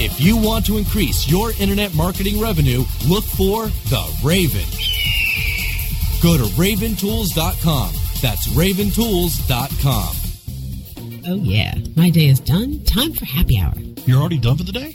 If 0.00 0.20
you 0.20 0.36
want 0.36 0.64
to 0.66 0.76
increase 0.76 1.28
your 1.28 1.50
internet 1.58 1.92
marketing 1.92 2.40
revenue, 2.40 2.84
look 3.08 3.24
for 3.24 3.66
the 3.66 4.18
Raven. 4.22 4.66
Go 6.22 6.36
to 6.36 6.44
raventools.com. 6.54 7.90
That's 8.22 8.46
raventools.com. 8.48 10.14
Oh, 11.26 11.34
yeah. 11.42 11.74
My 11.96 12.10
day 12.10 12.26
is 12.28 12.38
done. 12.38 12.84
Time 12.84 13.12
for 13.12 13.24
happy 13.24 13.58
hour. 13.58 13.74
You're 14.06 14.20
already 14.20 14.38
done 14.38 14.56
for 14.56 14.62
the 14.62 14.72
day? 14.72 14.94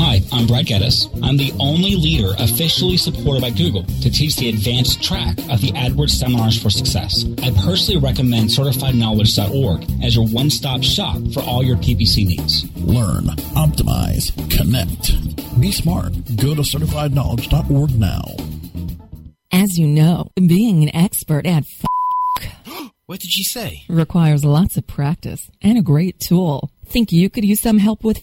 Hi, 0.00 0.20
I'm 0.32 0.46
Brad 0.46 0.66
Geddes. 0.66 1.08
I'm 1.24 1.36
the 1.36 1.52
only 1.58 1.96
leader 1.96 2.32
officially 2.38 2.96
supported 2.96 3.42
by 3.42 3.50
Google 3.50 3.82
to 3.82 4.08
teach 4.08 4.36
the 4.36 4.48
advanced 4.48 5.02
track 5.02 5.36
of 5.50 5.60
the 5.60 5.72
AdWords 5.72 6.10
Seminars 6.10 6.62
for 6.62 6.70
Success. 6.70 7.24
I 7.42 7.50
personally 7.64 8.00
recommend 8.00 8.48
CertifiedKnowledge.org 8.50 10.04
as 10.04 10.14
your 10.14 10.26
one-stop 10.28 10.84
shop 10.84 11.16
for 11.34 11.40
all 11.42 11.64
your 11.64 11.76
PPC 11.78 12.26
needs. 12.26 12.64
Learn, 12.76 13.24
optimize, 13.56 14.30
connect. 14.56 15.60
Be 15.60 15.72
smart. 15.72 16.12
Go 16.36 16.54
to 16.54 16.62
CertifiedKnowledge.org 16.62 17.98
now. 17.98 18.22
As 19.50 19.78
you 19.78 19.88
know, 19.88 20.28
being 20.36 20.84
an 20.84 20.94
expert 20.94 21.44
at 21.44 21.64
What 23.06 23.18
did 23.18 23.32
she 23.32 23.42
say? 23.42 23.82
requires 23.88 24.44
lots 24.44 24.76
of 24.76 24.86
practice 24.86 25.50
and 25.60 25.76
a 25.76 25.82
great 25.82 26.20
tool. 26.20 26.70
Think 26.86 27.10
you 27.10 27.28
could 27.28 27.44
use 27.44 27.60
some 27.60 27.78
help 27.78 28.04
with 28.04 28.22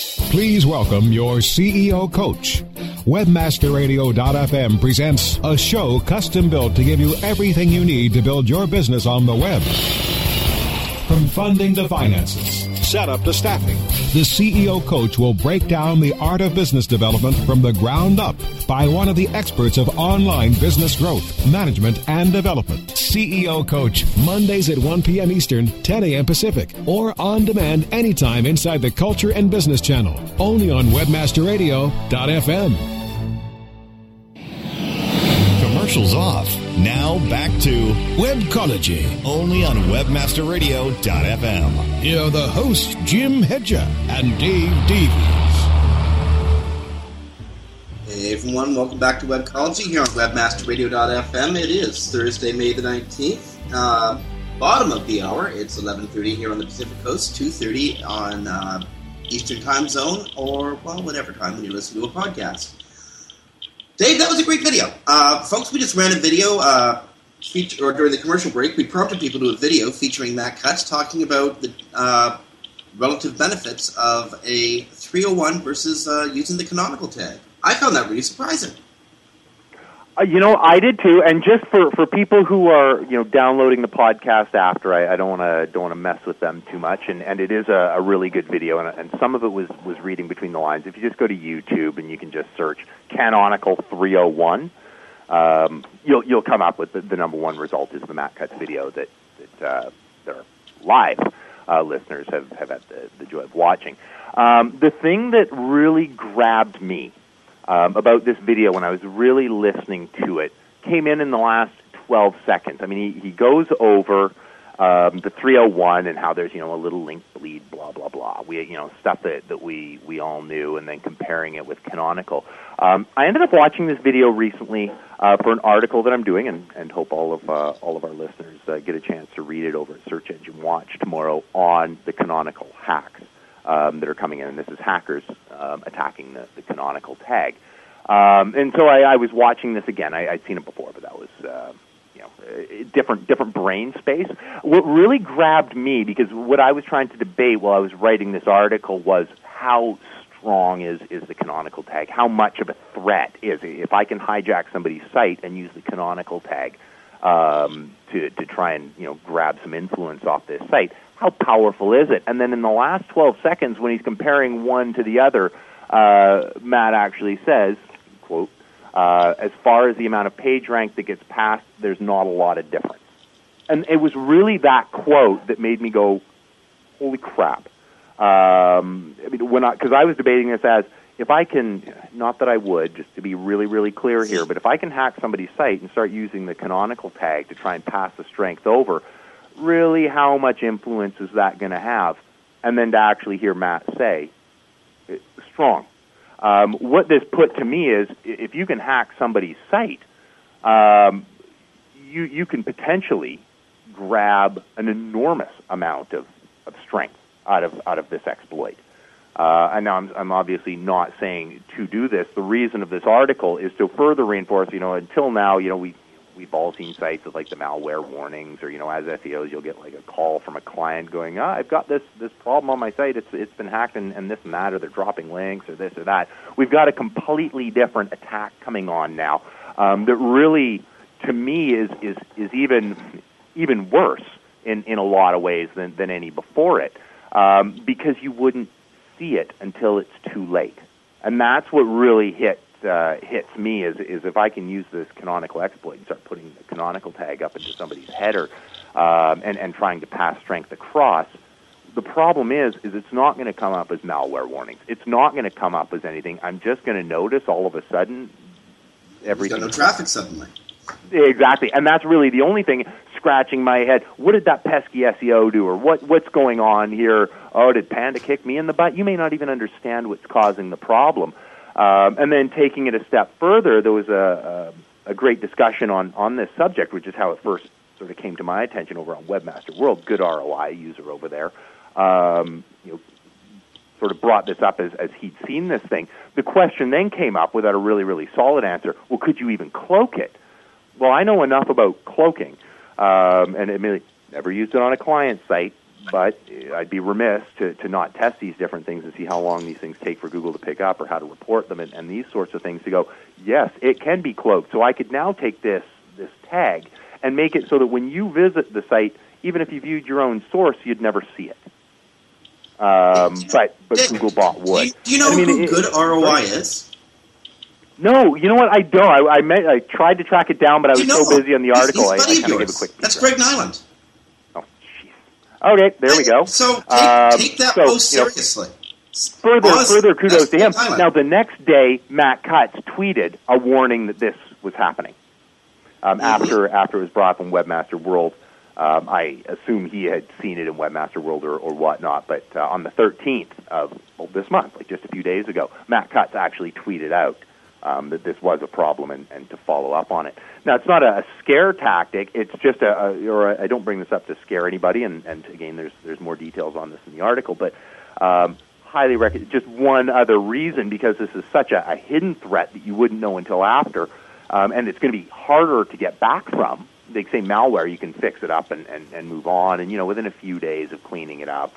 Please 0.29 0.65
welcome 0.65 1.11
your 1.11 1.37
CEO 1.37 2.11
coach. 2.11 2.63
Webmasterradio.fm 3.05 4.79
presents 4.79 5.39
a 5.43 5.57
show 5.57 5.99
custom 6.01 6.49
built 6.49 6.75
to 6.75 6.83
give 6.83 6.99
you 6.99 7.15
everything 7.23 7.69
you 7.69 7.83
need 7.83 8.13
to 8.13 8.21
build 8.21 8.47
your 8.47 8.67
business 8.67 9.05
on 9.05 9.25
the 9.25 9.35
web. 9.35 9.61
From 11.07 11.27
funding 11.27 11.75
to 11.75 11.87
finances, 11.87 12.67
setup 12.91 13.23
to 13.23 13.33
staffing, 13.33 13.77
the 14.11 14.21
CEO 14.21 14.85
coach 14.85 15.17
will 15.17 15.33
break 15.33 15.65
down 15.69 16.01
the 16.01 16.11
art 16.19 16.41
of 16.41 16.53
business 16.53 16.85
development 16.85 17.37
from 17.45 17.61
the 17.61 17.71
ground 17.71 18.19
up 18.19 18.35
by 18.67 18.85
one 18.85 19.07
of 19.07 19.15
the 19.15 19.29
experts 19.29 19.77
of 19.77 19.87
online 19.97 20.51
business 20.55 20.97
growth, 20.97 21.49
management, 21.49 22.03
and 22.09 22.33
development. 22.33 22.89
CEO 22.89 23.65
Coach, 23.65 24.05
Mondays 24.17 24.69
at 24.69 24.77
1 24.77 25.03
p.m. 25.03 25.31
Eastern, 25.31 25.67
10 25.83 26.03
a.m. 26.03 26.25
Pacific, 26.25 26.69
or 26.85 27.13
on 27.17 27.45
demand 27.45 27.87
anytime 27.93 28.45
inside 28.45 28.81
the 28.81 28.91
Culture 28.91 29.31
and 29.31 29.49
Business 29.49 29.79
Channel, 29.79 30.19
only 30.37 30.69
on 30.69 30.87
WebmasterRadio.fm. 30.87 33.00
Commercials 35.91 36.15
off. 36.15 36.47
Now 36.77 37.19
back 37.29 37.51
to 37.63 37.91
Webcology, 38.15 39.21
only 39.25 39.65
on 39.65 39.75
WebmasterRadio.fm. 39.75 41.99
Here 41.99 42.21
are 42.21 42.29
the 42.29 42.47
hosts, 42.47 42.95
Jim 43.03 43.41
Hedger 43.41 43.85
and 44.07 44.39
Dave 44.39 44.71
Davies. 44.87 45.11
Hey 48.05 48.31
everyone, 48.31 48.73
welcome 48.73 48.99
back 48.99 49.19
to 49.19 49.25
Webcology 49.25 49.87
here 49.87 49.99
on 49.99 50.07
WebmasterRadio.fm. 50.07 51.61
It 51.61 51.69
is 51.69 52.09
Thursday, 52.09 52.53
May 52.53 52.71
the 52.71 52.83
19th, 52.83 53.57
uh, 53.73 54.17
bottom 54.59 54.93
of 54.93 55.05
the 55.07 55.21
hour. 55.21 55.49
It's 55.49 55.77
11.30 55.77 56.37
here 56.37 56.53
on 56.53 56.57
the 56.57 56.63
Pacific 56.63 57.03
Coast, 57.03 57.37
2.30 57.37 58.07
on 58.07 58.47
uh, 58.47 58.81
Eastern 59.25 59.59
Time 59.59 59.89
Zone, 59.89 60.29
or, 60.37 60.75
well, 60.85 61.03
whatever 61.03 61.33
time 61.33 61.55
when 61.55 61.65
you 61.65 61.73
listen 61.73 61.99
to 61.99 62.07
a 62.07 62.09
podcast. 62.09 62.80
Dave, 64.01 64.17
that 64.17 64.31
was 64.31 64.39
a 64.39 64.43
great 64.43 64.63
video. 64.63 64.91
Uh, 65.05 65.43
folks, 65.43 65.71
we 65.71 65.77
just 65.77 65.93
ran 65.93 66.11
a 66.11 66.15
video 66.15 66.57
uh, 66.57 67.03
feature, 67.39 67.85
or 67.85 67.93
during 67.93 68.11
the 68.11 68.17
commercial 68.17 68.49
break, 68.49 68.75
we 68.75 68.83
prompted 68.83 69.19
people 69.19 69.39
to 69.39 69.49
a 69.49 69.55
video 69.55 69.91
featuring 69.91 70.33
Matt 70.33 70.59
Cutts 70.59 70.89
talking 70.89 71.21
about 71.21 71.61
the 71.61 71.71
uh, 71.93 72.39
relative 72.97 73.37
benefits 73.37 73.95
of 73.95 74.33
a 74.43 74.81
301 74.85 75.61
versus 75.61 76.07
uh, 76.07 76.27
using 76.33 76.57
the 76.57 76.63
canonical 76.63 77.07
tag. 77.07 77.37
I 77.63 77.75
found 77.75 77.95
that 77.95 78.09
really 78.09 78.23
surprising. 78.23 78.71
Uh, 80.17 80.23
you 80.23 80.39
know, 80.39 80.55
I 80.55 80.79
did 80.79 80.99
too. 80.99 81.23
And 81.25 81.43
just 81.43 81.65
for 81.67 81.89
for 81.91 82.05
people 82.05 82.43
who 82.43 82.67
are 82.67 83.01
you 83.01 83.11
know 83.11 83.23
downloading 83.23 83.81
the 83.81 83.87
podcast 83.87 84.53
after, 84.53 84.93
I, 84.93 85.13
I 85.13 85.15
don't 85.15 85.29
want 85.29 85.41
to 85.41 85.71
don't 85.71 85.83
want 85.83 85.91
to 85.93 85.99
mess 85.99 86.25
with 86.25 86.39
them 86.39 86.63
too 86.69 86.79
much. 86.79 87.07
And 87.07 87.21
and 87.23 87.39
it 87.39 87.51
is 87.51 87.69
a, 87.69 87.95
a 87.95 88.01
really 88.01 88.29
good 88.29 88.47
video, 88.47 88.79
and, 88.79 88.99
and 88.99 89.19
some 89.19 89.35
of 89.35 89.43
it 89.43 89.47
was 89.51 89.69
was 89.85 89.99
reading 90.01 90.27
between 90.27 90.51
the 90.51 90.59
lines. 90.59 90.85
If 90.85 90.97
you 90.97 91.03
just 91.07 91.17
go 91.17 91.27
to 91.27 91.35
YouTube 91.35 91.97
and 91.97 92.09
you 92.11 92.17
can 92.17 92.31
just 92.31 92.49
search 92.57 92.85
Canonical 93.09 93.77
301, 93.89 94.69
um, 95.29 95.85
you'll 96.03 96.25
you'll 96.25 96.41
come 96.41 96.61
up 96.61 96.77
with 96.77 96.91
the, 96.91 97.01
the 97.01 97.15
number 97.15 97.37
one 97.37 97.57
result 97.57 97.93
is 97.93 98.01
the 98.01 98.13
Matt 98.13 98.35
Cutts 98.35 98.53
video 98.59 98.89
that 98.89 99.07
that 99.39 99.65
uh, 99.65 99.89
their 100.25 100.43
live 100.83 101.19
uh, 101.69 101.81
listeners 101.83 102.27
have 102.29 102.51
have 102.51 102.69
had 102.69 102.81
the, 102.89 103.09
the 103.19 103.25
joy 103.25 103.41
of 103.41 103.55
watching. 103.55 103.95
Um, 104.33 104.77
the 104.77 104.91
thing 104.91 105.31
that 105.31 105.51
really 105.51 106.07
grabbed 106.07 106.81
me 106.81 107.13
um, 107.67 107.95
about 107.95 108.25
this 108.25 108.37
video 108.37 108.71
when 108.71 108.83
I 108.83 108.89
was 108.89 109.03
really 109.03 109.49
listening 109.49 110.09
to 110.25 110.39
it 110.39 110.53
came 110.83 111.07
in 111.07 111.21
in 111.21 111.31
the 111.31 111.37
last 111.37 111.73
12 112.07 112.35
seconds. 112.45 112.79
I 112.81 112.87
mean, 112.87 113.13
he, 113.13 113.19
he 113.19 113.31
goes 113.31 113.67
over 113.79 114.33
um, 114.79 115.19
the 115.19 115.29
301 115.29 116.07
and 116.07 116.17
how 116.17 116.33
there's 116.33 116.53
you 116.53 116.59
know 116.59 116.73
a 116.73 116.75
little 116.75 117.03
link 117.03 117.23
bleed, 117.37 117.69
blah 117.69 117.91
blah 117.91 118.09
blah. 118.09 118.41
We 118.47 118.63
you 118.63 118.73
know 118.73 118.91
stuff 118.99 119.21
that 119.23 119.47
that 119.47 119.61
we 119.61 119.99
we 120.07 120.19
all 120.19 120.41
knew, 120.41 120.77
and 120.77 120.87
then 120.87 120.99
comparing 120.99 121.55
it 121.55 121.67
with 121.67 121.83
canonical. 121.83 122.45
Um, 122.79 123.05
I 123.15 123.27
ended 123.27 123.43
up 123.43 123.53
watching 123.53 123.85
this 123.85 123.99
video 123.99 124.29
recently 124.29 124.91
uh, 125.19 125.37
for 125.37 125.51
an 125.51 125.59
article 125.59 126.03
that 126.03 126.13
I'm 126.13 126.23
doing, 126.23 126.47
and, 126.47 126.65
and 126.75 126.91
hope 126.91 127.13
all 127.13 127.33
of 127.33 127.47
uh, 127.47 127.71
all 127.81 127.95
of 127.95 128.03
our 128.03 128.11
listeners 128.11 128.59
uh, 128.67 128.79
get 128.79 128.95
a 128.95 128.99
chance 128.99 129.29
to 129.35 129.43
read 129.43 129.65
it 129.65 129.75
over 129.75 129.93
at 129.93 129.99
Search 130.09 130.31
Engine 130.31 130.61
Watch 130.63 130.97
tomorrow 130.99 131.43
on 131.53 131.99
the 132.05 132.13
canonical 132.13 132.67
hacks 132.81 133.21
um, 133.65 133.99
that 133.99 134.09
are 134.09 134.15
coming 134.15 134.39
in, 134.39 134.47
and 134.47 134.57
this 134.57 134.67
is 134.67 134.79
hackers 134.79 135.23
um, 135.61 135.83
attacking 135.85 136.33
the, 136.33 136.47
the 136.55 136.61
canonical 136.61 137.15
tag. 137.15 137.55
Um, 138.09 138.55
and 138.55 138.73
so 138.75 138.87
I, 138.87 139.01
I 139.01 139.15
was 139.17 139.31
watching 139.31 139.73
this 139.73 139.87
again. 139.87 140.13
I, 140.13 140.27
I'd 140.27 140.45
seen 140.45 140.57
it 140.57 140.65
before, 140.65 140.91
but 140.93 141.03
that 141.03 141.17
was 141.17 141.29
uh, 141.45 141.71
you 142.15 142.21
know 142.21 142.83
different 142.93 143.27
different 143.27 143.53
brain 143.53 143.93
space. 143.99 144.27
What 144.63 144.81
really 144.81 145.19
grabbed 145.19 145.75
me 145.75 146.03
because 146.03 146.29
what 146.31 146.59
I 146.59 146.71
was 146.71 146.83
trying 146.83 147.09
to 147.09 147.17
debate 147.17 147.61
while 147.61 147.75
I 147.75 147.79
was 147.79 147.93
writing 147.93 148.31
this 148.31 148.47
article 148.47 148.99
was 148.99 149.27
how 149.43 149.99
strong 150.37 150.81
is 150.81 150.99
is 151.09 151.23
the 151.27 151.35
canonical 151.35 151.83
tag? 151.83 152.09
How 152.09 152.27
much 152.27 152.59
of 152.59 152.69
a 152.69 152.75
threat 152.93 153.35
is 153.41 153.63
it? 153.63 153.79
If 153.79 153.93
I 153.93 154.05
can 154.05 154.19
hijack 154.19 154.65
somebody's 154.73 155.03
site 155.13 155.39
and 155.43 155.55
use 155.57 155.71
the 155.73 155.81
canonical 155.81 156.39
tag 156.39 156.77
um, 157.21 157.95
to 158.11 158.31
to 158.31 158.45
try 158.45 158.73
and 158.73 158.93
you 158.97 159.05
know 159.05 159.19
grab 159.25 159.59
some 159.61 159.75
influence 159.75 160.25
off 160.25 160.47
this 160.47 160.61
site, 160.69 160.91
how 161.21 161.29
powerful 161.29 161.93
is 161.93 162.09
it? 162.09 162.23
And 162.25 162.41
then 162.41 162.51
in 162.51 162.63
the 162.63 162.71
last 162.71 163.07
12 163.09 163.37
seconds, 163.43 163.79
when 163.79 163.91
he's 163.91 164.01
comparing 164.01 164.63
one 164.63 164.95
to 164.95 165.03
the 165.03 165.19
other, 165.19 165.51
uh, 165.91 166.49
Matt 166.61 166.95
actually 166.95 167.39
says, 167.45 167.77
"quote 168.23 168.49
uh, 168.95 169.35
As 169.37 169.51
far 169.63 169.87
as 169.87 169.95
the 169.97 170.07
amount 170.07 170.25
of 170.27 170.35
page 170.35 170.67
rank 170.67 170.95
that 170.95 171.03
gets 171.03 171.21
passed, 171.29 171.65
there's 171.79 172.01
not 172.01 172.25
a 172.25 172.29
lot 172.29 172.57
of 172.57 172.71
difference." 172.71 173.03
And 173.69 173.85
it 173.87 173.97
was 173.97 174.15
really 174.15 174.57
that 174.57 174.91
quote 174.91 175.45
that 175.45 175.59
made 175.59 175.79
me 175.79 175.91
go, 175.91 176.21
"Holy 176.97 177.19
crap!" 177.19 177.69
Um, 178.17 179.15
I 179.23 179.29
because 179.29 179.93
I 179.93 180.05
was 180.05 180.17
debating 180.17 180.49
this 180.49 180.65
as 180.65 180.85
if 181.19 181.29
I 181.29 181.43
can, 181.43 181.93
not 182.13 182.39
that 182.39 182.49
I 182.49 182.57
would, 182.57 182.95
just 182.95 183.13
to 183.13 183.21
be 183.21 183.35
really, 183.35 183.67
really 183.67 183.91
clear 183.91 184.25
here, 184.25 184.43
but 184.43 184.57
if 184.57 184.65
I 184.65 184.77
can 184.77 184.89
hack 184.89 185.13
somebody's 185.21 185.49
site 185.55 185.81
and 185.81 185.91
start 185.91 186.09
using 186.09 186.47
the 186.47 186.55
canonical 186.55 187.11
tag 187.11 187.49
to 187.49 187.55
try 187.55 187.75
and 187.75 187.85
pass 187.85 188.11
the 188.17 188.23
strength 188.23 188.65
over, 188.65 189.03
really 189.57 190.07
how 190.07 190.37
much 190.37 190.63
influence 190.63 191.15
is 191.19 191.29
that 191.35 191.57
going 191.57 191.71
to 191.71 191.79
have? 191.79 192.17
And 192.63 192.77
then 192.77 192.91
to 192.91 192.97
actually 192.97 193.37
hear 193.37 193.53
Matt 193.53 193.83
say, 193.97 194.29
strong. 195.51 195.85
Um, 196.39 196.73
what 196.73 197.07
this 197.07 197.23
put 197.31 197.55
to 197.57 197.65
me 197.65 197.89
is 197.89 198.09
if 198.23 198.55
you 198.55 198.65
can 198.65 198.79
hack 198.79 199.09
somebody's 199.19 199.57
site, 199.69 200.01
um, 200.63 201.25
you, 202.09 202.23
you 202.23 202.45
can 202.45 202.63
potentially 202.63 203.39
grab 203.93 204.63
an 204.77 204.87
enormous 204.87 205.51
amount 205.69 206.13
of, 206.13 206.25
of 206.65 206.73
strength 206.85 207.15
out 207.45 207.63
of, 207.63 207.79
out 207.85 207.99
of 207.99 208.09
this 208.09 208.25
exploit. 208.25 208.77
Uh, 209.35 209.71
and 209.73 209.85
now 209.85 209.97
I'm, 209.97 210.11
I'm 210.15 210.31
obviously 210.31 210.75
not 210.75 211.13
saying 211.19 211.63
to 211.77 211.87
do 211.87 212.07
this. 212.07 212.27
The 212.35 212.41
reason 212.41 212.81
of 212.81 212.89
this 212.89 213.03
article 213.05 213.57
is 213.57 213.71
to 213.77 213.87
further 213.87 214.25
reinforce, 214.25 214.69
you 214.73 214.79
know, 214.79 214.93
until 214.93 215.31
now, 215.31 215.57
you 215.57 215.69
know, 215.69 215.77
we 215.77 215.95
we've 216.35 216.53
all 216.53 216.73
seen 216.73 216.93
sites 216.93 217.25
with 217.25 217.35
like 217.35 217.49
the 217.49 217.55
malware 217.55 218.05
warnings, 218.05 218.61
or 218.63 218.69
you 218.69 218.77
know, 218.77 218.89
as 218.89 219.05
SEOs, 219.05 219.51
you'll 219.51 219.61
get 219.61 219.79
like 219.79 219.93
a 219.93 220.01
call 220.01 220.39
from 220.39 220.55
a 220.55 220.61
client 220.61 221.11
going, 221.11 221.39
"Ah, 221.39 221.53
I've 221.53 221.67
got 221.67 221.87
this 221.87 222.01
this 222.19 222.31
problem 222.39 222.69
on 222.69 222.79
my 222.79 222.91
site. 222.91 223.17
It's 223.17 223.27
it's 223.33 223.53
been 223.53 223.67
hacked, 223.67 223.95
and, 223.95 224.13
and 224.13 224.29
this 224.29 224.39
and 224.43 224.53
that, 224.53 224.73
or 224.73 224.79
they're 224.79 224.89
dropping 224.89 225.31
links, 225.31 225.69
or 225.69 225.75
this 225.75 225.97
or 225.97 226.03
that." 226.05 226.29
We've 226.55 226.69
got 226.69 226.87
a 226.87 226.91
completely 226.91 227.71
different 227.71 228.13
attack 228.13 228.53
coming 228.61 228.89
on 228.89 229.15
now 229.15 229.41
um, 229.77 230.05
that 230.05 230.15
really, 230.15 230.83
to 231.25 231.33
me, 231.33 231.73
is 231.73 231.89
is 232.01 232.17
is 232.37 232.53
even 232.53 232.95
even 233.55 233.89
worse 233.89 234.23
in 234.65 234.83
in 234.83 234.97
a 234.97 235.03
lot 235.03 235.33
of 235.33 235.41
ways 235.41 235.69
than 235.75 235.95
than 235.95 236.09
any 236.09 236.29
before 236.29 236.79
it, 236.79 236.95
um, 237.31 237.81
because 237.85 238.15
you 238.21 238.31
wouldn't 238.31 238.69
see 239.17 239.35
it 239.35 239.51
until 239.59 239.97
it's 239.97 240.33
too 240.33 240.45
late, 240.45 240.77
and 241.23 241.39
that's 241.39 241.71
what 241.71 241.81
really 241.81 242.31
hit 242.31 242.60
uh, 242.83 243.17
hits 243.21 243.55
me 243.57 243.83
is 243.83 243.97
is 243.97 244.25
if 244.25 244.37
I 244.37 244.49
can 244.49 244.69
use 244.69 244.85
this 244.91 245.07
canonical 245.15 245.61
exploit 245.61 245.97
and 245.97 246.05
start 246.05 246.23
putting 246.23 246.53
the 246.57 246.63
canonical 246.65 247.11
tag 247.11 247.41
up 247.41 247.55
into 247.55 247.73
somebody's 247.73 248.09
header 248.09 248.49
um, 248.95 249.41
and 249.43 249.57
and 249.57 249.73
trying 249.73 250.01
to 250.01 250.07
pass 250.07 250.39
strength 250.41 250.71
across. 250.71 251.27
The 251.93 252.01
problem 252.01 252.51
is 252.51 252.75
is 252.83 252.95
it's 252.95 253.11
not 253.11 253.33
going 253.33 253.47
to 253.47 253.53
come 253.53 253.73
up 253.73 253.91
as 253.91 253.99
malware 253.99 254.47
warnings. 254.47 254.79
It's 254.87 255.05
not 255.05 255.31
going 255.31 255.43
to 255.43 255.51
come 255.51 255.75
up 255.75 255.93
as 255.93 256.05
anything. 256.05 256.39
I'm 256.41 256.59
just 256.59 256.83
going 256.83 256.97
to 256.97 257.03
notice 257.03 257.43
all 257.47 257.67
of 257.67 257.75
a 257.75 257.83
sudden 257.89 258.29
everything. 259.25 259.59
Got 259.59 259.65
no 259.65 259.71
traffic 259.71 260.07
suddenly. 260.07 260.47
Exactly, 261.11 261.71
and 261.73 261.85
that's 261.85 262.05
really 262.05 262.29
the 262.29 262.41
only 262.41 262.63
thing 262.63 262.85
scratching 263.15 263.63
my 263.63 263.79
head. 263.79 264.03
What 264.17 264.31
did 264.31 264.45
that 264.45 264.63
pesky 264.63 264.99
SEO 264.99 265.51
do, 265.51 265.67
or 265.67 265.77
what 265.77 266.03
what's 266.03 266.27
going 266.29 266.59
on 266.59 266.91
here? 266.91 267.29
Oh, 267.53 267.71
did 267.71 267.89
Panda 267.89 268.19
kick 268.19 268.45
me 268.45 268.57
in 268.57 268.65
the 268.65 268.73
butt? 268.73 268.97
You 268.97 269.03
may 269.03 269.15
not 269.15 269.33
even 269.33 269.49
understand 269.49 270.07
what's 270.07 270.25
causing 270.25 270.69
the 270.69 270.77
problem. 270.77 271.33
Um, 271.75 272.17
and 272.17 272.31
then 272.31 272.49
taking 272.49 272.87
it 272.87 272.95
a 272.95 273.05
step 273.05 273.31
further, 273.39 273.81
there 273.81 273.91
was 273.91 274.09
a, 274.09 274.73
a, 275.07 275.11
a 275.11 275.13
great 275.13 275.41
discussion 275.41 275.89
on, 275.89 276.13
on 276.15 276.35
this 276.35 276.49
subject, 276.57 276.93
which 276.93 277.07
is 277.07 277.15
how 277.15 277.31
it 277.31 277.41
first 277.41 277.69
sort 277.97 278.11
of 278.11 278.17
came 278.17 278.35
to 278.35 278.43
my 278.43 278.63
attention 278.63 278.97
over 278.97 279.15
on 279.15 279.23
Webmaster 279.25 279.77
World. 279.77 280.03
Good 280.05 280.19
ROI 280.19 280.69
user 280.69 281.09
over 281.09 281.29
there, 281.29 281.51
um, 281.95 282.63
you 282.83 282.93
know, 282.93 282.99
sort 283.99 284.11
of 284.11 284.19
brought 284.19 284.47
this 284.47 284.61
up 284.61 284.79
as, 284.79 284.93
as 284.95 285.11
he'd 285.19 285.35
seen 285.45 285.67
this 285.67 285.81
thing. 285.83 286.07
The 286.35 286.43
question 286.43 286.89
then 286.89 287.09
came 287.09 287.35
up 287.35 287.53
without 287.53 287.75
a 287.75 287.77
really, 287.77 288.03
really 288.03 288.27
solid 288.35 288.63
answer. 288.63 288.95
Well, 289.09 289.19
could 289.19 289.39
you 289.39 289.51
even 289.51 289.69
cloak 289.69 290.17
it? 290.17 290.35
Well, 290.97 291.11
I 291.11 291.23
know 291.23 291.43
enough 291.43 291.69
about 291.69 292.03
cloaking, 292.05 292.57
um, 292.97 293.55
and 293.55 293.69
admittedly, 293.69 294.05
never 294.31 294.51
used 294.51 294.73
it 294.73 294.81
on 294.81 294.91
a 294.91 294.97
client 294.97 295.41
site 295.47 295.73
but 296.09 296.39
I'd 296.73 296.89
be 296.89 296.99
remiss 296.99 297.43
to, 297.57 297.73
to 297.75 297.87
not 297.87 298.15
test 298.15 298.39
these 298.39 298.55
different 298.57 298.85
things 298.85 299.03
and 299.03 299.13
see 299.15 299.25
how 299.25 299.39
long 299.39 299.65
these 299.65 299.77
things 299.77 299.97
take 300.01 300.19
for 300.19 300.29
Google 300.29 300.53
to 300.53 300.59
pick 300.59 300.81
up 300.81 300.99
or 301.01 301.05
how 301.05 301.19
to 301.19 301.25
report 301.25 301.69
them 301.69 301.79
and, 301.79 301.93
and 301.93 302.09
these 302.09 302.25
sorts 302.31 302.53
of 302.53 302.61
things 302.61 302.81
to 302.83 302.89
go, 302.89 303.09
yes, 303.43 303.71
it 303.81 303.99
can 303.99 304.21
be 304.21 304.33
cloaked. 304.33 304.71
So 304.71 304.81
I 304.81 304.93
could 304.93 305.11
now 305.11 305.33
take 305.33 305.61
this, 305.61 305.83
this 306.17 306.29
tag 306.49 306.87
and 307.21 307.35
make 307.35 307.55
it 307.55 307.67
so 307.69 307.77
that 307.79 307.87
when 307.87 308.09
you 308.09 308.31
visit 308.31 308.73
the 308.73 308.83
site, 308.89 309.15
even 309.43 309.61
if 309.61 309.71
you 309.71 309.81
viewed 309.81 310.05
your 310.05 310.21
own 310.21 310.43
source, 310.51 310.77
you'd 310.83 311.01
never 311.01 311.23
see 311.37 311.49
it. 311.49 311.57
Um, 312.79 313.35
but 313.51 313.75
but 313.87 313.99
Googlebot 313.99 314.61
would. 314.61 314.93
Do 315.03 315.11
you 315.11 315.19
know 315.19 315.31
I 315.31 315.35
mean, 315.35 315.45
who 315.45 315.61
it- 315.63 315.69
good 315.69 315.85
it- 315.85 315.93
ROI 315.93 316.39
is? 316.41 316.87
No, 317.99 318.33
you 318.35 318.49
know 318.49 318.55
what? 318.55 318.75
I 318.75 318.81
don't. 318.81 319.03
I, 319.03 319.19
I, 319.37 319.73
I 319.75 319.79
tried 319.79 320.17
to 320.17 320.23
track 320.23 320.49
it 320.49 320.59
down, 320.59 320.81
but 320.81 320.89
I 320.89 320.93
was 320.93 321.01
You 321.05 321.23
so 321.23 321.37
busy 321.37 321.53
on 321.53 321.61
the 321.61 321.71
article, 321.73 322.09
I, 322.09 322.15
I 322.15 322.17
kind 322.17 322.53
of 322.53 322.59
gave 322.59 322.69
a 322.69 322.73
quick. 322.73 322.97
That's 322.97 323.19
Greg 323.19 323.37
Nyland. 323.37 323.79
Okay, 325.63 325.95
there 325.99 326.17
we 326.17 326.23
go. 326.23 326.45
So 326.45 326.75
take, 326.75 326.91
Um, 326.91 327.31
take 327.39 327.57
that 327.57 327.75
so, 327.75 327.85
post 327.85 328.13
you 328.13 328.19
know, 328.19 328.27
seriously. 328.29 328.67
further, 329.41 329.71
further 329.85 330.15
kudos 330.15 330.49
to 330.49 330.57
him. 330.57 330.73
Now, 330.97 331.09
the 331.11 331.23
next 331.23 331.63
day, 331.65 332.01
Matt 332.09 332.43
Cutts 332.43 332.75
tweeted 332.87 333.35
a 333.47 333.57
warning 333.57 334.07
that 334.07 334.17
this 334.19 334.35
was 334.63 334.73
happening. 334.73 335.13
Um, 336.03 336.19
After 336.19 336.67
after 336.67 336.97
it 336.97 337.01
was 337.01 337.09
brought 337.11 337.31
up 337.31 337.37
from 337.37 337.51
Webmaster 337.51 337.93
World, 337.93 338.33
um, 338.75 339.07
I 339.07 339.37
assume 339.47 339.87
he 339.87 340.05
had 340.05 340.25
seen 340.41 340.57
it 340.57 340.67
in 340.67 340.73
Webmaster 340.73 341.17
World 341.17 341.43
or, 341.43 341.55
or 341.57 341.75
whatnot. 341.75 342.25
But 342.25 342.43
uh, 342.55 342.61
on 342.61 342.81
the 342.81 342.89
13th 342.89 343.51
of 343.67 343.93
well, 344.17 344.27
this 344.33 344.49
month, 344.49 344.75
like 344.75 344.87
just 344.87 345.05
a 345.05 345.09
few 345.09 345.21
days 345.21 345.47
ago, 345.47 345.69
Matt 345.87 346.09
Cutts 346.09 346.33
actually 346.33 346.71
tweeted 346.71 347.11
out 347.11 347.37
um, 347.83 348.09
that 348.09 348.23
this 348.23 348.41
was 348.41 348.61
a 348.61 348.67
problem 348.67 349.11
and, 349.11 349.27
and 349.31 349.49
to 349.49 349.57
follow 349.57 349.91
up 349.91 350.11
on 350.11 350.25
it. 350.25 350.37
Now, 350.65 350.75
it's 350.75 350.87
not 350.87 351.03
a, 351.03 351.19
a 351.19 351.25
scare 351.39 351.73
tactic. 351.73 352.31
It's 352.33 352.51
just 352.61 352.81
a, 352.81 353.07
a 353.07 353.27
or 353.27 353.61
I 353.61 353.67
don't 353.67 353.83
bring 353.83 353.99
this 353.99 354.11
up 354.11 354.27
to 354.27 354.37
scare 354.43 354.67
anybody. 354.67 355.03
And, 355.03 355.25
and 355.25 355.45
again, 355.47 355.75
there's 355.75 355.93
there's 356.03 356.19
more 356.19 356.35
details 356.35 356.75
on 356.75 356.91
this 356.91 356.99
in 357.07 357.13
the 357.13 357.21
article, 357.21 357.55
but. 357.55 357.73
Um, 358.19 358.57
highly 358.83 359.15
recommend. 359.15 359.49
Just 359.49 359.65
one 359.65 360.09
other 360.09 360.37
reason, 360.37 360.89
because 360.89 361.17
this 361.17 361.29
is 361.33 361.45
such 361.53 361.71
a, 361.71 361.93
a 361.93 361.95
hidden 361.95 362.35
threat 362.35 362.73
that 362.73 362.85
you 362.85 362.93
wouldn't 362.93 363.21
know 363.21 363.37
until 363.37 363.63
after, 363.63 364.09
um, 364.49 364.73
and 364.73 364.89
it's 364.89 364.99
going 364.99 365.13
to 365.13 365.17
be 365.17 365.29
harder 365.29 365.85
to 365.85 365.95
get 365.95 366.19
back 366.19 366.49
from 366.49 366.89
they 367.13 367.23
say 367.25 367.41
malware, 367.41 367.89
you 367.89 367.97
can 367.97 368.13
fix 368.13 368.43
it 368.43 368.49
up 368.49 368.71
and, 368.71 368.87
and, 368.87 369.07
and 369.13 369.27
move 369.27 369.47
on. 369.47 369.79
And 369.79 369.91
you 369.91 369.97
know, 369.97 370.05
within 370.05 370.25
a 370.25 370.31
few 370.31 370.59
days 370.59 370.91
of 370.91 371.03
cleaning 371.03 371.41
it 371.41 371.49
up, 371.49 371.73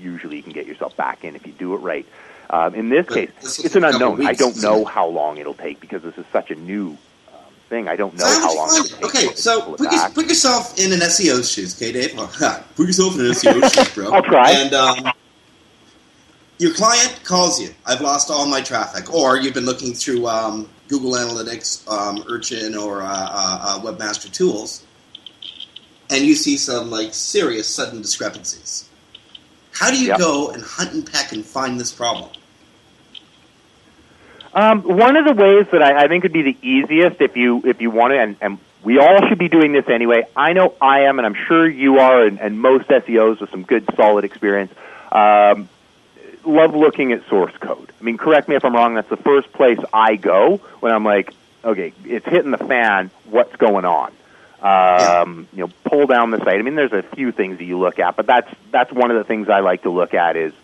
usually 0.00 0.36
you 0.36 0.42
can 0.42 0.52
get 0.52 0.66
yourself 0.66 0.96
back 0.96 1.24
in 1.24 1.36
if 1.36 1.46
you 1.46 1.52
do 1.52 1.74
it 1.74 1.78
right. 1.78 2.06
Um, 2.50 2.74
in 2.74 2.88
this 2.88 3.08
case, 3.08 3.30
it's 3.40 3.74
an 3.76 3.84
unknown. 3.84 4.26
I 4.26 4.34
don't 4.34 4.60
know 4.62 4.84
how 4.84 5.06
long 5.06 5.38
it'll 5.38 5.54
take 5.54 5.80
because 5.80 6.02
this 6.02 6.16
is 6.18 6.26
such 6.32 6.50
a 6.50 6.54
new 6.54 6.90
um, 7.32 7.38
thing. 7.68 7.88
I 7.88 7.96
don't 7.96 8.14
know 8.14 8.24
So 8.24 8.40
how 8.40 8.56
long 8.56 8.84
take. 8.84 9.04
Okay, 9.04 9.34
so 9.34 9.74
put, 9.74 9.90
your, 9.90 10.10
put 10.10 10.26
yourself 10.26 10.78
in 10.78 10.92
an 10.92 11.00
SEO's 11.00 11.50
shoes, 11.50 11.74
okay, 11.76 11.92
Dave? 11.92 12.14
Oh, 12.16 12.64
put 12.76 12.86
yourself 12.86 13.14
in 13.14 13.22
an 13.22 13.32
SEO's 13.32 13.72
shoes, 13.74 13.94
bro. 13.94 14.12
I'll 14.12 14.22
try. 14.22 14.50
And 14.52 14.74
um, 14.74 15.12
your 16.58 16.72
client 16.72 17.20
calls 17.24 17.60
you. 17.60 17.74
I've 17.86 18.00
lost 18.00 18.30
all 18.30 18.46
my 18.46 18.60
traffic, 18.60 19.12
or 19.12 19.38
you've 19.38 19.54
been 19.54 19.66
looking 19.66 19.92
through 19.92 20.26
um, 20.26 20.68
Google 20.88 21.12
Analytics, 21.12 21.88
um, 21.90 22.24
Urchin, 22.28 22.76
or 22.76 23.02
uh, 23.02 23.06
uh, 23.06 23.58
uh, 23.62 23.80
Webmaster 23.80 24.30
Tools, 24.30 24.84
and 26.10 26.24
you 26.24 26.34
see 26.34 26.56
some 26.56 26.90
like 26.90 27.12
serious 27.14 27.66
sudden 27.66 28.02
discrepancies. 28.02 28.88
How 29.74 29.90
do 29.90 30.02
you 30.02 30.16
go 30.16 30.50
and 30.50 30.62
hunt 30.62 30.92
and 30.92 31.10
peck 31.10 31.32
and 31.32 31.44
find 31.44 31.78
this 31.78 31.92
problem? 31.92 32.30
Um, 34.54 34.82
one 34.82 35.16
of 35.16 35.24
the 35.24 35.34
ways 35.34 35.66
that 35.72 35.82
I, 35.82 36.04
I 36.04 36.08
think 36.08 36.22
would 36.22 36.32
be 36.32 36.42
the 36.42 36.56
easiest 36.62 37.20
if 37.20 37.36
you 37.36 37.62
if 37.64 37.80
you 37.80 37.90
want 37.90 38.12
to, 38.12 38.20
and, 38.20 38.36
and 38.40 38.58
we 38.84 38.98
all 38.98 39.26
should 39.28 39.38
be 39.38 39.48
doing 39.48 39.72
this 39.72 39.88
anyway. 39.88 40.24
I 40.36 40.52
know 40.52 40.74
I 40.80 41.02
am, 41.02 41.18
and 41.18 41.26
I'm 41.26 41.34
sure 41.34 41.68
you 41.68 41.98
are, 41.98 42.24
and, 42.24 42.40
and 42.40 42.60
most 42.60 42.86
SEOs 42.86 43.40
with 43.40 43.50
some 43.50 43.64
good, 43.64 43.84
solid 43.96 44.24
experience. 44.24 44.72
Um, 45.10 45.68
love 46.44 46.74
looking 46.74 47.12
at 47.12 47.26
source 47.28 47.56
code. 47.56 47.92
I 48.00 48.04
mean, 48.04 48.16
correct 48.16 48.48
me 48.48 48.54
if 48.54 48.64
I'm 48.64 48.74
wrong. 48.74 48.94
That's 48.94 49.08
the 49.08 49.16
first 49.16 49.52
place 49.52 49.78
I 49.92 50.14
go 50.16 50.58
when 50.80 50.92
I'm 50.92 51.04
like, 51.04 51.32
okay, 51.64 51.92
it's 52.04 52.26
hitting 52.26 52.52
the 52.52 52.58
fan. 52.58 53.10
What's 53.24 53.56
going 53.56 53.84
on? 53.84 54.12
Um, 54.64 55.46
you 55.52 55.60
know, 55.60 55.70
pull 55.84 56.06
down 56.06 56.30
the 56.30 56.38
site. 56.38 56.58
I 56.58 56.62
mean, 56.62 56.74
there's 56.74 56.94
a 56.94 57.02
few 57.02 57.32
things 57.32 57.58
that 57.58 57.64
you 57.64 57.78
look 57.78 57.98
at, 57.98 58.16
but 58.16 58.24
that's 58.24 58.50
that's 58.70 58.90
one 58.90 59.10
of 59.10 59.18
the 59.18 59.24
things 59.24 59.50
I 59.50 59.60
like 59.60 59.82
to 59.82 59.90
look 59.90 60.14
at 60.14 60.36
is 60.36 60.54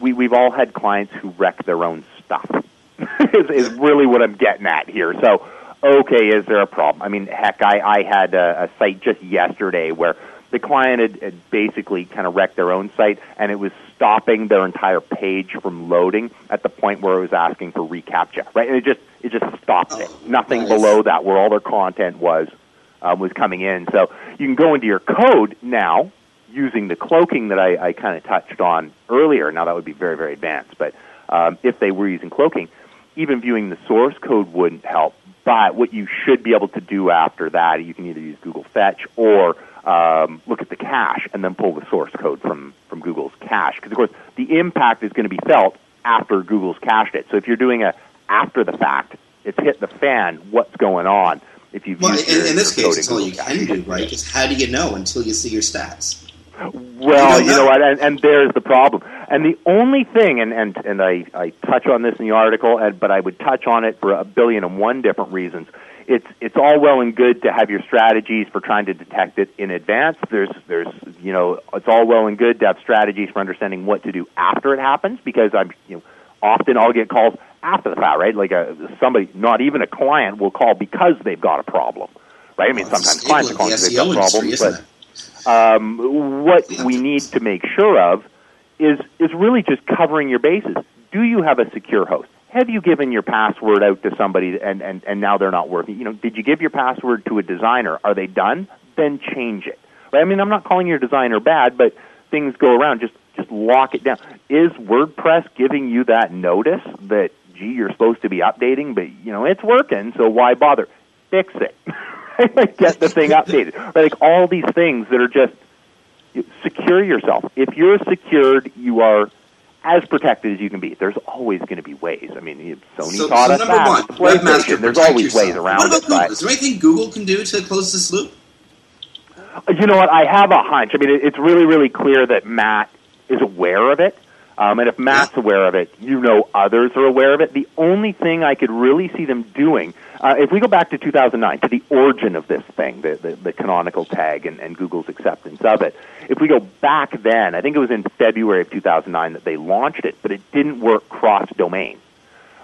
we 0.00 0.12
we've 0.12 0.32
all 0.32 0.50
had 0.50 0.72
clients 0.72 1.12
who 1.14 1.28
wreck 1.30 1.64
their 1.64 1.84
own 1.84 2.04
stuff. 2.24 2.50
is, 3.32 3.50
is 3.50 3.70
really 3.74 4.06
what 4.06 4.22
I'm 4.22 4.34
getting 4.34 4.66
at 4.66 4.90
here. 4.90 5.14
So, 5.20 5.46
okay, 5.82 6.28
is 6.28 6.46
there 6.46 6.60
a 6.60 6.66
problem? 6.66 7.02
I 7.02 7.08
mean, 7.08 7.26
heck, 7.26 7.62
I 7.62 7.80
I 7.80 8.02
had 8.02 8.34
a, 8.34 8.64
a 8.64 8.78
site 8.78 9.00
just 9.00 9.22
yesterday 9.22 9.92
where 9.92 10.16
the 10.50 10.58
client 10.58 11.00
had, 11.00 11.22
had 11.22 11.50
basically 11.50 12.04
kind 12.04 12.26
of 12.26 12.34
wrecked 12.34 12.56
their 12.56 12.72
own 12.72 12.90
site, 12.96 13.20
and 13.38 13.52
it 13.52 13.56
was 13.56 13.72
stopping 13.94 14.48
their 14.48 14.66
entire 14.66 15.00
page 15.00 15.52
from 15.52 15.88
loading 15.88 16.30
at 16.50 16.62
the 16.64 16.68
point 16.68 17.00
where 17.00 17.18
it 17.18 17.20
was 17.20 17.32
asking 17.32 17.72
for 17.72 17.80
reCAPTCHA. 17.80 18.54
Right, 18.54 18.68
and 18.68 18.76
it 18.76 18.84
just 18.84 19.00
it 19.22 19.32
just 19.32 19.62
stopped 19.62 19.94
it. 19.94 20.10
Nothing 20.26 20.62
nice. 20.62 20.68
below 20.68 21.02
that 21.02 21.24
where 21.24 21.38
all 21.38 21.50
their 21.50 21.60
content 21.60 22.18
was 22.18 22.48
um, 23.02 23.18
was 23.18 23.32
coming 23.32 23.60
in. 23.60 23.86
So 23.92 24.10
you 24.38 24.46
can 24.46 24.54
go 24.54 24.74
into 24.74 24.86
your 24.86 25.00
code 25.00 25.56
now 25.60 26.10
using 26.50 26.88
the 26.88 26.96
cloaking 26.96 27.48
that 27.48 27.58
I, 27.58 27.88
I 27.88 27.92
kind 27.92 28.16
of 28.16 28.24
touched 28.24 28.60
on 28.60 28.92
earlier. 29.08 29.50
Now 29.52 29.66
that 29.66 29.74
would 29.74 29.84
be 29.84 29.92
very 29.92 30.16
very 30.16 30.32
advanced, 30.32 30.78
but 30.78 30.94
um, 31.28 31.58
if 31.62 31.78
they 31.78 31.90
were 31.90 32.08
using 32.08 32.30
cloaking, 32.30 32.68
even 33.16 33.40
viewing 33.40 33.70
the 33.70 33.78
source 33.86 34.16
code 34.18 34.52
wouldn't 34.52 34.84
help. 34.84 35.14
But 35.44 35.74
what 35.74 35.92
you 35.92 36.06
should 36.24 36.42
be 36.42 36.54
able 36.54 36.68
to 36.68 36.80
do 36.80 37.10
after 37.10 37.50
that, 37.50 37.82
you 37.82 37.94
can 37.94 38.06
either 38.06 38.20
use 38.20 38.38
Google 38.42 38.62
Fetch 38.62 39.06
or 39.16 39.56
um, 39.84 40.40
look 40.46 40.62
at 40.62 40.68
the 40.68 40.76
cache 40.76 41.28
and 41.32 41.42
then 41.42 41.54
pull 41.56 41.74
the 41.74 41.84
source 41.90 42.12
code 42.12 42.40
from, 42.40 42.74
from 42.88 43.00
Google's 43.00 43.32
cache. 43.40 43.74
Because, 43.76 43.90
of 43.90 43.96
course, 43.96 44.10
the 44.36 44.58
impact 44.58 45.02
is 45.02 45.12
going 45.12 45.28
to 45.28 45.34
be 45.34 45.40
felt 45.44 45.76
after 46.04 46.42
Google's 46.42 46.78
cached 46.78 47.16
it. 47.16 47.26
So 47.30 47.36
if 47.36 47.48
you're 47.48 47.56
doing 47.56 47.82
a 47.82 47.94
after 48.28 48.62
the 48.64 48.72
fact, 48.72 49.16
it's 49.44 49.58
hit 49.58 49.80
the 49.80 49.88
fan, 49.88 50.36
what's 50.50 50.74
going 50.76 51.06
on? 51.06 51.40
If 51.72 51.86
you've 51.86 52.00
Well, 52.02 52.18
in, 52.18 52.24
your- 52.26 52.46
in 52.46 52.56
this 52.56 52.74
case, 52.74 52.98
it's 52.98 53.10
all 53.10 53.20
you 53.20 53.32
can 53.32 53.64
do, 53.66 53.82
right? 53.82 54.04
Because 54.04 54.30
how 54.30 54.46
do 54.46 54.54
you 54.54 54.70
know 54.70 54.94
until 54.94 55.22
you 55.22 55.32
see 55.32 55.48
your 55.48 55.62
stats? 55.62 56.18
Well, 56.72 57.40
You 57.40 57.46
you 57.46 57.50
know 57.50 57.56
know. 57.58 57.64
what, 57.66 57.82
and, 57.82 57.98
and 58.00 58.18
there's 58.20 58.52
the 58.54 58.60
problem. 58.60 59.02
And 59.28 59.44
the 59.44 59.58
only 59.66 60.04
thing, 60.04 60.40
and 60.40 60.52
and 60.52 60.76
and 60.84 61.02
I 61.02 61.24
I 61.34 61.50
touch 61.66 61.86
on 61.86 62.02
this 62.02 62.14
in 62.18 62.26
the 62.26 62.32
article, 62.32 62.78
and, 62.78 63.00
but 63.00 63.10
I 63.10 63.18
would 63.18 63.38
touch 63.40 63.66
on 63.66 63.84
it 63.84 63.98
for 64.00 64.12
a 64.12 64.24
billion 64.24 64.62
and 64.62 64.78
one 64.78 65.00
different 65.02 65.32
reasons. 65.32 65.66
It's 66.06 66.26
it's 66.40 66.56
all 66.56 66.78
well 66.78 67.00
and 67.00 67.16
good 67.16 67.42
to 67.42 67.52
have 67.52 67.70
your 67.70 67.80
strategies 67.82 68.46
for 68.52 68.60
trying 68.60 68.86
to 68.86 68.94
detect 68.94 69.38
it 69.38 69.48
in 69.56 69.70
advance. 69.70 70.18
There's 70.30 70.50
there's 70.68 70.88
you 71.22 71.32
know 71.32 71.60
it's 71.72 71.88
all 71.88 72.06
well 72.06 72.26
and 72.26 72.36
good 72.36 72.60
to 72.60 72.66
have 72.66 72.78
strategies 72.80 73.30
for 73.30 73.40
understanding 73.40 73.86
what 73.86 74.02
to 74.04 74.12
do 74.12 74.28
after 74.36 74.74
it 74.74 74.78
happens 74.80 75.18
because 75.24 75.52
I'm 75.54 75.72
you 75.88 75.96
know 75.96 76.02
often 76.42 76.76
I'll 76.76 76.92
get 76.92 77.08
calls 77.08 77.38
after 77.62 77.90
the 77.90 77.96
fact, 77.96 78.18
right? 78.18 78.34
Like 78.34 78.52
a, 78.52 78.76
somebody, 79.00 79.28
not 79.34 79.60
even 79.60 79.82
a 79.82 79.86
client, 79.86 80.38
will 80.38 80.50
call 80.50 80.74
because 80.74 81.14
they've 81.24 81.40
got 81.40 81.60
a 81.60 81.62
problem, 81.62 82.10
right? 82.56 82.70
I 82.70 82.72
mean, 82.72 82.86
Well, 82.86 83.00
sometimes 83.00 83.20
clients 83.20 83.50
are 83.50 83.54
calling 83.54 83.70
because 83.70 83.88
they've 83.88 83.96
got 83.96 84.30
problems, 84.30 84.60
but 84.60 85.46
um, 85.46 86.44
what 86.44 86.68
we 86.84 86.98
need 86.98 87.22
to 87.22 87.40
make 87.40 87.64
sure 87.76 88.00
of 88.00 88.24
is 88.78 88.98
is 89.18 89.32
really 89.34 89.62
just 89.62 89.86
covering 89.86 90.28
your 90.28 90.38
bases. 90.38 90.76
Do 91.12 91.22
you 91.22 91.42
have 91.42 91.58
a 91.58 91.70
secure 91.70 92.06
host? 92.06 92.28
Have 92.48 92.68
you 92.68 92.80
given 92.80 93.12
your 93.12 93.22
password 93.22 93.82
out 93.82 94.02
to 94.02 94.14
somebody 94.16 94.58
and, 94.60 94.82
and, 94.82 95.02
and 95.06 95.20
now 95.20 95.38
they're 95.38 95.50
not 95.50 95.70
working? 95.70 95.96
You 95.96 96.04
know, 96.04 96.12
did 96.12 96.36
you 96.36 96.42
give 96.42 96.60
your 96.60 96.70
password 96.70 97.24
to 97.26 97.38
a 97.38 97.42
designer? 97.42 97.98
Are 98.04 98.14
they 98.14 98.26
done? 98.26 98.68
Then 98.96 99.20
change 99.20 99.66
it. 99.66 99.78
Right? 100.12 100.20
I 100.20 100.24
mean, 100.24 100.38
I'm 100.38 100.50
not 100.50 100.64
calling 100.64 100.86
your 100.86 100.98
designer 100.98 101.40
bad, 101.40 101.78
but 101.78 101.94
things 102.30 102.54
go 102.56 102.76
around. 102.76 103.00
Just 103.00 103.14
just 103.36 103.50
lock 103.50 103.94
it 103.94 104.04
down. 104.04 104.18
Is 104.50 104.70
WordPress 104.72 105.48
giving 105.54 105.88
you 105.88 106.04
that 106.04 106.32
notice 106.32 106.82
that 107.02 107.30
gee, 107.54 107.72
you're 107.72 107.90
supposed 107.92 108.22
to 108.22 108.28
be 108.28 108.38
updating, 108.38 108.94
but 108.94 109.08
you 109.24 109.32
know 109.32 109.44
it's 109.44 109.62
working, 109.62 110.12
so 110.16 110.28
why 110.28 110.54
bother? 110.54 110.88
Fix 111.30 111.52
it. 111.56 111.74
Get 112.78 112.98
the 113.00 113.08
thing 113.08 113.30
updated. 113.30 113.94
Like 113.94 114.14
all 114.20 114.46
these 114.46 114.64
things 114.74 115.06
that 115.10 115.20
are 115.20 115.28
just 115.28 115.52
secure 116.62 117.02
yourself. 117.04 117.50
If 117.56 117.76
you're 117.76 117.98
secured, 117.98 118.72
you 118.76 119.00
are 119.00 119.30
as 119.84 120.04
protected 120.06 120.54
as 120.54 120.60
you 120.60 120.70
can 120.70 120.80
be. 120.80 120.94
There's 120.94 121.16
always 121.26 121.60
going 121.60 121.76
to 121.76 121.82
be 121.82 121.94
ways. 121.94 122.30
I 122.36 122.40
mean, 122.40 122.80
Sony 122.96 123.16
So, 123.16 123.28
taught 123.28 123.48
so 123.48 123.52
us 123.54 123.58
number 123.58 123.74
that. 123.74 123.88
one, 123.88 124.02
PlayStation. 124.06 124.80
There's 124.80 124.98
always 124.98 125.24
yourself. 125.24 125.46
ways 125.46 125.56
around 125.56 125.78
What 125.78 125.86
about 125.88 125.96
it. 125.98 126.06
Google? 126.06 126.32
Is 126.32 126.40
there 126.40 126.48
anything 126.50 126.78
Google 126.78 127.08
can 127.10 127.24
do 127.24 127.44
to 127.44 127.62
close 127.62 127.92
this 127.92 128.12
loop? 128.12 128.32
you 129.68 129.86
know 129.86 129.96
what? 129.96 130.08
I 130.10 130.24
have 130.24 130.50
a 130.50 130.62
hunch. 130.62 130.92
I 130.94 130.98
mean, 130.98 131.10
it's 131.22 131.38
really, 131.38 131.66
really 131.66 131.88
clear 131.88 132.26
that 132.26 132.46
Matt 132.46 132.90
is 133.28 133.40
aware 133.42 133.90
of 133.90 134.00
it. 134.00 134.16
Um, 134.58 134.78
and 134.78 134.88
if 134.88 134.98
Matt's 134.98 135.36
aware 135.36 135.66
of 135.66 135.74
it, 135.74 135.94
you 136.00 136.20
know 136.20 136.48
others 136.54 136.92
are 136.94 137.06
aware 137.06 137.32
of 137.34 137.40
it. 137.40 137.52
The 137.52 137.68
only 137.76 138.12
thing 138.12 138.42
I 138.42 138.54
could 138.54 138.70
really 138.70 139.08
see 139.16 139.24
them 139.24 139.42
doing, 139.42 139.94
uh, 140.20 140.34
if 140.38 140.50
we 140.50 140.60
go 140.60 140.68
back 140.68 140.90
to 140.90 140.98
2009, 140.98 141.60
to 141.60 141.68
the 141.68 141.82
origin 141.88 142.36
of 142.36 142.46
this 142.48 142.62
thing, 142.76 143.00
the, 143.00 143.16
the, 143.16 143.36
the 143.36 143.52
canonical 143.52 144.04
tag 144.04 144.46
and, 144.46 144.60
and 144.60 144.76
Google's 144.76 145.08
acceptance 145.08 145.60
of 145.62 145.82
it, 145.82 145.96
if 146.28 146.38
we 146.38 146.48
go 146.48 146.60
back 146.60 147.22
then, 147.22 147.54
I 147.54 147.60
think 147.62 147.76
it 147.76 147.80
was 147.80 147.90
in 147.90 148.02
February 148.02 148.62
of 148.62 148.70
2009 148.70 149.32
that 149.32 149.44
they 149.44 149.56
launched 149.56 150.04
it, 150.04 150.16
but 150.22 150.30
it 150.30 150.40
didn't 150.52 150.80
work 150.80 151.08
cross-domain. 151.08 151.98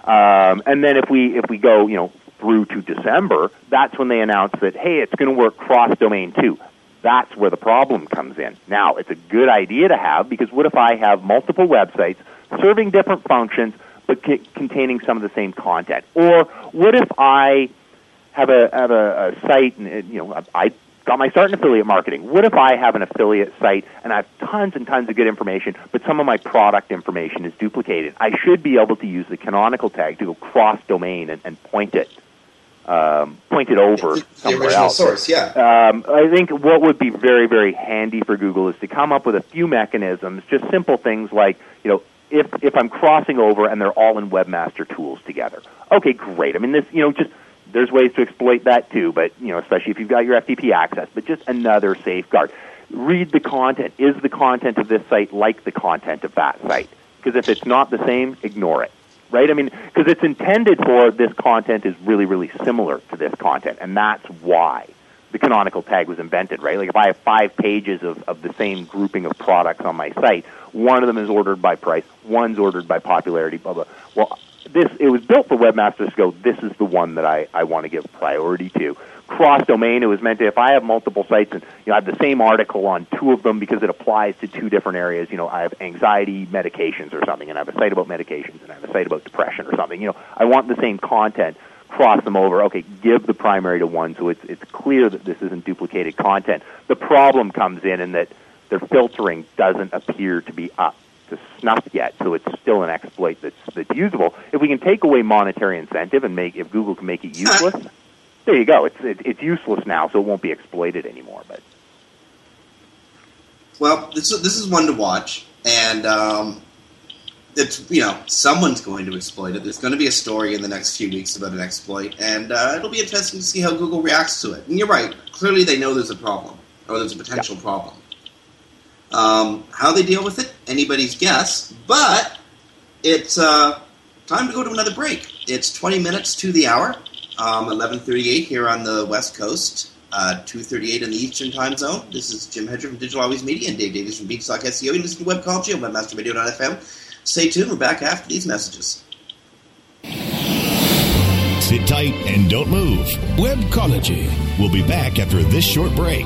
Um, 0.03 0.63
and 0.65 0.83
then 0.83 0.97
if 0.97 1.09
we 1.09 1.37
if 1.37 1.49
we 1.49 1.57
go 1.57 1.87
you 1.87 1.95
know 1.95 2.11
through 2.39 2.65
to 2.65 2.81
December, 2.81 3.51
that's 3.69 3.97
when 3.97 4.07
they 4.07 4.21
announced 4.21 4.59
that 4.61 4.75
hey, 4.75 4.99
it's 4.99 5.13
going 5.15 5.29
to 5.29 5.37
work 5.39 5.57
cross 5.57 5.97
domain 5.97 6.31
too. 6.31 6.57
That's 7.01 7.35
where 7.35 7.49
the 7.49 7.57
problem 7.57 8.07
comes 8.07 8.37
in. 8.37 8.57
Now, 8.67 8.95
it's 8.95 9.09
a 9.09 9.15
good 9.15 9.49
idea 9.49 9.87
to 9.87 9.97
have 9.97 10.29
because 10.29 10.51
what 10.51 10.65
if 10.65 10.75
I 10.75 10.95
have 10.95 11.23
multiple 11.23 11.67
websites 11.67 12.17
serving 12.61 12.91
different 12.91 13.23
functions 13.23 13.73
but 14.05 14.25
c- 14.25 14.41
containing 14.55 14.99
some 15.01 15.17
of 15.17 15.23
the 15.23 15.33
same 15.35 15.53
content? 15.53 16.03
Or 16.13 16.45
what 16.71 16.95
if 16.95 17.09
I 17.17 17.69
have 18.31 18.49
a 18.49 18.69
have 18.71 18.91
a, 18.91 19.35
a 19.35 19.47
site 19.47 19.77
and 19.77 20.09
you 20.09 20.17
know 20.19 20.43
I 20.53 20.71
got 21.05 21.17
my 21.17 21.29
start 21.29 21.49
in 21.49 21.55
affiliate 21.55 21.87
marketing. 21.87 22.29
What 22.29 22.45
if 22.45 22.53
I 22.53 22.75
have 22.75 22.95
an 22.95 23.01
affiliate 23.01 23.51
site 23.59 23.83
and 24.03 24.13
I 24.13 24.17
have 24.17 24.27
tons 24.39 24.75
and 24.75 24.85
tons 24.85 25.09
of 25.09 25.15
good 25.15 25.25
information, 25.25 25.75
but 25.91 26.03
some 26.03 26.19
of 26.19 26.25
my 26.27 26.37
product 26.37 26.91
information 26.91 27.45
is 27.45 27.53
duplicated? 27.57 28.13
I 28.19 28.37
should 28.37 28.61
be 28.61 28.77
able 28.77 28.95
to 28.97 29.07
use 29.07 29.25
the 29.27 29.37
canonical 29.37 29.89
tag 29.89 30.19
to 30.19 30.25
go 30.25 30.33
cross 30.35 30.79
domain 30.87 31.31
and, 31.31 31.41
and 31.43 31.61
point 31.63 31.95
it 31.95 32.09
um, 32.89 33.37
point 33.49 33.69
it 33.69 33.77
over 33.77 34.15
The 34.15 34.25
somewhere 34.33 34.61
original 34.67 34.85
else. 34.85 34.97
source, 34.97 35.29
yeah. 35.29 35.89
Um, 35.91 36.03
I 36.09 36.27
think 36.27 36.49
what 36.49 36.81
would 36.81 36.97
be 36.97 37.11
very, 37.11 37.47
very 37.47 37.71
handy 37.71 38.21
for 38.21 38.35
Google 38.35 38.67
is 38.69 38.75
to 38.79 38.87
come 38.87 39.11
up 39.11 39.27
with 39.27 39.35
a 39.35 39.41
few 39.43 39.67
mechanisms, 39.67 40.41
just 40.49 40.67
simple 40.71 40.97
things 40.97 41.31
like, 41.31 41.59
you 41.83 41.91
know, 41.91 42.01
if 42.31 42.47
if 42.63 42.75
I'm 42.75 42.89
crossing 42.89 43.37
over 43.37 43.67
and 43.67 43.79
they're 43.79 43.91
all 43.91 44.17
in 44.17 44.31
Webmaster 44.31 44.87
Tools 44.87 45.19
together. 45.25 45.61
Okay, 45.91 46.13
great. 46.13 46.55
I 46.55 46.59
mean, 46.59 46.71
this, 46.71 46.85
you 46.91 47.01
know, 47.01 47.11
just 47.11 47.29
there's 47.71 47.91
ways 47.91 48.11
to 48.15 48.21
exploit 48.21 48.63
that 48.63 48.89
too, 48.91 49.11
but 49.11 49.31
you 49.39 49.49
know, 49.49 49.59
especially 49.59 49.91
if 49.91 49.99
you've 49.99 50.09
got 50.09 50.25
your 50.25 50.41
FTP 50.41 50.73
access. 50.73 51.07
But 51.13 51.25
just 51.25 51.43
another 51.47 51.93
safeguard. 51.95 52.51
Read 52.89 53.31
the 53.31 53.39
content. 53.39 53.93
Is 53.99 54.19
the 54.19 54.29
content 54.29 54.79
of 54.79 54.87
this 54.87 55.05
site 55.09 55.31
like 55.31 55.63
the 55.63 55.71
content 55.71 56.23
of 56.23 56.33
that 56.35 56.59
site? 56.61 56.89
Because 57.17 57.35
if 57.35 57.49
it's 57.49 57.65
not 57.65 57.91
the 57.91 58.03
same, 58.05 58.35
ignore 58.41 58.83
it 58.83 58.91
right? 59.31 59.49
I 59.49 59.53
mean, 59.53 59.69
because 59.93 60.11
it's 60.11 60.23
intended 60.23 60.79
for 60.83 61.11
this 61.11 61.31
content 61.33 61.85
is 61.85 61.95
really, 62.01 62.25
really 62.25 62.51
similar 62.63 63.01
to 63.11 63.17
this 63.17 63.33
content, 63.35 63.79
and 63.81 63.95
that's 63.95 64.25
why 64.41 64.87
the 65.31 65.39
canonical 65.39 65.83
tag 65.83 66.07
was 66.07 66.19
invented, 66.19 66.61
right? 66.61 66.77
Like 66.77 66.89
if 66.89 66.95
I 66.95 67.07
have 67.07 67.17
five 67.17 67.55
pages 67.55 68.01
of, 68.01 68.23
of 68.27 68.41
the 68.41 68.53
same 68.53 68.85
grouping 68.85 69.25
of 69.25 69.37
products 69.37 69.85
on 69.85 69.95
my 69.95 70.11
site, 70.11 70.45
one 70.71 71.03
of 71.03 71.07
them 71.07 71.17
is 71.17 71.29
ordered 71.29 71.61
by 71.61 71.75
price, 71.75 72.03
one's 72.23 72.57
ordered 72.57 72.87
by 72.87 72.99
popularity, 72.99 73.57
blah, 73.57 73.73
blah. 73.73 73.85
Well, 74.15 74.39
this 74.71 74.91
it 74.99 75.09
was 75.09 75.21
built 75.21 75.47
for 75.47 75.57
webmasters 75.57 76.09
to 76.09 76.15
go. 76.15 76.31
This 76.31 76.57
is 76.59 76.71
the 76.77 76.85
one 76.85 77.15
that 77.15 77.25
I 77.25 77.47
I 77.53 77.63
want 77.63 77.85
to 77.85 77.89
give 77.89 78.05
priority 78.13 78.69
to. 78.71 78.95
Cross 79.27 79.67
domain. 79.67 80.01
It 80.01 80.07
was 80.07 80.21
meant 80.21 80.39
to 80.39 80.47
if 80.47 80.57
I 80.57 80.73
have 80.73 80.83
multiple 80.83 81.23
sites 81.29 81.51
and 81.51 81.61
you 81.61 81.91
know 81.91 81.93
I 81.93 81.95
have 81.97 82.05
the 82.05 82.17
same 82.17 82.41
article 82.41 82.87
on 82.87 83.05
two 83.15 83.31
of 83.31 83.43
them 83.43 83.59
because 83.59 83.83
it 83.83 83.89
applies 83.89 84.35
to 84.37 84.47
two 84.47 84.69
different 84.69 84.97
areas. 84.97 85.29
You 85.29 85.37
know 85.37 85.47
I 85.47 85.61
have 85.61 85.73
anxiety 85.79 86.45
medications 86.47 87.13
or 87.13 87.23
something, 87.25 87.49
and 87.49 87.57
I 87.57 87.61
have 87.61 87.69
a 87.69 87.73
site 87.73 87.91
about 87.91 88.07
medications, 88.07 88.61
and 88.63 88.71
I 88.71 88.75
have 88.75 88.83
a 88.83 88.91
site 88.91 89.05
about 89.05 89.23
depression 89.23 89.67
or 89.67 89.75
something. 89.75 90.01
You 90.01 90.09
know 90.09 90.15
I 90.35 90.45
want 90.45 90.67
the 90.67 90.75
same 90.77 90.97
content. 90.97 91.57
Cross 91.89 92.23
them 92.23 92.35
over. 92.35 92.63
Okay, 92.63 92.83
give 93.01 93.25
the 93.25 93.33
primary 93.33 93.79
to 93.79 93.87
one, 93.87 94.15
so 94.15 94.29
it's 94.29 94.43
it's 94.45 94.63
clear 94.71 95.09
that 95.09 95.23
this 95.25 95.41
isn't 95.41 95.65
duplicated 95.65 96.17
content. 96.17 96.63
The 96.87 96.95
problem 96.95 97.51
comes 97.51 97.83
in 97.83 98.01
in 98.01 98.13
that 98.13 98.29
their 98.69 98.79
filtering 98.79 99.45
doesn't 99.57 99.93
appear 99.93 100.41
to 100.41 100.53
be 100.53 100.71
up 100.77 100.95
to 101.29 101.39
snuff 101.59 101.87
yet, 101.91 102.15
so 102.21 102.33
it's 102.33 102.45
still 102.61 102.83
an 102.83 102.89
exploit 102.89 103.41
that's 103.41 103.55
that's 103.73 103.89
usable. 103.95 104.35
If 104.51 104.61
we 104.61 104.67
can 104.67 104.79
take 104.79 105.03
away 105.03 105.21
monetary 105.21 105.79
incentive 105.79 106.23
and 106.23 106.35
make 106.35 106.55
if 106.55 106.71
Google 106.71 106.95
can 106.95 107.05
make 107.05 107.23
it 107.23 107.37
useless, 107.37 107.75
there 108.45 108.55
you 108.55 108.65
go. 108.65 108.85
It's 108.85 108.99
it, 109.01 109.21
it's 109.25 109.41
useless 109.41 109.85
now, 109.85 110.09
so 110.09 110.19
it 110.19 110.25
won't 110.25 110.41
be 110.41 110.51
exploited 110.51 111.05
anymore. 111.05 111.43
But 111.47 111.61
Well, 113.79 114.11
this 114.13 114.31
is, 114.31 114.41
this 114.41 114.57
is 114.57 114.67
one 114.67 114.87
to 114.87 114.93
watch, 114.93 115.45
and 115.65 116.05
um, 116.05 116.61
it's 117.55 117.89
you 117.89 118.01
know 118.01 118.17
someone's 118.27 118.81
going 118.81 119.05
to 119.05 119.15
exploit 119.15 119.55
it. 119.55 119.63
There's 119.63 119.79
going 119.79 119.93
to 119.93 119.97
be 119.97 120.07
a 120.07 120.11
story 120.11 120.55
in 120.55 120.61
the 120.61 120.67
next 120.67 120.97
few 120.97 121.09
weeks 121.09 121.35
about 121.35 121.51
an 121.51 121.59
exploit, 121.59 122.15
and 122.19 122.51
uh, 122.51 122.73
it'll 122.75 122.89
be 122.89 122.99
interesting 122.99 123.39
to 123.39 123.45
see 123.45 123.61
how 123.61 123.71
Google 123.71 124.01
reacts 124.01 124.41
to 124.41 124.53
it. 124.53 124.67
And 124.67 124.77
you're 124.77 124.87
right; 124.87 125.15
clearly 125.31 125.63
they 125.63 125.77
know 125.77 125.93
there's 125.93 126.09
a 126.09 126.15
problem 126.15 126.57
or 126.87 126.99
there's 126.99 127.13
a 127.13 127.17
potential 127.17 127.55
problem. 127.55 127.95
Um, 129.11 129.63
how 129.71 129.91
they 129.91 130.03
deal 130.03 130.23
with 130.23 130.39
it, 130.39 130.53
anybody's 130.67 131.15
guess. 131.15 131.73
But 131.87 132.37
it's 133.03 133.37
uh, 133.37 133.79
time 134.27 134.47
to 134.47 134.53
go 134.53 134.63
to 134.63 134.71
another 134.71 134.93
break. 134.93 135.27
It's 135.47 135.73
20 135.73 135.99
minutes 135.99 136.35
to 136.37 136.51
the 136.51 136.67
hour. 136.67 136.95
Um, 137.37 137.67
11:38 137.67 138.45
here 138.45 138.67
on 138.67 138.83
the 138.83 139.05
West 139.05 139.35
Coast. 139.37 139.91
Uh, 140.11 140.41
2:38 140.45 141.03
in 141.03 141.11
the 141.11 141.15
Eastern 141.17 141.51
Time 141.51 141.77
Zone. 141.77 142.05
This 142.11 142.31
is 142.31 142.47
Jim 142.47 142.67
Hedger 142.67 142.89
from 142.89 142.97
Digital 142.97 143.21
Always 143.21 143.43
Media 143.43 143.69
and 143.69 143.77
Dave 143.77 143.93
Davies 143.93 144.17
from 144.17 144.27
Beanstalk 144.27 144.61
SEO. 144.61 144.93
You 144.93 145.01
listen 145.01 145.23
to 145.23 145.29
Webcology 145.29 145.73
on 145.73 145.81
WebmasterRadio.fm. 145.81 146.79
Stay 147.23 147.49
tuned. 147.49 147.69
We're 147.69 147.77
back 147.77 148.01
after 148.01 148.27
these 148.27 148.45
messages. 148.45 149.03
Sit 151.61 151.87
tight 151.87 152.13
and 152.25 152.49
don't 152.49 152.69
move. 152.69 153.05
Webcology. 153.37 154.27
We'll 154.57 154.71
be 154.71 154.81
back 154.81 155.19
after 155.19 155.43
this 155.43 155.63
short 155.63 155.95
break. 155.95 156.25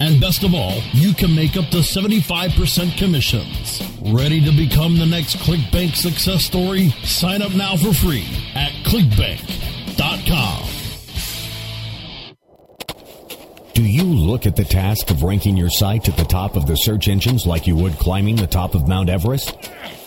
And 0.00 0.20
best 0.20 0.44
of 0.44 0.54
all, 0.54 0.82
you 0.92 1.14
can 1.14 1.34
make 1.34 1.56
up 1.56 1.68
to 1.70 1.78
75% 1.78 2.98
commissions. 2.98 3.82
Ready 4.02 4.44
to 4.44 4.52
become 4.52 4.98
the 4.98 5.06
next 5.06 5.36
ClickBank 5.36 5.96
success 5.96 6.44
story? 6.44 6.90
Sign 7.04 7.42
up 7.42 7.54
now 7.54 7.76
for 7.76 7.94
free 7.94 8.26
at 8.54 8.72
clickbank.com. 8.84 10.76
Do 13.72 13.82
you 13.82 14.04
look 14.04 14.46
at 14.46 14.56
the 14.56 14.64
task 14.64 15.10
of 15.10 15.22
ranking 15.22 15.56
your 15.56 15.68
site 15.68 16.08
at 16.08 16.16
the 16.16 16.24
top 16.24 16.56
of 16.56 16.66
the 16.66 16.76
search 16.76 17.08
engines 17.08 17.46
like 17.46 17.66
you 17.66 17.76
would 17.76 17.98
climbing 17.98 18.36
the 18.36 18.46
top 18.46 18.74
of 18.74 18.88
Mount 18.88 19.10
Everest? 19.10 19.54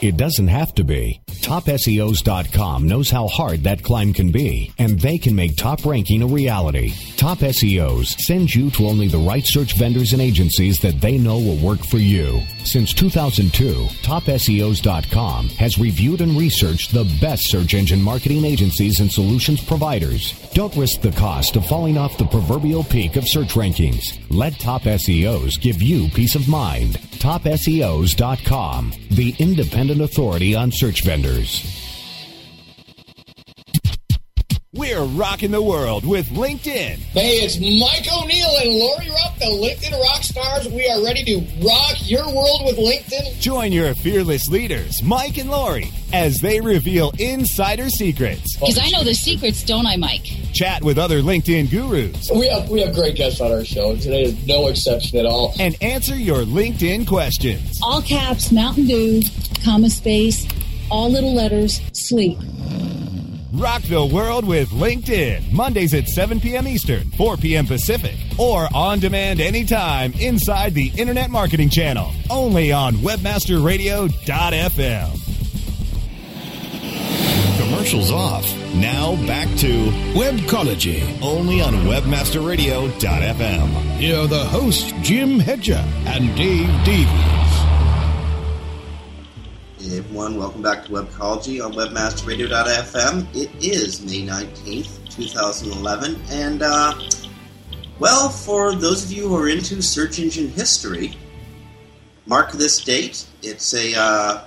It 0.02 0.16
doesn't 0.16 0.48
have 0.48 0.74
to 0.76 0.86
be. 0.86 1.22
TopSEOs.com 1.28 2.88
knows 2.88 3.10
how 3.10 3.28
hard 3.28 3.64
that 3.64 3.84
climb 3.84 4.14
can 4.14 4.32
be, 4.32 4.72
and 4.78 4.98
they 5.00 5.18
can 5.18 5.36
make 5.36 5.58
top 5.58 5.86
ranking 5.86 6.22
a 6.22 6.28
reality. 6.28 6.94
Top 7.18 7.40
SEOs 7.40 8.18
sends 8.20 8.56
you 8.56 8.70
to 8.72 8.88
only 8.88 9.08
the 9.08 9.18
right 9.18 9.46
search 9.46 9.78
vendors 9.78 10.14
and 10.14 10.22
agencies 10.22 10.80
that 10.80 11.02
they 11.02 11.18
know 11.18 11.38
will 11.38 11.58
work 11.58 11.86
for 11.86 11.98
you. 11.98 12.42
Since 12.64 12.94
2002, 12.94 13.88
TopSEOs.com 14.04 15.50
has 15.50 15.80
reviewed 15.80 16.22
and 16.22 16.38
researched 16.38 16.94
the 16.94 17.06
best 17.20 17.50
search 17.50 17.74
engine 17.74 18.02
marketing 18.02 18.46
agencies 18.46 19.00
and 19.00 19.12
solutions 19.12 19.64
providers. 19.64 20.34
Don't 20.54 20.76
risk 20.76 21.02
the 21.02 21.12
cost 21.12 21.56
of 21.56 21.66
falling 21.66 21.98
off 21.98 22.18
the 22.18 22.26
proverbial 22.26 22.84
peak 22.84 23.16
of 23.16 23.28
search 23.28 23.54
rankings. 23.54 24.20
Let 24.30 24.60
Top 24.60 24.84
SEOs 24.84 25.60
give 25.60 25.82
you 25.82 26.10
peace 26.10 26.36
of 26.36 26.48
mind. 26.48 26.96
TopSEOs.com, 27.20 28.94
the 29.12 29.36
independent 29.40 30.02
authority 30.02 30.56
on 30.56 30.72
search 30.72 31.04
vendors. 31.04 31.89
We're 34.80 35.04
rocking 35.04 35.52
the 35.52 35.62
world 35.62 36.06
with 36.06 36.30
LinkedIn. 36.30 37.00
Hey, 37.12 37.40
it's 37.40 37.60
Mike 37.60 38.08
O'Neill 38.14 38.56
and 38.62 38.70
Lori 38.70 39.10
Ruff, 39.10 39.38
the 39.38 39.48
LinkedIn 39.48 39.92
rock 40.02 40.24
stars. 40.24 40.70
We 40.70 40.88
are 40.88 41.04
ready 41.04 41.26
to 41.26 41.40
rock 41.68 41.98
your 42.10 42.26
world 42.34 42.62
with 42.64 42.78
LinkedIn. 42.78 43.42
Join 43.42 43.74
your 43.74 43.94
fearless 43.94 44.48
leaders, 44.48 45.04
Mike 45.04 45.38
and 45.38 45.52
Lori, 45.52 45.92
as 46.14 46.40
they 46.40 46.62
reveal 46.62 47.12
insider 47.20 47.90
secrets. 47.90 48.56
Because 48.56 48.80
I 48.80 48.90
know 48.92 49.04
the 49.04 49.14
secrets, 49.14 49.66
don't 49.66 49.86
I, 49.86 49.98
Mike? 49.98 50.24
Chat 50.54 50.82
with 50.82 50.98
other 50.98 51.20
LinkedIn 51.22 51.70
gurus. 51.70 52.32
We 52.34 52.48
have 52.48 52.70
we 52.70 52.80
have 52.80 52.96
great 52.96 53.18
guests 53.18 53.42
on 53.42 53.52
our 53.52 53.66
show. 53.66 53.98
Today 53.98 54.24
is 54.24 54.48
no 54.48 54.68
exception 54.68 55.20
at 55.20 55.26
all. 55.26 55.56
And 55.60 55.76
answer 55.82 56.16
your 56.16 56.44
LinkedIn 56.44 57.06
questions. 57.06 57.82
All 57.84 58.02
caps, 58.02 58.50
Mountain 58.54 58.88
Dew, 58.88 59.24
comma 59.62 59.90
space, 59.90 60.48
all 60.90 61.10
little 61.10 61.34
letters, 61.34 61.82
sleep. 61.92 62.38
Rock 63.54 63.82
the 63.84 64.04
world 64.06 64.46
with 64.46 64.70
LinkedIn. 64.70 65.52
Mondays 65.52 65.94
at 65.96 66.08
7 66.08 66.40
p.m. 66.40 66.68
Eastern, 66.68 67.10
4 67.12 67.38
p.m. 67.38 67.66
Pacific, 67.66 68.16
or 68.38 68.68
on 68.76 69.00
demand 69.00 69.40
anytime 69.40 70.14
inside 70.14 70.76
the 70.76 70.92
Internet 70.96 71.32
Marketing 71.32 71.70
Channel. 71.70 72.12
Only 72.30 72.72
on 72.72 72.94
WebmasterRadio.fm. 72.98 75.16
Commercials 77.60 78.12
off. 78.12 78.46
Now 78.76 79.16
back 79.26 79.48
to 79.58 79.90
Webcology, 80.14 81.02
only 81.24 81.60
on 81.62 81.74
WebmasterRadio.fm. 81.74 83.70
Here 83.98 84.20
are 84.20 84.28
the 84.28 84.46
hosts, 84.46 84.94
Jim 85.02 85.40
Hedger 85.40 85.84
and 86.06 86.38
Dave 86.38 86.70
Davies. 86.86 87.49
Everyone, 90.20 90.38
welcome 90.38 90.62
back 90.62 90.84
to 90.84 90.92
Webcology 90.92 91.64
on 91.64 91.72
WebmasterRadio.fm. 91.72 93.34
It 93.34 93.50
is 93.64 94.02
May 94.02 94.28
19th, 94.28 95.10
2011, 95.10 96.22
and, 96.30 96.62
uh, 96.62 96.94
well, 98.00 98.28
for 98.28 98.76
those 98.76 99.06
of 99.06 99.14
you 99.14 99.30
who 99.30 99.38
are 99.38 99.48
into 99.48 99.82
search 99.82 100.20
engine 100.20 100.50
history, 100.50 101.16
mark 102.26 102.52
this 102.52 102.84
date. 102.84 103.26
It's 103.42 103.74
a, 103.74 103.98
uh, 103.98 104.44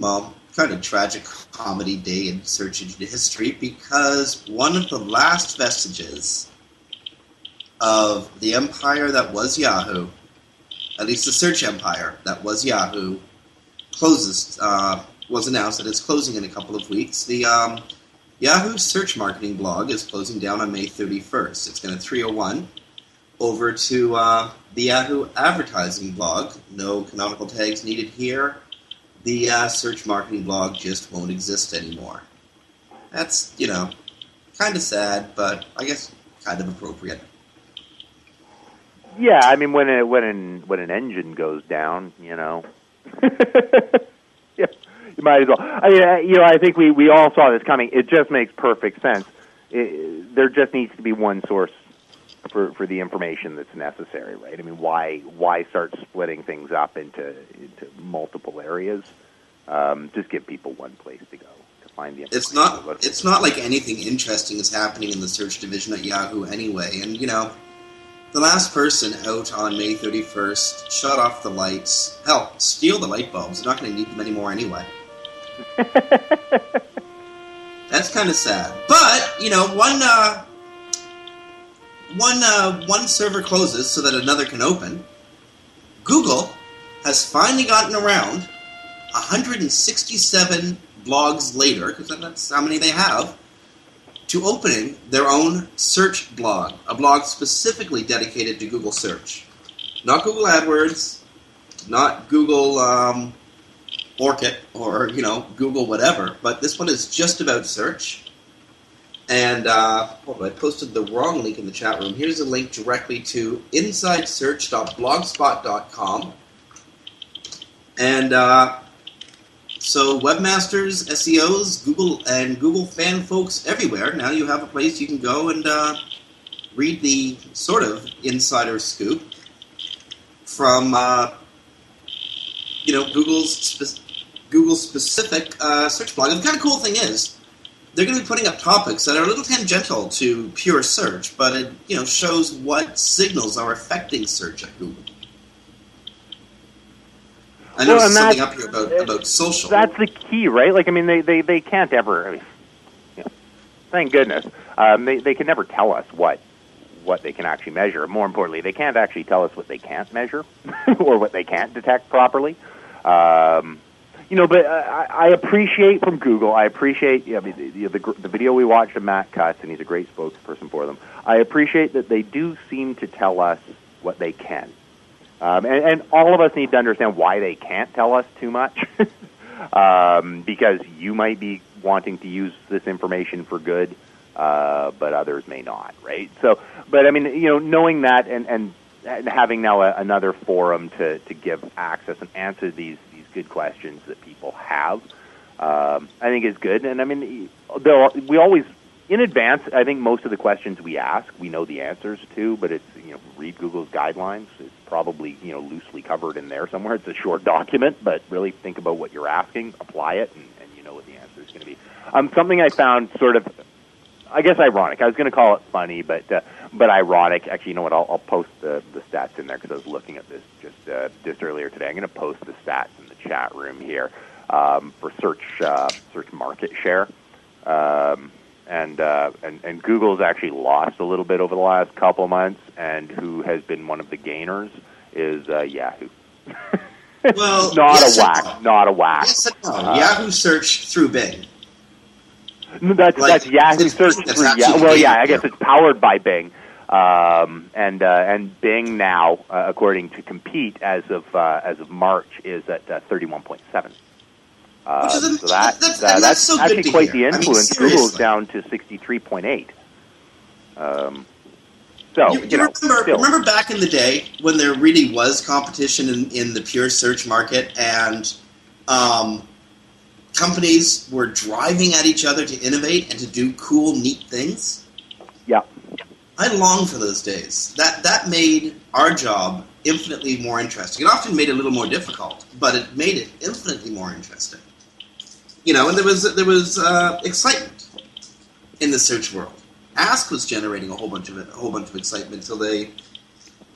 well, 0.00 0.34
kind 0.56 0.72
of 0.72 0.82
tragic 0.82 1.22
comedy 1.52 1.96
day 1.96 2.26
in 2.26 2.42
search 2.42 2.82
engine 2.82 3.06
history 3.06 3.52
because 3.52 4.44
one 4.48 4.74
of 4.74 4.88
the 4.88 4.98
last 4.98 5.56
vestiges 5.56 6.50
of 7.80 8.28
the 8.40 8.54
empire 8.54 9.12
that 9.12 9.32
was 9.32 9.56
Yahoo, 9.56 10.08
at 10.98 11.06
least 11.06 11.24
the 11.24 11.32
search 11.32 11.62
empire 11.62 12.18
that 12.24 12.42
was 12.42 12.64
Yahoo, 12.64 13.20
closes 13.98 14.58
uh, 14.60 15.02
was 15.28 15.48
announced 15.48 15.78
that 15.78 15.86
it's 15.86 16.00
closing 16.00 16.36
in 16.36 16.44
a 16.44 16.48
couple 16.48 16.76
of 16.76 16.88
weeks. 16.88 17.24
The 17.24 17.44
um, 17.44 17.80
Yahoo 18.38 18.78
search 18.78 19.16
marketing 19.16 19.56
blog 19.56 19.90
is 19.90 20.04
closing 20.04 20.38
down 20.38 20.60
on 20.60 20.72
May 20.72 20.86
31st. 20.86 21.68
It's 21.68 21.80
going 21.80 21.94
to 21.94 22.00
301 22.00 22.68
over 23.40 23.72
to 23.72 24.16
uh, 24.16 24.50
the 24.74 24.84
Yahoo 24.84 25.28
advertising 25.36 26.12
blog. 26.12 26.54
No 26.70 27.02
canonical 27.02 27.46
tags 27.46 27.84
needed 27.84 28.08
here. 28.08 28.56
The 29.24 29.50
uh, 29.50 29.68
search 29.68 30.06
marketing 30.06 30.44
blog 30.44 30.76
just 30.76 31.12
won't 31.12 31.30
exist 31.30 31.74
anymore. 31.74 32.22
That's 33.10 33.54
you 33.58 33.66
know 33.66 33.90
kind 34.58 34.76
of 34.76 34.82
sad, 34.82 35.34
but 35.34 35.66
I 35.76 35.84
guess 35.84 36.12
kind 36.44 36.60
of 36.60 36.68
appropriate. 36.68 37.20
yeah, 39.18 39.40
I 39.42 39.56
mean 39.56 39.72
when 39.72 39.88
a, 39.88 40.06
when 40.06 40.24
an 40.24 40.62
when 40.66 40.78
an 40.78 40.90
engine 40.90 41.32
goes 41.32 41.62
down, 41.64 42.12
you 42.20 42.36
know, 42.36 42.64
yeah, 44.56 44.66
you 45.16 45.22
might 45.22 45.42
as 45.42 45.48
well. 45.48 45.60
I 45.60 45.88
mean, 45.88 46.28
you 46.28 46.36
know, 46.36 46.44
I 46.44 46.58
think 46.58 46.76
we 46.76 46.90
we 46.90 47.10
all 47.10 47.32
saw 47.34 47.50
this 47.50 47.62
coming. 47.62 47.90
It 47.92 48.08
just 48.08 48.30
makes 48.30 48.52
perfect 48.56 49.02
sense. 49.02 49.26
It, 49.70 50.34
there 50.34 50.48
just 50.48 50.72
needs 50.72 50.94
to 50.96 51.02
be 51.02 51.12
one 51.12 51.42
source 51.46 51.72
for 52.50 52.72
for 52.72 52.86
the 52.86 53.00
information 53.00 53.56
that's 53.56 53.74
necessary, 53.74 54.36
right? 54.36 54.58
I 54.58 54.62
mean, 54.62 54.78
why 54.78 55.18
why 55.20 55.64
start 55.64 55.94
splitting 56.00 56.42
things 56.42 56.72
up 56.72 56.96
into 56.96 57.34
into 57.54 57.88
multiple 57.98 58.60
areas? 58.60 59.04
Um, 59.66 60.10
just 60.14 60.30
give 60.30 60.46
people 60.46 60.72
one 60.72 60.92
place 60.92 61.20
to 61.30 61.36
go 61.36 61.46
to 61.82 61.88
find 61.94 62.16
the. 62.16 62.22
It's 62.30 62.52
not. 62.52 63.04
It's 63.04 63.22
not 63.22 63.42
like 63.42 63.58
anything 63.58 63.98
interesting 63.98 64.58
is 64.58 64.72
happening 64.72 65.10
in 65.10 65.20
the 65.20 65.28
search 65.28 65.58
division 65.58 65.92
at 65.92 66.04
Yahoo 66.04 66.44
anyway. 66.44 67.00
And 67.02 67.20
you 67.20 67.26
know, 67.26 67.52
the 68.32 68.40
last 68.40 68.74
person 68.74 69.14
out 69.26 69.52
on 69.52 69.76
May 69.76 69.94
31st 69.94 70.90
shut 70.90 71.18
off 71.18 71.42
the 71.42 71.50
lights. 71.50 72.20
Hell, 72.26 72.52
steal 72.58 72.98
the 72.98 73.06
light 73.06 73.32
bulbs. 73.32 73.62
They're 73.62 73.72
not 73.72 73.80
going 73.80 73.92
to 73.92 73.98
need 73.98 74.10
them 74.10 74.20
anymore 74.20 74.52
anyway. 74.52 74.84
That's 77.90 78.12
kind 78.12 78.28
of 78.28 78.36
sad. 78.36 78.72
But 78.86 79.36
you 79.40 79.50
know, 79.50 79.66
one 79.74 80.00
uh, 80.02 80.44
one 82.16 82.42
uh, 82.42 82.86
one 82.86 83.08
server 83.08 83.42
closes 83.42 83.90
so 83.90 84.02
that 84.02 84.14
another 84.14 84.44
can 84.44 84.62
open. 84.62 85.04
Google 86.04 86.50
has 87.04 87.24
finally 87.30 87.64
gotten 87.64 87.94
around 87.94 88.48
167 89.12 90.76
blogs 91.04 91.56
later, 91.56 91.88
because 91.88 92.08
that's 92.08 92.50
how 92.50 92.60
many 92.60 92.78
they 92.78 92.90
have, 92.90 93.36
to 94.28 94.44
opening 94.44 94.96
their 95.10 95.26
own 95.26 95.68
search 95.76 96.34
blog, 96.36 96.74
a 96.86 96.94
blog 96.94 97.24
specifically 97.24 98.02
dedicated 98.02 98.60
to 98.60 98.66
Google 98.66 98.92
search. 98.92 99.46
Not 100.04 100.24
Google 100.24 100.44
AdWords, 100.44 101.22
not 101.88 102.28
Google 102.28 102.78
um, 102.78 103.32
Orkut, 104.18 104.56
or, 104.74 105.08
you 105.08 105.22
know, 105.22 105.46
Google 105.56 105.86
whatever, 105.86 106.36
but 106.42 106.60
this 106.60 106.78
one 106.78 106.88
is 106.88 107.08
just 107.08 107.40
about 107.40 107.66
search. 107.66 108.24
And 109.30 109.66
uh, 109.66 110.06
hold 110.24 110.40
on, 110.40 110.46
I 110.46 110.50
posted 110.50 110.94
the 110.94 111.02
wrong 111.12 111.42
link 111.42 111.58
in 111.58 111.66
the 111.66 111.72
chat 111.72 112.00
room. 112.00 112.14
Here's 112.14 112.40
a 112.40 112.46
link 112.46 112.72
directly 112.72 113.20
to 113.20 113.62
insidesearch.blogspot.com. 113.72 116.32
And 117.98 118.32
uh, 118.32 118.78
so, 119.88 120.20
webmasters, 120.20 121.08
SEOs, 121.08 121.82
Google, 121.82 122.20
and 122.28 122.60
Google 122.60 122.84
fan 122.84 123.22
folks 123.22 123.66
everywhere, 123.66 124.12
now 124.12 124.30
you 124.30 124.46
have 124.46 124.62
a 124.62 124.66
place 124.66 125.00
you 125.00 125.06
can 125.06 125.16
go 125.16 125.48
and 125.48 125.66
uh, 125.66 125.96
read 126.76 127.00
the 127.00 127.38
sort 127.54 127.82
of 127.82 128.06
insider 128.22 128.78
scoop 128.78 129.22
from, 130.44 130.92
uh, 130.92 131.32
you 132.84 132.92
know, 132.92 133.10
Google's 133.14 133.56
spe- 133.56 134.02
Google 134.50 134.76
specific 134.76 135.56
uh, 135.58 135.88
search 135.88 136.14
blog. 136.14 136.32
And 136.32 136.40
the 136.40 136.44
kind 136.44 136.54
of 136.54 136.62
cool 136.62 136.76
thing 136.76 136.96
is, 136.96 137.38
they're 137.94 138.04
going 138.04 138.18
to 138.18 138.22
be 138.22 138.28
putting 138.28 138.46
up 138.46 138.58
topics 138.58 139.06
that 139.06 139.16
are 139.16 139.22
a 139.22 139.26
little 139.26 139.42
tangential 139.42 140.10
to 140.10 140.50
pure 140.50 140.82
search, 140.82 141.34
but 141.38 141.56
it 141.56 141.72
you 141.86 141.96
know 141.96 142.04
shows 142.04 142.52
what 142.52 142.98
signals 142.98 143.56
are 143.56 143.72
affecting 143.72 144.26
search 144.26 144.64
at 144.64 144.78
Google. 144.78 145.02
I 147.78 147.84
know 147.84 147.96
Well, 147.96 148.10
something 148.10 148.40
up 148.40 148.54
here 148.54 148.68
about, 148.68 149.00
about 149.00 149.26
social. 149.26 149.70
That's 149.70 149.96
the 149.96 150.06
key, 150.06 150.48
right? 150.48 150.74
Like, 150.74 150.88
I 150.88 150.90
mean, 150.90 151.06
they 151.06 151.20
they, 151.20 151.42
they 151.42 151.60
can't 151.60 151.92
ever. 151.92 152.26
I 152.26 152.30
mean, 152.32 152.40
you 153.16 153.22
know, 153.22 153.30
thank 153.90 154.10
goodness, 154.10 154.46
um, 154.76 155.04
they 155.04 155.18
they 155.18 155.34
can 155.34 155.46
never 155.46 155.62
tell 155.64 155.92
us 155.92 156.04
what 156.12 156.40
what 157.04 157.22
they 157.22 157.32
can 157.32 157.46
actually 157.46 157.72
measure. 157.72 158.06
More 158.08 158.26
importantly, 158.26 158.60
they 158.62 158.72
can't 158.72 158.96
actually 158.96 159.24
tell 159.24 159.44
us 159.44 159.56
what 159.56 159.68
they 159.68 159.78
can't 159.78 160.12
measure 160.12 160.44
or 160.98 161.18
what 161.18 161.30
they 161.32 161.44
can't 161.44 161.72
detect 161.72 162.10
properly. 162.10 162.56
Um, 163.04 163.78
you 164.28 164.36
know, 164.36 164.46
but 164.46 164.66
I, 164.66 165.04
I 165.04 165.28
appreciate 165.28 166.00
from 166.00 166.18
Google. 166.18 166.52
I 166.52 166.64
appreciate 166.64 167.26
you 167.26 167.34
know, 167.34 167.40
the, 167.40 167.52
the, 167.52 167.86
the, 167.86 168.12
the 168.12 168.28
video 168.28 168.52
we 168.52 168.64
watched 168.64 168.94
of 168.96 169.02
Matt 169.02 169.30
Cutts, 169.32 169.60
and 169.62 169.70
he's 169.70 169.80
a 169.80 169.84
great 169.84 170.14
spokesperson 170.14 170.68
for 170.68 170.84
them. 170.84 170.98
I 171.24 171.36
appreciate 171.36 171.94
that 171.94 172.08
they 172.08 172.22
do 172.22 172.58
seem 172.68 172.96
to 172.96 173.06
tell 173.06 173.40
us 173.40 173.58
what 174.02 174.18
they 174.18 174.32
can. 174.32 174.70
Um, 175.40 175.64
and, 175.66 175.84
and 175.84 176.02
all 176.12 176.34
of 176.34 176.40
us 176.40 176.54
need 176.56 176.72
to 176.72 176.76
understand 176.76 177.16
why 177.16 177.40
they 177.40 177.54
can't 177.54 177.92
tell 177.94 178.14
us 178.14 178.26
too 178.40 178.50
much, 178.50 178.84
um, 179.72 180.42
because 180.42 180.80
you 180.98 181.14
might 181.14 181.38
be 181.38 181.62
wanting 181.82 182.18
to 182.18 182.28
use 182.28 182.52
this 182.68 182.86
information 182.86 183.44
for 183.44 183.58
good, 183.58 183.94
uh, 184.34 184.90
but 184.98 185.12
others 185.14 185.46
may 185.46 185.62
not, 185.62 185.94
right? 186.02 186.30
So, 186.40 186.60
but 186.90 187.06
I 187.06 187.10
mean, 187.12 187.24
you 187.24 187.48
know, 187.48 187.58
knowing 187.58 188.02
that 188.02 188.26
and 188.26 188.48
and, 188.48 188.74
and 189.06 189.28
having 189.28 189.62
now 189.62 189.82
a, 189.82 189.92
another 189.92 190.32
forum 190.32 190.90
to 190.90 191.18
to 191.20 191.34
give 191.34 191.64
access 191.76 192.16
and 192.20 192.28
answer 192.34 192.70
these 192.70 192.98
these 193.12 193.26
good 193.32 193.48
questions 193.48 194.02
that 194.06 194.20
people 194.22 194.52
have, 194.52 195.00
um, 195.60 196.08
I 196.20 196.30
think 196.30 196.44
is 196.44 196.58
good. 196.58 196.84
And 196.84 197.00
I 197.00 197.04
mean, 197.04 197.48
they'll, 197.80 198.10
we 198.10 198.38
always 198.38 198.64
in 199.08 199.20
advance, 199.20 199.62
I 199.72 199.84
think 199.84 200.00
most 200.00 200.24
of 200.24 200.30
the 200.30 200.36
questions 200.36 200.80
we 200.80 200.98
ask, 200.98 201.32
we 201.38 201.48
know 201.48 201.64
the 201.64 201.80
answers 201.80 202.20
to, 202.34 202.56
but 202.56 202.72
it's 202.72 202.84
you 202.96 203.12
know 203.12 203.20
read 203.36 203.56
Google's 203.56 203.88
guidelines. 203.88 204.46
It's 204.60 204.70
probably 204.88 205.36
you 205.42 205.52
know 205.52 205.60
loosely 205.60 206.02
covered 206.02 206.36
in 206.36 206.48
there 206.48 206.66
somewhere. 206.68 206.94
It's 206.94 207.06
a 207.06 207.14
short 207.14 207.44
document, 207.44 207.98
but 208.02 208.22
really 208.30 208.50
think 208.50 208.78
about 208.78 208.96
what 208.96 209.12
you're 209.12 209.28
asking, 209.28 209.74
apply 209.80 210.14
it, 210.14 210.32
and, 210.34 210.48
and 210.60 210.70
you 210.76 210.82
know 210.82 210.94
what 210.94 211.06
the 211.06 211.12
answer 211.12 211.42
is 211.42 211.48
going 211.48 211.60
to 211.60 211.66
be. 211.66 211.76
Um, 212.12 212.30
something 212.34 212.60
I 212.60 212.70
found 212.70 213.10
sort 213.18 213.36
of, 213.36 213.46
I 214.30 214.42
guess 214.42 214.58
ironic. 214.58 215.02
I 215.02 215.06
was 215.06 215.14
going 215.14 215.30
to 215.30 215.34
call 215.34 215.56
it 215.56 215.62
funny, 215.70 216.02
but 216.02 216.30
uh, 216.32 216.40
but 216.72 216.90
ironic. 216.90 217.46
Actually, 217.46 217.70
you 217.70 217.76
know 217.76 217.82
what? 217.82 217.92
I'll, 217.92 218.06
I'll 218.08 218.18
post 218.18 218.48
the, 218.60 218.82
the 218.92 219.00
stats 219.00 219.38
in 219.38 219.46
there 219.46 219.58
because 219.58 219.70
I 219.70 219.74
was 219.74 219.86
looking 219.86 220.16
at 220.16 220.28
this 220.28 220.42
just 220.62 220.88
uh, 220.88 221.10
just 221.24 221.42
earlier 221.42 221.68
today. 221.70 221.86
I'm 221.86 221.94
going 221.94 222.02
to 222.02 222.08
post 222.08 222.40
the 222.40 222.54
stats 222.64 222.88
in 222.98 223.08
the 223.08 223.14
chat 223.16 223.54
room 223.54 223.80
here 223.80 224.10
um, 224.50 224.92
for 225.00 225.12
search 225.20 225.60
uh, 225.60 225.92
search 226.12 226.32
market 226.32 226.70
share. 226.82 227.08
Um, 227.66 228.32
and, 228.68 229.00
uh, 229.00 229.32
and 229.42 229.60
and 229.64 229.82
Google's 229.82 230.20
actually 230.20 230.50
lost 230.50 231.00
a 231.00 231.04
little 231.04 231.24
bit 231.24 231.40
over 231.40 231.54
the 231.54 231.60
last 231.60 231.94
couple 231.94 232.24
of 232.24 232.30
months, 232.30 232.60
and 232.76 233.10
who 233.10 233.42
has 233.42 233.62
been 233.62 233.86
one 233.86 234.00
of 234.00 234.10
the 234.10 234.16
gainers 234.16 234.70
is 235.12 235.48
uh, 235.48 235.62
Yahoo. 235.62 236.08
well, 237.36 237.74
not 237.74 238.00
yes 238.00 238.18
a 238.18 238.20
whack, 238.22 238.62
not 238.62 238.88
a 238.88 238.92
whack. 238.92 239.24
Yes 239.26 239.46
and 239.46 239.56
no. 239.62 239.70
Uh, 239.70 239.96
Yahoo 239.96 240.30
search 240.30 240.88
through 240.88 241.08
Bing. 241.08 241.46
No, 242.82 242.92
That's 242.92 243.18
Like, 243.18 243.42
that's 243.42 243.46
Yahoo 243.46 243.88
search 243.88 244.16
Bing 244.16 244.34
through 244.34 244.56
Yahoo. 244.56 244.82
Well, 244.82 244.96
yeah, 244.96 245.16
I 245.18 245.26
guess 245.26 245.42
it's 245.42 245.56
powered 245.56 246.00
by 246.00 246.18
Bing, 246.18 246.52
um, 246.88 247.70
and 247.74 248.02
uh, 248.02 248.24
and 248.26 248.60
Bing 248.60 248.96
now, 248.96 249.44
uh, 249.50 249.64
according 249.68 250.10
to 250.10 250.22
Compete, 250.22 250.76
as 250.82 251.04
of 251.10 251.24
uh, 251.34 251.60
as 251.64 251.80
of 251.80 251.88
March, 251.90 252.28
is 252.44 252.68
at 252.68 252.88
uh, 252.90 253.00
thirty 253.08 253.26
one 253.26 253.42
point 253.42 253.62
seven. 253.72 253.92
Um, 254.88 255.02
Which 255.02 255.14
is 255.16 255.40
so 255.40 255.46
that, 255.48 255.78
that's- 255.78 255.78
that- 255.80 256.00
that's, 256.00 256.20
that's 256.22 256.40
so 256.40 256.58
actually 256.58 256.90
quite 256.90 257.10
hear. 257.10 257.30
the 257.30 257.36
I 257.36 257.38
mean, 257.40 257.48
influence. 257.48 257.76
Google's 257.76 258.14
down 258.14 258.46
to 258.46 258.62
sixty 258.70 258.96
three 258.96 259.18
point 259.18 259.44
eight. 259.44 259.68
Um, 260.78 261.26
so 262.14 262.32
you, 262.32 262.40
you, 262.40 262.46
you 262.46 262.56
know, 262.56 262.72
remember, 262.80 263.02
still, 263.02 263.16
remember 263.18 263.44
back 263.44 263.70
in 263.70 263.80
the 263.80 263.86
day 263.88 264.24
when 264.40 264.56
there 264.56 264.72
really 264.74 265.12
was 265.12 265.44
competition 265.46 266.08
in, 266.08 266.30
in 266.30 266.54
the 266.54 266.62
pure 266.62 266.88
search 266.88 267.26
market 267.26 267.78
and 267.78 268.34
um, 268.88 269.46
companies 270.34 271.06
were 271.12 271.26
driving 271.26 271.92
at 271.92 272.06
each 272.06 272.24
other 272.24 272.46
to 272.46 272.58
innovate 272.66 273.10
and 273.10 273.18
to 273.20 273.26
do 273.26 273.52
cool, 273.54 273.94
neat 273.94 274.24
things? 274.28 274.86
yeah. 275.46 275.60
I 276.40 276.54
long 276.54 276.86
for 276.86 276.96
those 276.98 277.20
days. 277.20 277.74
That 277.76 278.02
that 278.04 278.28
made 278.30 278.76
our 278.94 279.10
job 279.12 279.66
infinitely 279.84 280.38
more 280.38 280.60
interesting. 280.60 281.04
It 281.04 281.10
often 281.10 281.36
made 281.36 281.48
it 281.48 281.52
a 281.52 281.54
little 281.56 281.72
more 281.72 281.88
difficult, 281.88 282.46
but 282.58 282.74
it 282.74 282.96
made 282.96 283.16
it 283.18 283.28
infinitely 283.42 283.90
more 283.90 284.14
interesting. 284.14 284.60
You 285.68 285.74
know, 285.74 285.90
and 285.90 285.98
there 285.98 286.04
was 286.12 286.34
there 286.34 286.46
was 286.46 286.78
uh, 286.78 287.20
excitement 287.24 287.90
in 288.80 288.90
the 288.90 288.98
search 288.98 289.34
world. 289.34 289.52
Ask 289.96 290.30
was 290.30 290.46
generating 290.46 290.90
a 290.90 290.96
whole 290.96 291.10
bunch 291.10 291.28
of 291.28 291.36
it, 291.36 291.46
a 291.46 291.52
whole 291.52 291.70
bunch 291.70 291.90
of 291.90 291.96
excitement 291.96 292.36
until 292.36 292.56
they 292.56 292.90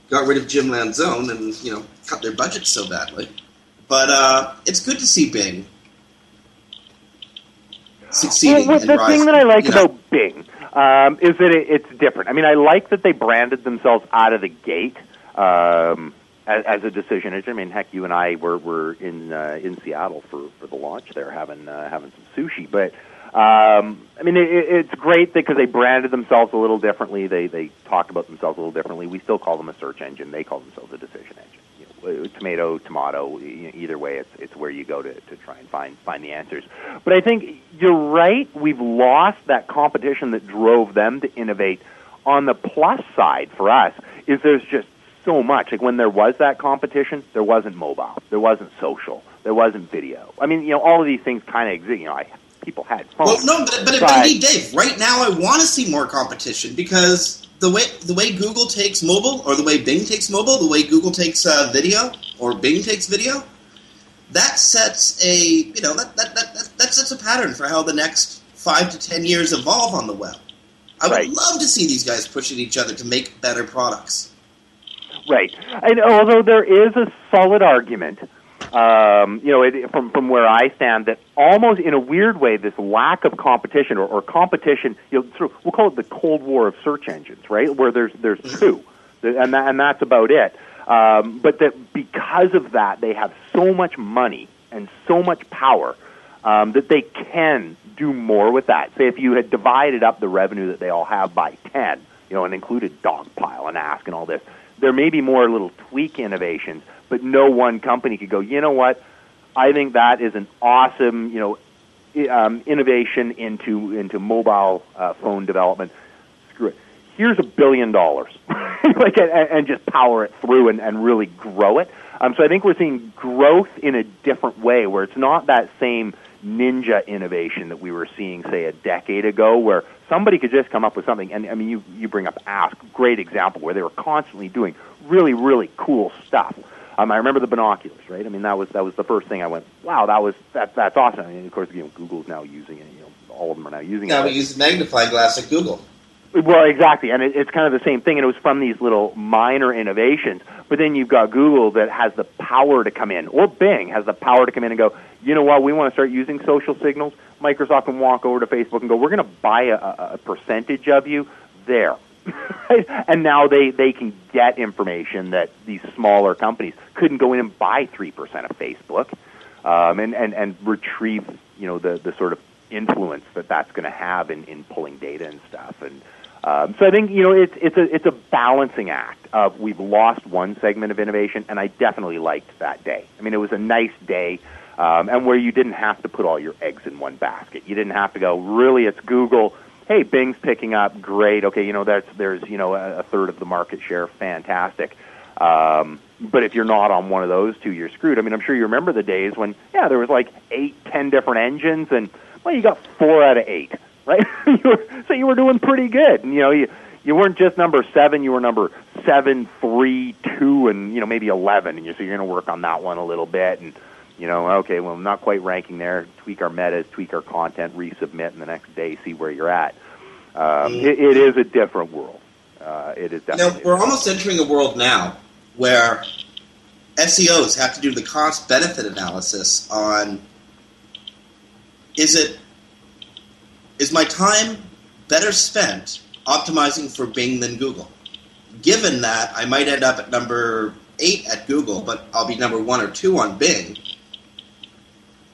got 0.08 0.26
rid 0.26 0.38
of 0.38 0.48
Jim 0.48 0.68
Lanzone 0.68 1.30
and 1.30 1.54
you 1.62 1.70
know 1.70 1.84
cut 2.06 2.22
their 2.22 2.32
budget 2.32 2.66
so 2.66 2.88
badly. 2.88 3.28
But 3.88 4.08
uh, 4.08 4.54
it's 4.64 4.80
good 4.80 5.00
to 5.00 5.06
see 5.06 5.28
Bing 5.30 5.66
succeeding 8.08 8.68
Well, 8.68 8.78
the 8.78 8.96
rising. 8.96 9.18
thing 9.18 9.26
that 9.26 9.34
I 9.34 9.42
like 9.42 9.64
you 9.64 9.70
know. 9.72 9.84
about 9.84 10.10
Bing 10.10 10.46
um, 10.72 11.18
is 11.20 11.36
that 11.36 11.54
it, 11.54 11.66
it's 11.68 11.98
different. 11.98 12.30
I 12.30 12.32
mean, 12.32 12.46
I 12.46 12.54
like 12.54 12.88
that 12.88 13.02
they 13.02 13.12
branded 13.12 13.64
themselves 13.64 14.06
out 14.12 14.32
of 14.32 14.40
the 14.40 14.48
gate 14.48 14.96
um, 15.34 16.14
as, 16.46 16.64
as 16.64 16.84
a 16.84 16.90
decision 16.90 17.34
engine. 17.34 17.50
I 17.50 17.56
mean, 17.56 17.70
heck, 17.70 17.92
you 17.92 18.04
and 18.04 18.12
I 18.12 18.36
were 18.36 18.58
were 18.58 18.92
in 18.94 19.32
uh, 19.32 19.58
in 19.62 19.80
Seattle 19.82 20.22
for, 20.22 20.48
for 20.60 20.66
the 20.66 20.76
launch 20.76 21.10
there, 21.10 21.30
having 21.30 21.68
uh, 21.68 21.88
having 21.88 22.12
some 22.12 22.44
sushi. 22.44 22.70
But 22.70 22.92
um, 23.34 24.06
I 24.18 24.22
mean, 24.24 24.36
it, 24.36 24.46
it's 24.46 24.94
great 24.94 25.32
because 25.32 25.56
they 25.56 25.66
branded 25.66 26.10
themselves 26.10 26.52
a 26.52 26.56
little 26.56 26.78
differently. 26.78 27.26
They 27.26 27.46
they 27.46 27.70
talk 27.86 28.10
about 28.10 28.26
themselves 28.26 28.58
a 28.58 28.60
little 28.60 28.72
differently. 28.72 29.06
We 29.06 29.20
still 29.20 29.38
call 29.38 29.56
them 29.56 29.68
a 29.68 29.74
search 29.74 30.00
engine. 30.00 30.30
They 30.30 30.44
call 30.44 30.60
themselves 30.60 30.92
a 30.92 30.98
decision 30.98 31.36
engine. 31.38 31.62
Uh, 32.04 32.26
tomato, 32.36 32.78
tomato. 32.78 33.38
Either 33.38 33.96
way, 33.96 34.16
it's 34.16 34.28
it's 34.38 34.56
where 34.56 34.70
you 34.70 34.84
go 34.84 35.02
to, 35.02 35.14
to 35.14 35.36
try 35.36 35.56
and 35.58 35.68
find 35.68 35.96
find 35.98 36.24
the 36.24 36.32
answers. 36.32 36.64
But 37.04 37.12
I 37.12 37.20
think 37.20 37.62
you're 37.78 38.10
right. 38.10 38.52
We've 38.56 38.80
lost 38.80 39.38
that 39.46 39.68
competition 39.68 40.32
that 40.32 40.46
drove 40.46 40.94
them 40.94 41.20
to 41.20 41.32
innovate. 41.34 41.80
On 42.24 42.44
the 42.44 42.54
plus 42.54 43.00
side 43.16 43.50
for 43.56 43.68
us 43.68 43.94
is 44.26 44.40
there's 44.42 44.62
just 44.64 44.86
so 45.24 45.42
much. 45.42 45.72
Like 45.72 45.82
when 45.82 45.96
there 45.96 46.08
was 46.10 46.36
that 46.38 46.58
competition, 46.58 47.24
there 47.32 47.42
wasn't 47.42 47.76
mobile, 47.76 48.22
there 48.30 48.40
wasn't 48.40 48.70
social, 48.80 49.22
there 49.42 49.54
wasn't 49.54 49.90
video. 49.90 50.32
I 50.40 50.46
mean, 50.46 50.62
you 50.62 50.70
know, 50.70 50.80
all 50.80 51.00
of 51.00 51.06
these 51.06 51.20
things 51.20 51.42
kind 51.44 51.68
of 51.68 51.74
exist. 51.74 52.00
You 52.00 52.06
know, 52.06 52.14
I, 52.14 52.26
people 52.62 52.84
had 52.84 53.06
phones. 53.10 53.44
Well, 53.44 53.60
no, 53.60 53.64
but, 53.66 53.82
but, 53.84 54.00
but 54.00 54.16
indeed, 54.26 54.42
Dave. 54.42 54.74
Right 54.74 54.98
now, 54.98 55.22
I 55.24 55.28
want 55.30 55.60
to 55.60 55.66
see 55.66 55.90
more 55.90 56.06
competition 56.06 56.74
because 56.74 57.46
the 57.60 57.70
way 57.70 57.82
the 58.04 58.14
way 58.14 58.32
Google 58.32 58.66
takes 58.66 59.02
mobile, 59.02 59.42
or 59.46 59.54
the 59.54 59.62
way 59.64 59.80
Bing 59.82 60.04
takes 60.04 60.28
mobile, 60.30 60.58
the 60.58 60.68
way 60.68 60.82
Google 60.82 61.10
takes 61.12 61.46
uh, 61.46 61.70
video, 61.72 62.12
or 62.38 62.54
Bing 62.54 62.82
takes 62.82 63.06
video, 63.06 63.42
that 64.32 64.58
sets 64.58 65.24
a 65.24 65.34
you 65.36 65.80
know 65.82 65.94
that 65.94 66.16
that, 66.16 66.34
that, 66.34 66.54
that 66.54 66.70
that 66.78 66.94
sets 66.94 67.12
a 67.12 67.16
pattern 67.16 67.54
for 67.54 67.68
how 67.68 67.82
the 67.82 67.92
next 67.92 68.42
five 68.54 68.90
to 68.90 68.98
ten 68.98 69.24
years 69.24 69.52
evolve 69.52 69.94
on 69.94 70.06
the 70.06 70.12
web. 70.12 70.36
I 71.00 71.08
would 71.08 71.14
Right. 71.14 71.28
love 71.28 71.58
to 71.58 71.66
see 71.66 71.86
these 71.88 72.04
guys 72.04 72.28
pushing 72.28 72.58
each 72.60 72.78
other 72.78 72.94
to 72.94 73.04
make 73.04 73.40
better 73.40 73.64
products. 73.64 74.31
Right. 75.28 75.54
And 75.82 76.00
although 76.00 76.42
there 76.42 76.64
is 76.64 76.96
a 76.96 77.12
solid 77.30 77.62
argument, 77.62 78.18
um, 78.72 79.40
you 79.44 79.50
know, 79.50 79.62
it, 79.62 79.90
from 79.90 80.10
from 80.10 80.28
where 80.28 80.46
I 80.46 80.70
stand, 80.76 81.06
that 81.06 81.18
almost 81.36 81.80
in 81.80 81.94
a 81.94 81.98
weird 81.98 82.40
way, 82.40 82.56
this 82.56 82.76
lack 82.78 83.24
of 83.24 83.36
competition 83.36 83.98
or, 83.98 84.06
or 84.06 84.22
competition, 84.22 84.96
you 85.10 85.20
know, 85.20 85.36
sort 85.36 85.50
of, 85.50 85.64
we'll 85.64 85.72
call 85.72 85.88
it 85.88 85.96
the 85.96 86.04
Cold 86.04 86.42
War 86.42 86.68
of 86.68 86.74
search 86.82 87.08
engines, 87.08 87.50
right? 87.50 87.74
Where 87.74 87.92
there's 87.92 88.12
there's 88.14 88.40
two, 88.58 88.82
and 89.22 89.52
that, 89.52 89.68
and 89.68 89.78
that's 89.78 90.02
about 90.02 90.30
it. 90.30 90.56
Um, 90.86 91.38
but 91.38 91.58
that 91.58 91.92
because 91.92 92.54
of 92.54 92.72
that, 92.72 93.00
they 93.00 93.12
have 93.14 93.32
so 93.52 93.72
much 93.74 93.98
money 93.98 94.48
and 94.70 94.88
so 95.06 95.22
much 95.22 95.48
power 95.50 95.94
um, 96.42 96.72
that 96.72 96.88
they 96.88 97.02
can 97.02 97.76
do 97.96 98.12
more 98.12 98.50
with 98.50 98.66
that. 98.66 98.90
Say 98.96 99.06
if 99.06 99.18
you 99.18 99.32
had 99.32 99.50
divided 99.50 100.02
up 100.02 100.18
the 100.18 100.28
revenue 100.28 100.68
that 100.68 100.80
they 100.80 100.88
all 100.88 101.04
have 101.04 101.34
by 101.34 101.56
ten, 101.72 102.00
you 102.30 102.36
know, 102.36 102.44
and 102.44 102.54
included 102.54 103.02
Dogpile 103.02 103.68
and 103.68 103.76
Ask 103.76 104.06
and 104.06 104.14
all 104.14 104.26
this, 104.26 104.40
there 104.82 104.92
may 104.92 105.10
be 105.10 105.20
more 105.20 105.48
little 105.48 105.70
tweak 105.88 106.18
innovations, 106.18 106.82
but 107.08 107.22
no 107.22 107.50
one 107.50 107.78
company 107.78 108.18
could 108.18 108.28
go. 108.28 108.40
You 108.40 108.60
know 108.60 108.72
what? 108.72 109.02
I 109.54 109.72
think 109.72 109.92
that 109.92 110.20
is 110.20 110.34
an 110.34 110.48
awesome, 110.60 111.30
you 111.32 111.38
know, 112.14 112.28
um, 112.28 112.62
innovation 112.66 113.30
into 113.32 113.96
into 113.96 114.18
mobile 114.18 114.84
uh, 114.96 115.14
phone 115.14 115.46
development. 115.46 115.92
Screw 116.50 116.68
it. 116.68 116.76
Here's 117.16 117.38
a 117.38 117.44
billion 117.44 117.92
dollars, 117.92 118.36
like, 118.48 119.16
and, 119.18 119.30
and 119.30 119.66
just 119.66 119.86
power 119.86 120.24
it 120.24 120.34
through 120.40 120.68
and, 120.68 120.80
and 120.80 121.04
really 121.04 121.26
grow 121.26 121.78
it. 121.78 121.90
Um, 122.20 122.34
so 122.34 122.42
I 122.44 122.48
think 122.48 122.64
we're 122.64 122.76
seeing 122.76 123.12
growth 123.14 123.78
in 123.78 123.94
a 123.94 124.02
different 124.02 124.58
way, 124.58 124.86
where 124.86 125.04
it's 125.04 125.16
not 125.16 125.46
that 125.46 125.70
same 125.78 126.14
ninja 126.44 127.06
innovation 127.06 127.68
that 127.68 127.80
we 127.80 127.92
were 127.92 128.08
seeing, 128.16 128.42
say, 128.44 128.64
a 128.64 128.72
decade 128.72 129.24
ago, 129.24 129.58
where 129.58 129.84
somebody 130.08 130.38
could 130.38 130.50
just 130.50 130.70
come 130.70 130.84
up 130.84 130.96
with 130.96 131.04
something. 131.04 131.32
And 131.32 131.48
I 131.48 131.54
mean, 131.54 131.68
you 131.68 131.84
you 131.96 132.08
bring 132.08 132.26
up 132.26 132.38
Ask, 132.46 132.76
great 132.92 133.18
example, 133.18 133.60
where 133.60 133.74
they 133.74 133.82
were 133.82 133.90
constantly 133.90 134.48
doing 134.48 134.74
really 135.04 135.34
really 135.34 135.70
cool 135.76 136.12
stuff. 136.26 136.58
Um, 136.98 137.10
I 137.10 137.16
remember 137.16 137.40
the 137.40 137.46
binoculars, 137.46 138.08
right? 138.08 138.24
I 138.24 138.28
mean, 138.28 138.42
that 138.42 138.58
was 138.58 138.68
that 138.70 138.84
was 138.84 138.94
the 138.94 139.04
first 139.04 139.26
thing 139.28 139.42
I 139.42 139.46
went, 139.46 139.66
wow, 139.82 140.06
that 140.06 140.22
was 140.22 140.34
that 140.52 140.74
that's 140.74 140.96
awesome. 140.96 141.24
I 141.24 141.28
mean, 141.28 141.46
of 141.46 141.52
course, 141.52 141.70
you 141.72 141.82
know, 141.82 141.90
Google's 141.94 142.28
now 142.28 142.42
using 142.42 142.78
it. 142.78 142.86
You 142.94 143.00
know, 143.00 143.10
all 143.30 143.50
of 143.50 143.56
them 143.56 143.66
are 143.66 143.70
now 143.70 143.80
using 143.80 144.08
Now 144.08 144.20
it. 144.20 144.24
Now 144.24 144.26
we 144.26 144.36
use 144.36 144.56
magnifying 144.56 145.10
glass 145.10 145.38
at 145.38 145.48
Google. 145.48 145.82
Well, 146.34 146.64
exactly, 146.64 147.10
and 147.10 147.22
it, 147.22 147.36
it's 147.36 147.50
kind 147.50 147.72
of 147.72 147.78
the 147.78 147.84
same 147.84 148.00
thing, 148.00 148.18
and 148.18 148.24
it 148.24 148.26
was 148.26 148.36
from 148.36 148.60
these 148.60 148.80
little 148.80 149.14
minor 149.14 149.72
innovations. 149.72 150.40
But 150.68 150.78
then 150.78 150.94
you've 150.94 151.08
got 151.08 151.30
Google 151.30 151.72
that 151.72 151.90
has 151.90 152.14
the 152.14 152.24
power 152.24 152.82
to 152.82 152.90
come 152.90 153.10
in, 153.10 153.28
or 153.28 153.46
Bing 153.46 153.88
has 153.88 154.06
the 154.06 154.14
power 154.14 154.46
to 154.46 154.52
come 154.52 154.64
in 154.64 154.72
and 154.72 154.78
go, 154.78 154.96
you 155.22 155.34
know 155.34 155.42
what, 155.42 155.62
we 155.62 155.74
want 155.74 155.92
to 155.92 155.94
start 155.94 156.10
using 156.10 156.42
social 156.44 156.74
signals. 156.78 157.12
Microsoft 157.40 157.84
can 157.84 157.98
walk 157.98 158.24
over 158.24 158.40
to 158.40 158.46
Facebook 158.46 158.80
and 158.80 158.88
go, 158.88 158.96
we're 158.96 159.10
going 159.10 159.18
to 159.18 159.36
buy 159.42 159.64
a, 159.64 159.76
a 160.14 160.18
percentage 160.18 160.88
of 160.88 161.06
you 161.06 161.28
there. 161.66 161.96
and 163.08 163.22
now 163.22 163.48
they, 163.48 163.70
they 163.70 163.92
can 163.92 164.16
get 164.32 164.58
information 164.58 165.30
that 165.30 165.50
these 165.66 165.82
smaller 165.94 166.34
companies 166.34 166.74
couldn't 166.94 167.18
go 167.18 167.32
in 167.32 167.40
and 167.40 167.58
buy 167.58 167.86
3% 167.86 168.18
of 168.48 168.58
Facebook 168.58 169.12
um, 169.64 169.98
and, 169.98 170.14
and, 170.14 170.32
and 170.32 170.56
retrieve, 170.62 171.26
you 171.58 171.66
know, 171.66 171.78
the, 171.78 171.98
the 171.98 172.14
sort 172.14 172.32
of 172.32 172.40
influence 172.70 173.24
that 173.34 173.48
that's 173.48 173.70
going 173.72 173.84
to 173.84 173.90
have 173.90 174.30
in, 174.30 174.44
in 174.44 174.64
pulling 174.64 174.96
data 174.96 175.26
and 175.26 175.40
stuff. 175.48 175.82
And 175.82 176.00
um, 176.44 176.74
so 176.78 176.86
I 176.86 176.90
think, 176.90 177.10
you 177.10 177.22
know, 177.22 177.32
it's, 177.32 177.54
it's, 177.60 177.76
a, 177.76 177.94
it's 177.94 178.06
a 178.06 178.12
balancing 178.12 178.90
act 178.90 179.26
of 179.32 179.60
we've 179.60 179.80
lost 179.80 180.26
one 180.26 180.58
segment 180.60 180.90
of 180.90 180.98
innovation, 180.98 181.44
and 181.48 181.58
I 181.58 181.68
definitely 181.68 182.18
liked 182.18 182.58
that 182.58 182.82
day. 182.84 183.04
I 183.18 183.22
mean, 183.22 183.34
it 183.34 183.38
was 183.38 183.52
a 183.52 183.58
nice 183.58 183.92
day. 184.06 184.40
Um, 184.78 185.10
and 185.10 185.26
where 185.26 185.36
you 185.36 185.52
didn't 185.52 185.74
have 185.74 186.00
to 186.02 186.08
put 186.08 186.24
all 186.24 186.38
your 186.38 186.54
eggs 186.62 186.86
in 186.86 186.98
one 186.98 187.16
basket. 187.16 187.64
You 187.66 187.74
didn't 187.74 187.92
have 187.92 188.14
to 188.14 188.18
go, 188.18 188.38
really, 188.38 188.86
it's 188.86 188.98
Google. 189.00 189.54
Hey, 189.86 190.02
Bing's 190.02 190.38
picking 190.38 190.72
up. 190.72 190.98
Great. 191.00 191.44
Okay, 191.44 191.66
you 191.66 191.74
know, 191.74 191.84
that's, 191.84 192.08
there's, 192.16 192.42
you 192.48 192.56
know, 192.56 192.74
a, 192.74 193.00
a 193.00 193.02
third 193.02 193.28
of 193.28 193.38
the 193.38 193.44
market 193.44 193.82
share. 193.82 194.06
Fantastic. 194.06 194.96
Um, 195.36 196.00
but 196.20 196.42
if 196.42 196.54
you're 196.54 196.64
not 196.64 196.90
on 196.90 197.10
one 197.10 197.22
of 197.22 197.28
those 197.28 197.56
two, 197.58 197.70
you're 197.70 197.90
screwed. 197.90 198.18
I 198.18 198.22
mean, 198.22 198.32
I'm 198.32 198.40
sure 198.40 198.54
you 198.54 198.62
remember 198.62 198.92
the 198.92 199.02
days 199.02 199.36
when, 199.36 199.54
yeah, 199.74 199.88
there 199.88 199.98
was 199.98 200.08
like 200.08 200.28
eight, 200.50 200.74
ten 200.86 201.10
different 201.10 201.40
engines, 201.40 201.88
and 201.90 202.08
well, 202.42 202.54
you 202.54 202.62
got 202.62 202.78
four 202.98 203.22
out 203.22 203.36
of 203.36 203.46
eight, 203.46 203.72
right? 204.06 204.26
you 204.46 204.60
were, 204.64 205.04
so 205.08 205.14
you 205.14 205.26
were 205.26 205.34
doing 205.34 205.58
pretty 205.58 205.88
good. 205.88 206.24
And, 206.24 206.34
you 206.34 206.40
know, 206.40 206.50
you 206.50 206.70
you 207.04 207.16
weren't 207.16 207.36
just 207.36 207.58
number 207.58 207.84
seven; 207.92 208.22
you 208.22 208.32
were 208.32 208.40
number 208.40 208.70
seven, 209.04 209.48
three, 209.60 210.14
two, 210.38 210.68
and 210.68 210.94
you 210.94 211.00
know 211.00 211.06
maybe 211.06 211.28
eleven. 211.28 211.76
And 211.76 211.86
you 211.86 211.94
so 211.94 212.02
you're 212.02 212.16
going 212.16 212.28
to 212.28 212.32
work 212.32 212.48
on 212.48 212.60
that 212.62 212.82
one 212.82 212.98
a 212.98 213.04
little 213.04 213.26
bit, 213.26 213.60
and 213.60 213.72
you 214.18 214.26
know, 214.26 214.48
okay, 214.58 214.80
well, 214.80 214.94
I'm 214.94 215.02
not 215.02 215.20
quite 215.20 215.42
ranking 215.42 215.78
there. 215.78 216.06
Tweak 216.18 216.42
our 216.42 216.50
metas, 216.50 216.86
tweak 216.92 217.12
our 217.12 217.22
content, 217.22 217.76
resubmit, 217.76 218.28
and 218.28 218.40
the 218.40 218.46
next 218.46 218.74
day 218.76 218.96
see 219.04 219.14
where 219.14 219.30
you're 219.30 219.48
at. 219.48 219.74
Um, 220.34 220.74
it, 220.74 220.98
it 220.98 221.16
is 221.16 221.36
a 221.36 221.44
different 221.44 221.92
world. 221.92 222.20
Uh, 222.60 222.94
it 222.96 223.12
is 223.12 223.26
Now, 223.26 223.58
we're 223.64 223.76
almost 223.76 224.06
entering 224.06 224.38
a 224.38 224.44
world 224.44 224.76
now 224.76 225.16
where 225.56 226.04
SEOs 226.96 227.58
have 227.58 227.74
to 227.74 227.80
do 227.80 227.90
the 227.90 228.02
cost 228.02 228.48
benefit 228.48 228.86
analysis 228.86 229.68
on 229.70 230.22
is 231.96 232.14
it 232.14 232.38
is 233.78 233.92
my 233.92 234.04
time 234.04 234.56
better 235.08 235.32
spent 235.32 236.02
optimizing 236.26 236.94
for 236.94 237.06
Bing 237.06 237.40
than 237.40 237.56
Google? 237.56 237.90
Given 238.60 239.00
that 239.02 239.32
I 239.34 239.44
might 239.44 239.68
end 239.68 239.82
up 239.82 239.98
at 239.98 240.10
number 240.10 240.74
eight 240.98 241.26
at 241.28 241.46
Google, 241.46 241.80
but 241.80 242.06
I'll 242.14 242.26
be 242.26 242.36
number 242.36 242.60
one 242.60 242.80
or 242.80 242.90
two 242.90 243.18
on 243.18 243.38
Bing. 243.38 243.76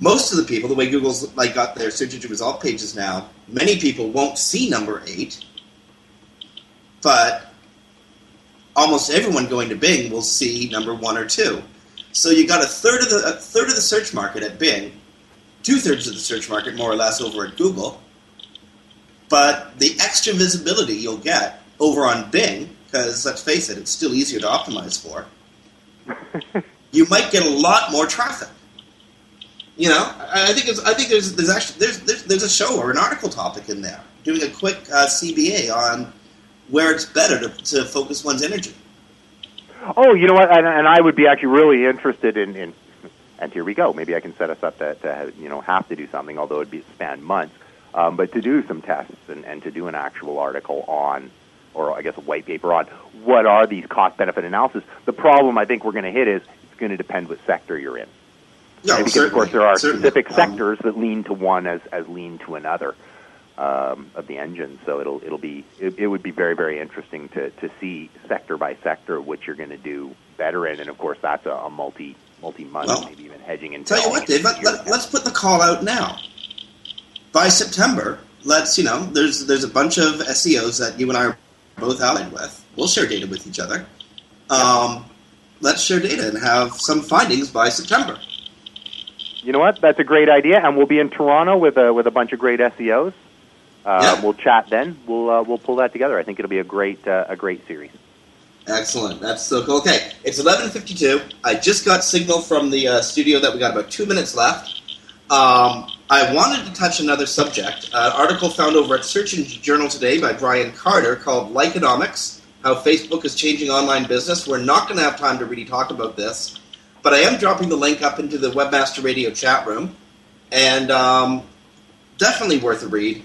Most 0.01 0.30
of 0.32 0.39
the 0.39 0.45
people, 0.45 0.68
the 0.68 0.74
way 0.74 0.89
Google's 0.89 1.34
like 1.36 1.55
got 1.55 1.74
their 1.74 1.91
search 1.91 2.14
engine 2.14 2.30
result 2.30 2.62
pages 2.62 2.95
now, 2.95 3.28
many 3.49 3.78
people 3.78 4.11
won't 4.11 4.39
see 4.39 4.70
number 4.70 5.03
eight, 5.07 5.45
but 7.03 7.53
almost 8.76 9.11
everyone 9.11 9.49
going 9.49 9.68
to 9.68 9.76
Bing 9.76 10.11
will 10.11 10.22
see 10.22 10.68
number 10.70 10.95
one 10.95 11.18
or 11.18 11.26
two. 11.26 11.62
So 12.12 12.30
you 12.30 12.47
got 12.47 12.62
a 12.62 12.66
third 12.66 13.03
of 13.03 13.11
the 13.11 13.22
a 13.26 13.32
third 13.32 13.68
of 13.68 13.74
the 13.74 13.80
search 13.80 14.14
market 14.14 14.43
at 14.43 14.59
Bing, 14.59 14.93
two 15.62 15.76
thirds 15.76 16.07
of 16.07 16.14
the 16.14 16.20
search 16.20 16.49
market 16.49 16.76
more 16.76 16.91
or 16.91 16.97
less 16.97 17.20
over 17.20 17.47
at 17.47 17.57
Google. 17.57 18.01
But 19.29 19.79
the 19.79 19.97
extra 20.01 20.33
visibility 20.33 20.95
you'll 20.95 21.18
get 21.18 21.62
over 21.81 22.03
on 22.03 22.31
Bing, 22.31 22.74
because 22.87 23.24
let's 23.26 23.43
face 23.43 23.68
it, 23.68 23.79
it's 23.79 23.91
still 23.91 24.14
easier 24.14 24.41
to 24.41 24.47
optimize 24.47 25.01
for. 25.01 25.26
you 26.93 27.07
might 27.11 27.31
get 27.31 27.45
a 27.45 27.51
lot 27.51 27.93
more 27.93 28.07
traffic. 28.07 28.49
You 29.76 29.91
know, 29.91 30.12
I 30.18 30.53
think 30.55 30.68
it's, 30.68 30.81
I 30.81 30.95
think 30.95 31.09
there's 31.09 31.37
there's 31.37 31.51
actually 31.51 31.79
there's, 31.79 32.01
there's 32.01 32.24
there's 32.24 32.43
a 32.43 32.49
show 32.49 32.81
or 32.81 32.91
an 32.91 32.99
article 32.99 33.29
topic 33.29 33.68
in 33.68 33.81
there 33.81 34.03
doing 34.24 34.43
a 34.43 34.49
quick 34.49 34.76
uh, 34.93 35.07
CBA 35.07 35.72
on 35.72 36.12
where 36.68 36.93
it's 36.93 37.05
better 37.05 37.39
to, 37.41 37.49
to 37.49 37.85
focus 37.85 38.24
one's 38.24 38.43
energy. 38.43 38.74
Oh, 39.97 40.14
you 40.14 40.26
know 40.26 40.35
what? 40.35 40.51
And, 40.51 40.66
and 40.66 40.89
I 40.89 41.01
would 41.01 41.16
be 41.16 41.26
actually 41.26 41.49
really 41.49 41.87
interested 41.87 42.37
in, 42.37 42.57
in. 42.57 42.74
And 43.39 43.53
here 43.53 43.62
we 43.62 43.72
go. 43.72 43.93
Maybe 43.93 44.16
I 44.16 44.20
can 44.20 44.37
set 44.37 44.51
us 44.51 44.62
up 44.62 44.79
to, 44.79 44.97
to 44.97 45.33
you 45.39 45.49
know 45.49 45.61
have 45.61 45.89
to 45.89 45.97
do 45.97 46.09
something, 46.09 46.39
although 46.39 46.57
it'd 46.57 46.70
be 46.70 46.83
span 46.95 47.22
months. 47.22 47.55
Um, 47.95 48.16
but 48.16 48.32
to 48.32 48.41
do 48.41 48.66
some 48.66 48.82
tests 48.82 49.14
and, 49.28 49.45
and 49.45 49.62
to 49.62 49.70
do 49.70 49.89
an 49.89 49.95
actual 49.95 50.39
article 50.39 50.82
on, 50.86 51.30
or 51.74 51.93
I 51.97 52.03
guess 52.03 52.16
a 52.16 52.20
white 52.20 52.47
paper 52.47 52.72
on 52.72 52.86
what 53.24 53.47
are 53.47 53.66
these 53.66 53.86
cost 53.86 54.16
benefit 54.16 54.45
analysis. 54.45 54.84
The 55.07 55.12
problem 55.12 55.57
I 55.59 55.64
think 55.64 55.84
we're 55.84 55.93
going 55.93 56.05
to 56.05 56.11
hit 56.11 56.28
is 56.28 56.43
it's 56.64 56.78
going 56.78 56.91
to 56.91 56.97
depend 56.97 57.28
what 57.28 57.39
sector 57.47 57.78
you're 57.78 57.99
in. 57.99 58.09
No, 58.84 58.99
because 58.99 59.16
of 59.16 59.32
course 59.32 59.51
there 59.51 59.62
are 59.62 59.76
certainly. 59.78 60.03
specific 60.03 60.30
Um, 60.30 60.36
sectors 60.36 60.78
that 60.84 60.97
lean 60.97 61.24
to 61.24 61.32
one 61.32 61.66
as, 61.66 61.80
as 61.91 62.07
lean 62.09 62.39
to 62.39 62.55
another 62.55 62.95
um, 63.57 64.11
of 64.14 64.26
the 64.26 64.39
engine. 64.39 64.78
So 64.86 65.01
it'll 65.01 65.22
it'll 65.24 65.39
be 65.39 65.64
it, 65.80 65.99
it 65.99 66.07
would 66.07 66.22
be 66.22 66.30
very 66.30 66.55
very 66.55 66.78
interesting 66.78 67.28
to, 67.30 67.51
to 67.51 67.70
see 67.80 68.11
sector 68.28 68.57
by 68.57 68.76
sector 68.76 69.20
what 69.20 69.47
you're 69.47 69.57
going 69.57 69.70
to 69.70 69.76
do 69.76 70.14
better 70.36 70.66
in, 70.66 70.78
and 70.78 70.89
of 70.89 70.97
course 70.97 71.18
that's 71.20 71.45
a, 71.47 71.51
a 71.51 71.70
multi 71.70 72.16
multi 72.41 72.64
month, 72.64 72.89
Well, 72.89 73.05
maybe 73.05 73.24
even 73.24 73.41
hedging 73.41 73.74
and 73.74 73.84
Tell 73.84 74.01
you 74.01 74.11
what, 74.11 74.26
Dave, 74.26 74.45
let, 74.45 74.62
let, 74.62 74.86
let's 74.86 75.07
put 75.07 75.24
the 75.24 75.32
call 75.32 75.61
out 75.61 75.82
now. 75.82 76.18
By 77.33 77.49
September, 77.49 78.18
let's 78.45 78.79
you 78.79 78.85
know, 78.85 79.05
there's 79.05 79.47
there's 79.47 79.64
a 79.64 79.68
bunch 79.68 79.99
of 79.99 80.14
SEOs 80.14 80.79
that 80.81 80.99
you 80.99 81.09
and 81.09 81.16
I 81.18 81.26
are 81.26 81.39
both 81.79 82.01
allied 82.01 82.33
with. 82.33 82.64
We'll 82.76 82.89
share 82.89 83.07
data 83.07 83.26
with 83.26 83.47
each 83.47 83.59
other. 83.59 83.87
Um, 84.51 85.05
let's 85.61 85.83
share 85.83 86.01
data 86.01 86.29
and 86.29 86.39
have 86.39 86.74
some 86.74 87.03
findings 87.03 87.51
by 87.51 87.68
September. 87.68 88.18
You 89.43 89.53
know 89.53 89.59
what? 89.59 89.81
That's 89.81 89.99
a 89.99 90.05
great 90.05 90.29
idea, 90.29 90.61
and 90.64 90.76
we'll 90.76 90.87
be 90.87 90.99
in 90.99 91.11
Toronto 91.11 91.57
with 91.57 91.76
a 91.76 91.93
with 91.93 92.07
a 92.07 92.11
bunch 92.11 92.33
of 92.33 92.39
great 92.39 92.61
SEOs. 92.61 93.12
Uh, 93.85 94.01
Yeah. 94.03 94.22
We'll 94.22 94.35
chat 94.35 94.68
then. 94.68 94.99
We'll 95.07 95.31
uh, 95.31 95.43
we'll 95.43 95.59
pull 95.59 95.76
that 95.76 95.93
together. 95.93 96.18
I 96.18 96.22
think 96.22 96.39
it'll 96.39 96.49
be 96.49 96.59
a 96.59 96.64
great 96.64 97.07
uh, 97.07 97.26
a 97.29 97.37
great 97.37 97.66
series. 97.66 97.91
Excellent. 98.66 99.20
That's 99.20 99.43
so 99.43 99.64
cool. 99.64 99.79
Okay, 99.79 100.11
it's 100.24 100.39
eleven 100.39 100.68
fifty-two. 100.70 101.20
I 101.45 101.55
just 101.55 101.85
got 101.85 102.05
signal 102.05 102.41
from 102.41 102.70
the 102.70 102.89
uh, 102.89 103.01
studio 103.03 103.39
that 103.41 103.53
we 103.53 103.59
got 103.59 103.70
about 103.72 103.91
two 103.91 104.05
minutes 104.07 104.35
left. 104.35 104.83
Um, 105.31 105.91
I 106.11 106.32
wanted 106.34 106.64
to 106.64 106.72
touch 106.72 107.00
another 107.00 107.26
subject. 107.26 107.90
Uh, 107.92 108.12
an 108.14 108.20
article 108.20 108.48
found 108.48 108.76
over 108.76 108.96
at 108.96 109.04
Search 109.04 109.34
Engine 109.34 109.61
Journal 109.61 109.88
today 109.88 110.18
by 110.18 110.32
Brian 110.32 110.72
Carter 110.72 111.16
called 111.16 111.52
"Likeonomics: 111.52 112.40
How 112.64 112.76
Facebook 112.76 113.26
is 113.26 113.34
Changing 113.34 113.68
Online 113.68 114.06
Business." 114.06 114.46
We're 114.48 114.59
not 114.64 114.88
going 114.88 114.96
to 114.96 115.04
have 115.04 115.18
time 115.18 115.38
to 115.38 115.44
really 115.44 115.66
talk 115.66 115.90
about 115.90 116.16
this, 116.16 116.59
but 117.02 117.12
I 117.12 117.18
am 117.18 117.38
dropping 117.38 117.68
the 117.68 117.76
link 117.76 118.00
up 118.02 118.18
into 118.18 118.38
the 118.38 118.50
Webmaster 118.50 119.04
Radio 119.04 119.30
chat 119.30 119.66
room. 119.66 119.94
and 120.50 120.90
um, 120.90 121.42
definitely 122.16 122.59
worth 122.59 122.82
a 122.82 122.88
read. 122.88 123.22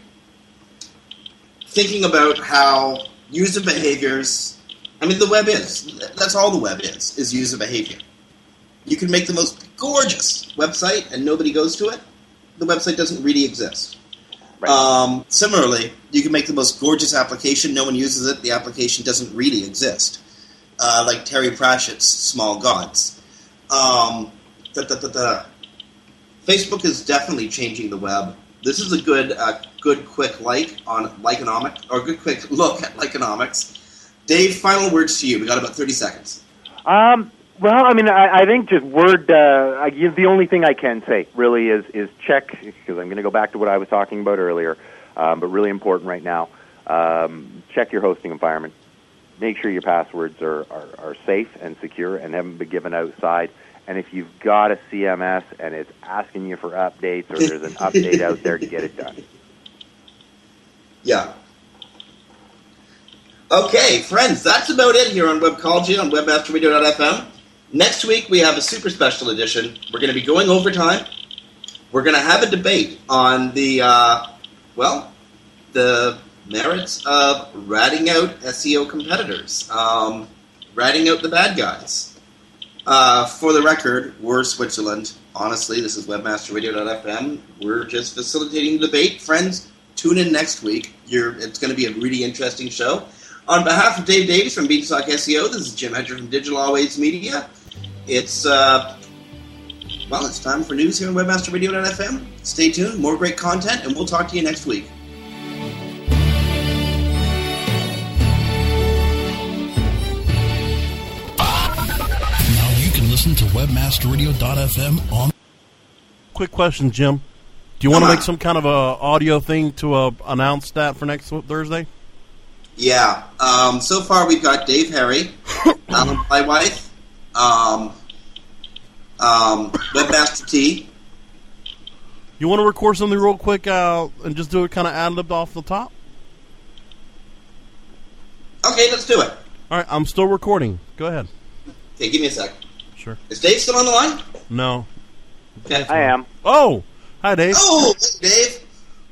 Thinking 1.67 2.03
about 2.05 2.37
how 2.37 2.99
user 3.31 3.61
behaviors. 3.61 4.57
I 5.01 5.05
mean, 5.05 5.19
the 5.19 5.29
web 5.29 5.47
is. 5.47 5.99
That's 6.17 6.35
all 6.35 6.51
the 6.51 6.57
web 6.59 6.81
is, 6.81 7.17
is 7.17 7.33
user 7.33 7.57
behavior. 7.57 7.99
You 8.85 8.97
can 8.97 9.09
make 9.09 9.27
the 9.27 9.33
most 9.33 9.65
gorgeous 9.77 10.53
website 10.55 11.11
and 11.13 11.23
nobody 11.25 11.51
goes 11.51 11.75
to 11.77 11.87
it. 11.87 11.99
The 12.57 12.65
website 12.65 12.97
doesn't 12.97 13.23
really 13.23 13.45
exist. 13.45 13.97
Um, 14.67 15.25
similarly, 15.27 15.91
you 16.11 16.21
can 16.21 16.31
make 16.31 16.47
the 16.47 16.53
most 16.53 16.79
gorgeous 16.79 17.13
application, 17.13 17.73
no 17.73 17.83
one 17.83 17.95
uses 17.95 18.27
it, 18.27 18.41
the 18.41 18.51
application 18.51 19.03
doesn't 19.03 19.35
really 19.35 19.65
exist. 19.65 20.21
Uh, 20.79 21.03
like 21.05 21.25
Terry 21.25 21.49
Pratchett's 21.51 22.07
Small 22.07 22.59
Gods. 22.59 23.21
Um, 23.69 24.31
da, 24.73 24.83
da, 24.83 24.95
da, 24.99 25.07
da. 25.07 25.45
Facebook 26.45 26.85
is 26.85 27.05
definitely 27.05 27.49
changing 27.49 27.89
the 27.89 27.97
web. 27.97 28.35
This 28.63 28.79
is 28.79 28.93
a 28.93 29.01
good, 29.01 29.33
uh, 29.33 29.59
good 29.81 30.05
quick 30.05 30.39
like 30.41 30.77
on 30.87 31.09
Likeonomics, 31.21 31.85
or 31.89 32.01
good 32.01 32.21
quick 32.21 32.49
look 32.51 32.81
at 32.83 32.95
Likeonomics. 32.95 34.09
Dave, 34.25 34.55
final 34.55 34.91
words 34.91 35.19
to 35.19 35.27
you. 35.27 35.39
We 35.39 35.45
got 35.45 35.57
about 35.57 35.75
30 35.75 35.91
seconds. 35.91 36.43
Um, 36.85 37.31
well, 37.63 37.85
I 37.85 37.93
mean, 37.93 38.09
I, 38.09 38.41
I 38.41 38.45
think 38.45 38.67
just 38.67 38.83
word. 38.83 39.31
Uh, 39.31 39.77
I, 39.79 39.89
the 39.89 40.25
only 40.25 40.47
thing 40.47 40.65
I 40.65 40.73
can 40.73 41.01
say 41.05 41.27
really 41.33 41.69
is 41.69 41.85
is 41.93 42.09
check 42.27 42.51
because 42.61 42.97
I'm 42.97 43.05
going 43.05 43.15
to 43.15 43.23
go 43.23 43.31
back 43.31 43.53
to 43.53 43.57
what 43.57 43.69
I 43.69 43.77
was 43.77 43.87
talking 43.87 44.19
about 44.19 44.37
earlier, 44.37 44.77
um, 45.15 45.39
but 45.39 45.47
really 45.47 45.69
important 45.69 46.09
right 46.09 46.21
now. 46.21 46.49
Um, 46.85 47.63
check 47.73 47.93
your 47.93 48.01
hosting 48.01 48.31
environment. 48.31 48.73
Make 49.39 49.59
sure 49.59 49.71
your 49.71 49.81
passwords 49.81 50.41
are, 50.41 50.65
are, 50.69 50.89
are 50.97 51.15
safe 51.25 51.55
and 51.61 51.77
secure 51.79 52.17
and 52.17 52.33
haven't 52.33 52.57
been 52.57 52.67
given 52.67 52.93
outside. 52.93 53.49
And 53.87 53.97
if 53.97 54.13
you've 54.13 54.39
got 54.41 54.71
a 54.71 54.79
CMS 54.91 55.45
and 55.57 55.73
it's 55.73 55.91
asking 56.03 56.47
you 56.47 56.57
for 56.57 56.71
updates 56.71 57.31
or 57.31 57.37
there's 57.37 57.63
an 57.63 57.75
update 57.75 58.19
out 58.19 58.43
there, 58.43 58.57
to 58.57 58.65
get 58.65 58.83
it 58.83 58.97
done. 58.97 59.23
Yeah. 61.03 61.31
Okay, 63.49 64.01
friends, 64.01 64.43
that's 64.43 64.69
about 64.69 64.95
it 64.95 65.13
here 65.13 65.29
on 65.29 65.39
Webcology 65.39 65.97
on 65.97 66.11
webmasterradio.fm. 66.11 67.32
Next 67.75 68.05
week 68.05 68.29
we 68.29 68.37
have 68.37 68.55
a 68.55 68.61
super 68.61 68.91
special 68.91 69.31
edition. 69.31 69.79
We're 69.91 69.99
going 69.99 70.13
to 70.13 70.19
be 70.19 70.21
going 70.21 70.47
overtime. 70.47 71.07
We're 71.91 72.03
going 72.03 72.15
to 72.15 72.21
have 72.21 72.43
a 72.43 72.45
debate 72.45 72.99
on 73.09 73.51
the, 73.55 73.81
uh, 73.81 74.27
well, 74.75 75.11
the 75.71 76.19
merits 76.45 77.03
of 77.07 77.49
ratting 77.67 78.11
out 78.11 78.39
SEO 78.41 78.87
competitors, 78.87 79.67
um, 79.71 80.27
ratting 80.75 81.09
out 81.09 81.23
the 81.23 81.29
bad 81.29 81.57
guys. 81.57 82.19
Uh, 82.85 83.25
for 83.25 83.53
the 83.53 83.61
record, 83.63 84.13
we're 84.21 84.43
Switzerland. 84.43 85.13
Honestly, 85.35 85.81
this 85.81 85.97
is 85.97 86.05
webmasterradio.fm. 86.05 87.39
We're 87.63 87.85
just 87.85 88.13
facilitating 88.13 88.79
the 88.79 88.85
debate. 88.85 89.19
Friends, 89.19 89.71
tune 89.95 90.19
in 90.19 90.31
next 90.31 90.61
week. 90.61 90.93
You're, 91.07 91.35
it's 91.39 91.57
going 91.57 91.71
to 91.71 91.77
be 91.77 91.87
a 91.87 91.91
really 91.93 92.23
interesting 92.23 92.69
show. 92.69 93.07
On 93.47 93.63
behalf 93.63 93.97
of 93.97 94.05
Dave 94.05 94.27
Davies 94.27 94.53
from 94.53 94.67
Beanstalk 94.67 95.05
SEO, 95.05 95.51
this 95.51 95.61
is 95.61 95.73
Jim 95.73 95.93
Hedger 95.93 96.17
from 96.17 96.29
Digital 96.29 96.59
Always 96.59 96.99
Media. 96.99 97.49
It's, 98.07 98.45
uh, 98.45 98.97
well, 100.09 100.25
it's 100.25 100.39
time 100.39 100.63
for 100.63 100.75
news 100.75 100.99
here 100.99 101.07
on 101.07 101.15
webmasterradio.fm. 101.15 102.25
Stay 102.43 102.71
tuned, 102.71 102.99
more 102.99 103.15
great 103.15 103.37
content, 103.37 103.85
and 103.85 103.95
we'll 103.95 104.05
talk 104.05 104.27
to 104.29 104.35
you 104.35 104.43
next 104.43 104.65
week. 104.65 104.89
Now 111.37 112.69
you 112.77 112.91
can 112.91 113.09
listen 113.09 113.35
to 113.35 113.45
webmasterradio.fm 113.45 115.11
on 115.11 115.31
Quick 116.33 116.51
question, 116.51 116.91
Jim. 116.91 117.21
Do 117.79 117.87
you 117.87 117.91
want 117.91 118.03
to 118.03 118.07
Come 118.07 118.15
make 118.15 118.23
some 118.23 118.37
kind 118.37 118.57
of 118.57 118.65
a 118.65 118.67
audio 118.69 119.39
thing 119.39 119.71
to 119.73 119.93
uh, 119.93 120.11
announce 120.25 120.71
that 120.71 120.97
for 120.97 121.05
next 121.05 121.29
Thursday? 121.29 121.85
Yeah. 122.75 123.23
Um, 123.39 123.79
so 123.81 124.01
far, 124.01 124.27
we've 124.27 124.41
got 124.41 124.65
Dave 124.65 124.89
Harry, 124.89 125.29
Alan 125.89 126.17
Bleiweiss, 126.17 126.89
um, 127.35 127.93
um, 129.19 129.71
Webmaster 129.93 130.49
T. 130.49 130.89
You 132.39 132.47
want 132.47 132.59
to 132.59 132.65
record 132.65 132.97
something 132.97 133.17
real 133.17 133.37
quick 133.37 133.67
uh, 133.67 134.07
and 134.23 134.35
just 134.35 134.51
do 134.51 134.63
it 134.63 134.71
kind 134.71 134.87
of 134.87 134.93
ad 134.93 135.13
libbed 135.13 135.31
off 135.31 135.53
the 135.53 135.61
top? 135.61 135.91
Okay, 138.65 138.89
let's 138.91 139.05
do 139.05 139.21
it. 139.21 139.29
All 139.71 139.77
right, 139.77 139.85
I'm 139.89 140.05
still 140.05 140.27
recording. 140.27 140.79
Go 140.97 141.07
ahead. 141.07 141.27
Okay, 141.95 142.09
give 142.09 142.21
me 142.21 142.27
a 142.27 142.31
sec. 142.31 142.53
Sure. 142.95 143.17
Is 143.29 143.39
Dave 143.39 143.59
still 143.59 143.75
on 143.75 143.85
the 143.85 143.91
line? 143.91 144.21
No. 144.49 144.85
Okay. 145.65 145.85
I 145.87 146.01
am. 146.01 146.25
Oh, 146.43 146.83
hi, 147.21 147.35
Dave. 147.35 147.55
Oh, 147.57 147.93
Dave. 148.21 148.59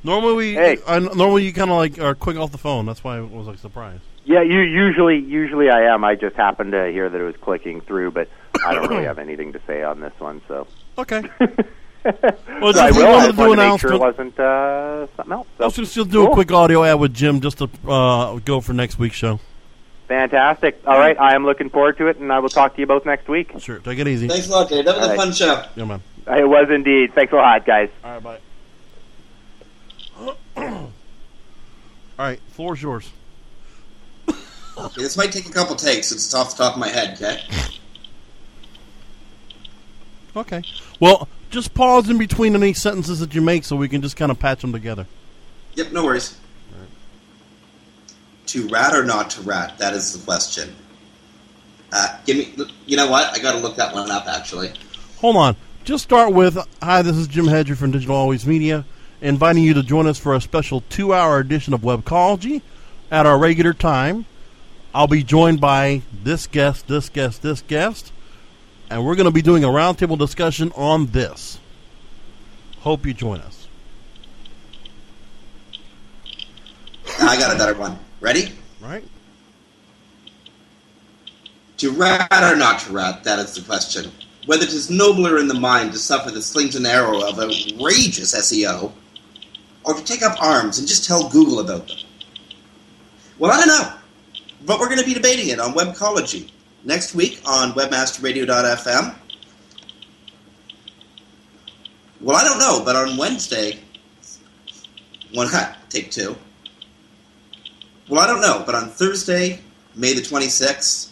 Normally 0.04 0.34
we, 0.34 0.54
Hey. 0.54 0.78
I, 0.88 1.00
normally 1.00 1.46
you 1.46 1.54
kind 1.54 1.70
of 1.70 1.78
like 1.78 2.00
are 2.00 2.16
quick 2.16 2.38
off 2.38 2.52
the 2.52 2.58
phone. 2.58 2.86
That's 2.86 3.04
why 3.04 3.18
I 3.18 3.22
was 3.22 3.48
like 3.48 3.60
surprised. 3.60 4.02
Yeah, 4.24 4.42
you 4.42 4.60
usually 4.60 5.18
usually 5.20 5.70
I 5.70 5.94
am. 5.94 6.04
I 6.04 6.16
just 6.16 6.36
happened 6.36 6.74
to 6.74 6.92
hear 6.92 7.10
that 7.10 7.20
it 7.20 7.24
was 7.24 7.36
clicking 7.38 7.82
through, 7.82 8.12
but 8.12 8.30
I 8.66 8.74
don't 8.74 8.90
really 8.90 9.06
have 9.06 9.18
anything 9.20 9.54
to 9.54 9.62
say 9.66 9.84
on 9.84 10.00
this 10.00 10.14
one. 10.20 10.42
So 10.48 10.68
okay. 10.98 11.24
well, 11.40 12.72
just 12.72 12.78
I 12.78 12.90
if 12.90 12.96
you 12.96 13.02
will. 13.04 13.12
wanted 13.12 13.24
I 13.24 13.26
to 13.26 13.28
just 13.28 13.38
do 13.38 13.52
an 13.54 13.58
to 13.58 13.70
make 13.70 13.80
sure 13.80 13.94
it 13.94 14.00
wasn't 14.00 14.40
uh, 14.40 15.08
something 15.16 15.32
else. 15.34 15.48
So. 15.58 15.64
Let's 15.64 15.76
just 15.76 15.92
still 15.92 16.06
do 16.06 16.28
a 16.28 16.34
quick 16.34 16.52
audio 16.52 16.84
ad 16.84 17.00
with 17.00 17.14
Jim 17.14 17.42
just 17.42 17.58
to 17.60 17.70
uh, 17.88 18.36
go 18.40 18.62
for 18.62 18.74
next 18.74 19.00
week's 19.00 19.16
show. 19.16 19.40
Fantastic. 20.08 20.82
All 20.86 21.00
right, 21.00 21.18
I 21.20 21.36
am 21.36 21.46
looking 21.46 21.70
forward 21.70 21.98
to 22.00 22.08
it, 22.08 22.18
and 22.18 22.32
I 22.34 22.40
will 22.40 22.50
talk 22.50 22.76
to 22.76 22.82
you 22.82 22.86
both 22.86 23.06
next 23.06 23.28
week. 23.30 23.54
Sure. 23.60 23.80
Take 23.80 23.98
it 23.98 24.08
easy. 24.08 24.28
Thanks 24.28 24.48
a 24.50 24.52
lot, 24.52 24.70
Dave. 24.70 24.84
That 24.86 24.98
was 24.98 25.04
All 25.06 25.14
a 25.14 25.18
right. 25.18 25.18
fun 25.18 25.32
show. 25.32 25.64
Yeah, 25.76 25.86
man. 25.86 26.02
It 26.28 26.48
was 26.48 26.70
indeed. 26.70 27.14
Thanks 27.16 27.32
a 27.34 27.38
lot, 27.38 27.66
guys. 27.66 27.90
All 28.04 28.20
right, 28.20 28.24
bye. 28.24 28.40
All 30.58 30.92
right, 32.20 32.40
floor's 32.50 32.82
yours. 32.82 33.10
Okay, 34.82 35.02
this 35.02 35.16
might 35.18 35.32
take 35.32 35.48
a 35.48 35.52
couple 35.52 35.76
takes 35.76 36.08
since 36.08 36.26
it's 36.26 36.34
off 36.34 36.56
the 36.56 36.64
top 36.64 36.74
of 36.74 36.80
my 36.80 36.88
head, 36.88 37.16
okay? 37.16 37.42
Okay. 40.36 40.64
Well, 41.00 41.28
just 41.50 41.74
pause 41.74 42.10
in 42.10 42.18
between 42.18 42.56
any 42.56 42.74
sentences 42.74 43.20
that 43.20 43.36
you 43.36 43.42
make 43.42 43.64
so 43.64 43.76
we 43.76 43.90
can 43.90 44.02
just 44.02 44.16
kind 44.16 44.32
of 44.32 44.40
patch 44.40 44.62
them 44.62 44.72
together. 44.72 45.06
Yep, 45.76 45.92
no 45.92 46.06
worries. 46.06 46.38
To 48.48 48.68
rat 48.70 48.94
or 48.94 49.04
not 49.04 49.30
to 49.32 49.42
rat? 49.42 49.78
That 49.78 49.94
is 49.94 50.18
the 50.18 50.24
question. 50.26 50.76
Uh, 51.92 52.18
give 52.26 52.38
me. 52.38 52.68
You 52.86 52.98
know 52.98 53.10
what? 53.10 53.34
I 53.34 53.40
got 53.40 53.54
to 53.54 53.60
look 53.60 53.76
that 53.76 53.94
one 53.94 54.10
up. 54.10 54.28
Actually, 54.28 54.72
Hold 55.18 55.36
on. 55.36 55.56
Just 55.84 56.04
start 56.04 56.34
with 56.34 56.58
Hi, 56.82 57.02
this 57.02 57.16
is 57.16 57.28
Jim 57.28 57.48
Hedger 57.48 57.76
from 57.76 57.92
Digital 57.92 58.16
Always 58.16 58.46
Media, 58.46 58.86
inviting 59.22 59.64
you 59.64 59.74
to 59.74 59.84
join 59.84 60.08
us 60.08 60.18
for 60.18 60.36
a 60.36 60.42
special 60.42 60.82
two 60.90 61.14
hour 61.14 61.40
edition 61.40 61.74
of 61.74 61.82
Webcology 61.82 62.62
at 63.10 63.26
our 63.26 63.38
regular 63.38 63.74
time. 63.74 64.26
I'll 64.94 65.08
be 65.08 65.24
joined 65.24 65.62
by 65.62 66.02
this 66.24 66.48
guest, 66.48 66.88
this 66.88 67.08
guest, 67.08 67.42
this 67.42 67.62
guest, 67.62 68.12
and 68.90 69.06
we're 69.06 69.16
going 69.16 69.26
to 69.26 69.32
be 69.32 69.42
doing 69.42 69.64
a 69.64 69.68
roundtable 69.68 70.18
discussion 70.18 70.72
on 70.76 71.08
this. 71.08 71.60
Hope 72.80 73.06
you 73.06 73.14
join 73.14 73.40
us. 73.40 73.68
I 77.22 77.38
got 77.38 77.56
a 77.56 77.58
better 77.58 77.80
one. 77.80 77.98
Ready? 78.20 78.52
Right. 78.82 79.04
To 81.78 81.92
rat 81.92 82.28
or 82.32 82.58
not 82.58 82.82
to 82.82 82.92
rat? 82.92 83.24
That 83.24 83.40
is 83.40 83.56
the 83.56 83.62
question. 83.62 84.12
Whether 84.46 84.64
it 84.64 84.74
is 84.74 84.90
nobler 84.90 85.38
in 85.38 85.48
the 85.48 85.54
mind 85.54 85.94
to 85.94 86.00
suffer 86.00 86.32
the 86.32 86.42
slings 86.42 86.76
and 86.76 86.86
arrow 86.86 87.22
of 87.22 87.40
outrageous 87.40 88.36
SEO, 88.36 88.92
or 89.86 89.94
to 89.94 90.04
take 90.04 90.22
up 90.22 90.42
arms 90.44 90.80
and 90.80 90.88
just 90.88 91.06
tell 91.06 91.30
Google 91.30 91.60
about 91.60 91.88
them. 91.88 91.98
Well, 93.40 93.52
I 93.52 93.66
don't 93.66 93.68
know. 93.68 93.94
But 94.66 94.80
we're 94.80 94.88
going 94.88 95.00
to 95.00 95.06
be 95.06 95.14
debating 95.14 95.50
it 95.50 95.60
on 95.60 95.74
Webcology 95.74 96.50
next 96.84 97.16
week 97.16 97.42
on 97.46 97.72
webmasterradio.fm. 97.74 99.16
Well, 102.22 102.38
I 102.38 102.44
don't 102.44 102.60
know, 102.60 102.84
but 102.86 102.96
on 102.96 103.18
Wednesday, 103.18 103.80
one 105.34 105.48
take 105.90 106.12
two. 106.12 106.36
Well, 108.08 108.22
I 108.22 108.28
don't 108.28 108.42
know, 108.42 108.64
but 108.66 108.76
on 108.76 108.90
Thursday, 108.90 109.60
May 109.96 110.14
the 110.14 110.22
26th, 110.22 111.10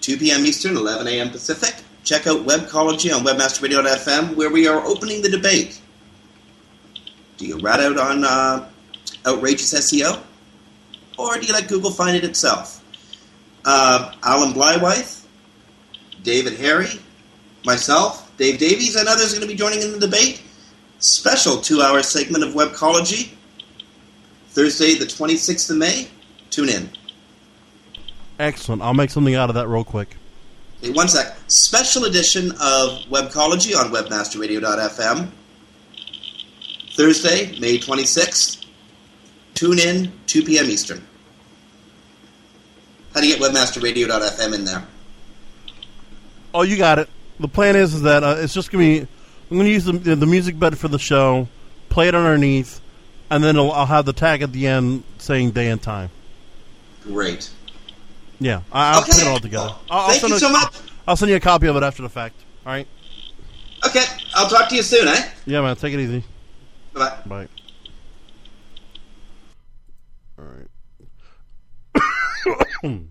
2 0.00 0.16
p.m. 0.18 0.46
Eastern, 0.46 0.76
11 0.76 1.06
a.m. 1.08 1.30
Pacific, 1.30 1.74
check 2.04 2.26
out 2.26 2.46
Webcology 2.46 3.14
on 3.14 3.24
webmasterradio.fm 3.24 4.36
where 4.36 4.50
we 4.50 4.68
are 4.68 4.84
opening 4.84 5.22
the 5.22 5.28
debate. 5.28 5.80
Do 7.36 7.46
you 7.46 7.58
rat 7.58 7.80
out 7.80 7.98
on 7.98 8.24
uh, 8.24 8.68
outrageous 9.26 9.74
SEO? 9.74 10.22
Or 11.16 11.38
do 11.38 11.46
you 11.46 11.52
let 11.52 11.68
Google 11.68 11.90
find 11.90 12.16
it 12.16 12.24
itself? 12.24 12.82
Uh, 13.64 14.14
Alan 14.22 14.52
Bleiweiss, 14.52 15.24
David 16.22 16.54
Harry, 16.58 16.88
myself, 17.64 18.30
Dave 18.36 18.58
Davies, 18.58 18.96
and 18.96 19.08
others 19.08 19.32
are 19.32 19.36
going 19.36 19.48
to 19.48 19.54
be 19.54 19.58
joining 19.58 19.82
in 19.82 19.92
the 19.92 20.00
debate. 20.00 20.42
Special 20.98 21.58
two 21.58 21.82
hour 21.82 22.02
segment 22.02 22.44
of 22.44 22.54
Webcology. 22.54 23.30
Thursday, 24.48 24.94
the 24.94 25.04
26th 25.04 25.70
of 25.70 25.76
May. 25.76 26.08
Tune 26.50 26.68
in. 26.68 26.90
Excellent. 28.38 28.82
I'll 28.82 28.94
make 28.94 29.10
something 29.10 29.34
out 29.34 29.48
of 29.48 29.54
that 29.54 29.68
real 29.68 29.84
quick. 29.84 30.16
One 30.92 31.08
sec. 31.08 31.36
Special 31.46 32.04
edition 32.04 32.50
of 32.52 33.00
Webcology 33.08 33.76
on 33.76 33.90
webmasterradio.fm. 33.90 35.30
Thursday, 36.96 37.58
May 37.58 37.78
26th. 37.78 38.63
Tune 39.54 39.78
in, 39.78 40.12
2 40.26 40.42
p.m. 40.44 40.66
Eastern. 40.66 41.02
How 43.14 43.20
do 43.20 43.28
you 43.28 43.36
get 43.38 43.42
webmasterradio.fm 43.52 44.54
in 44.54 44.64
there? 44.64 44.82
Oh, 46.52 46.62
you 46.62 46.76
got 46.76 46.98
it. 46.98 47.08
The 47.40 47.48
plan 47.48 47.76
is, 47.76 47.94
is 47.94 48.02
that 48.02 48.22
uh, 48.24 48.36
it's 48.38 48.54
just 48.54 48.70
gonna 48.70 48.82
be. 48.84 48.98
I'm 49.50 49.56
gonna 49.56 49.68
use 49.68 49.84
the 49.84 49.92
the 49.92 50.26
music 50.26 50.58
bed 50.58 50.76
for 50.78 50.88
the 50.88 50.98
show, 50.98 51.48
play 51.88 52.08
it 52.08 52.14
underneath, 52.14 52.80
and 53.30 53.42
then 53.42 53.56
I'll, 53.56 53.70
I'll 53.72 53.86
have 53.86 54.04
the 54.04 54.12
tag 54.12 54.42
at 54.42 54.52
the 54.52 54.66
end 54.66 55.02
saying 55.18 55.50
day 55.52 55.68
and 55.70 55.80
time. 55.82 56.10
Great. 57.02 57.50
Yeah, 58.40 58.62
I, 58.72 58.94
I'll 58.94 59.00
Okay. 59.02 59.12
put 59.12 59.20
it 59.22 59.26
all 59.28 59.38
together. 59.40 59.74
I'll, 59.90 60.00
I'll 60.00 60.08
Thank 60.08 60.20
send 60.20 60.30
you 60.30 60.36
a- 60.36 60.40
so 60.40 60.50
much. 60.50 60.74
I'll 61.06 61.16
send 61.16 61.30
you 61.30 61.36
a 61.36 61.40
copy 61.40 61.66
of 61.66 61.76
it 61.76 61.82
after 61.82 62.02
the 62.02 62.08
fact. 62.08 62.34
All 62.66 62.72
right. 62.72 62.86
Okay, 63.86 64.04
I'll 64.34 64.48
talk 64.48 64.68
to 64.70 64.74
you 64.76 64.82
soon, 64.82 65.06
eh? 65.08 65.28
Yeah, 65.46 65.60
man. 65.60 65.76
Take 65.76 65.92
it 65.94 66.00
easy. 66.00 66.24
Bye. 66.94 67.18
Bye. 67.26 67.48
All 72.46 72.52
right. 72.52 73.04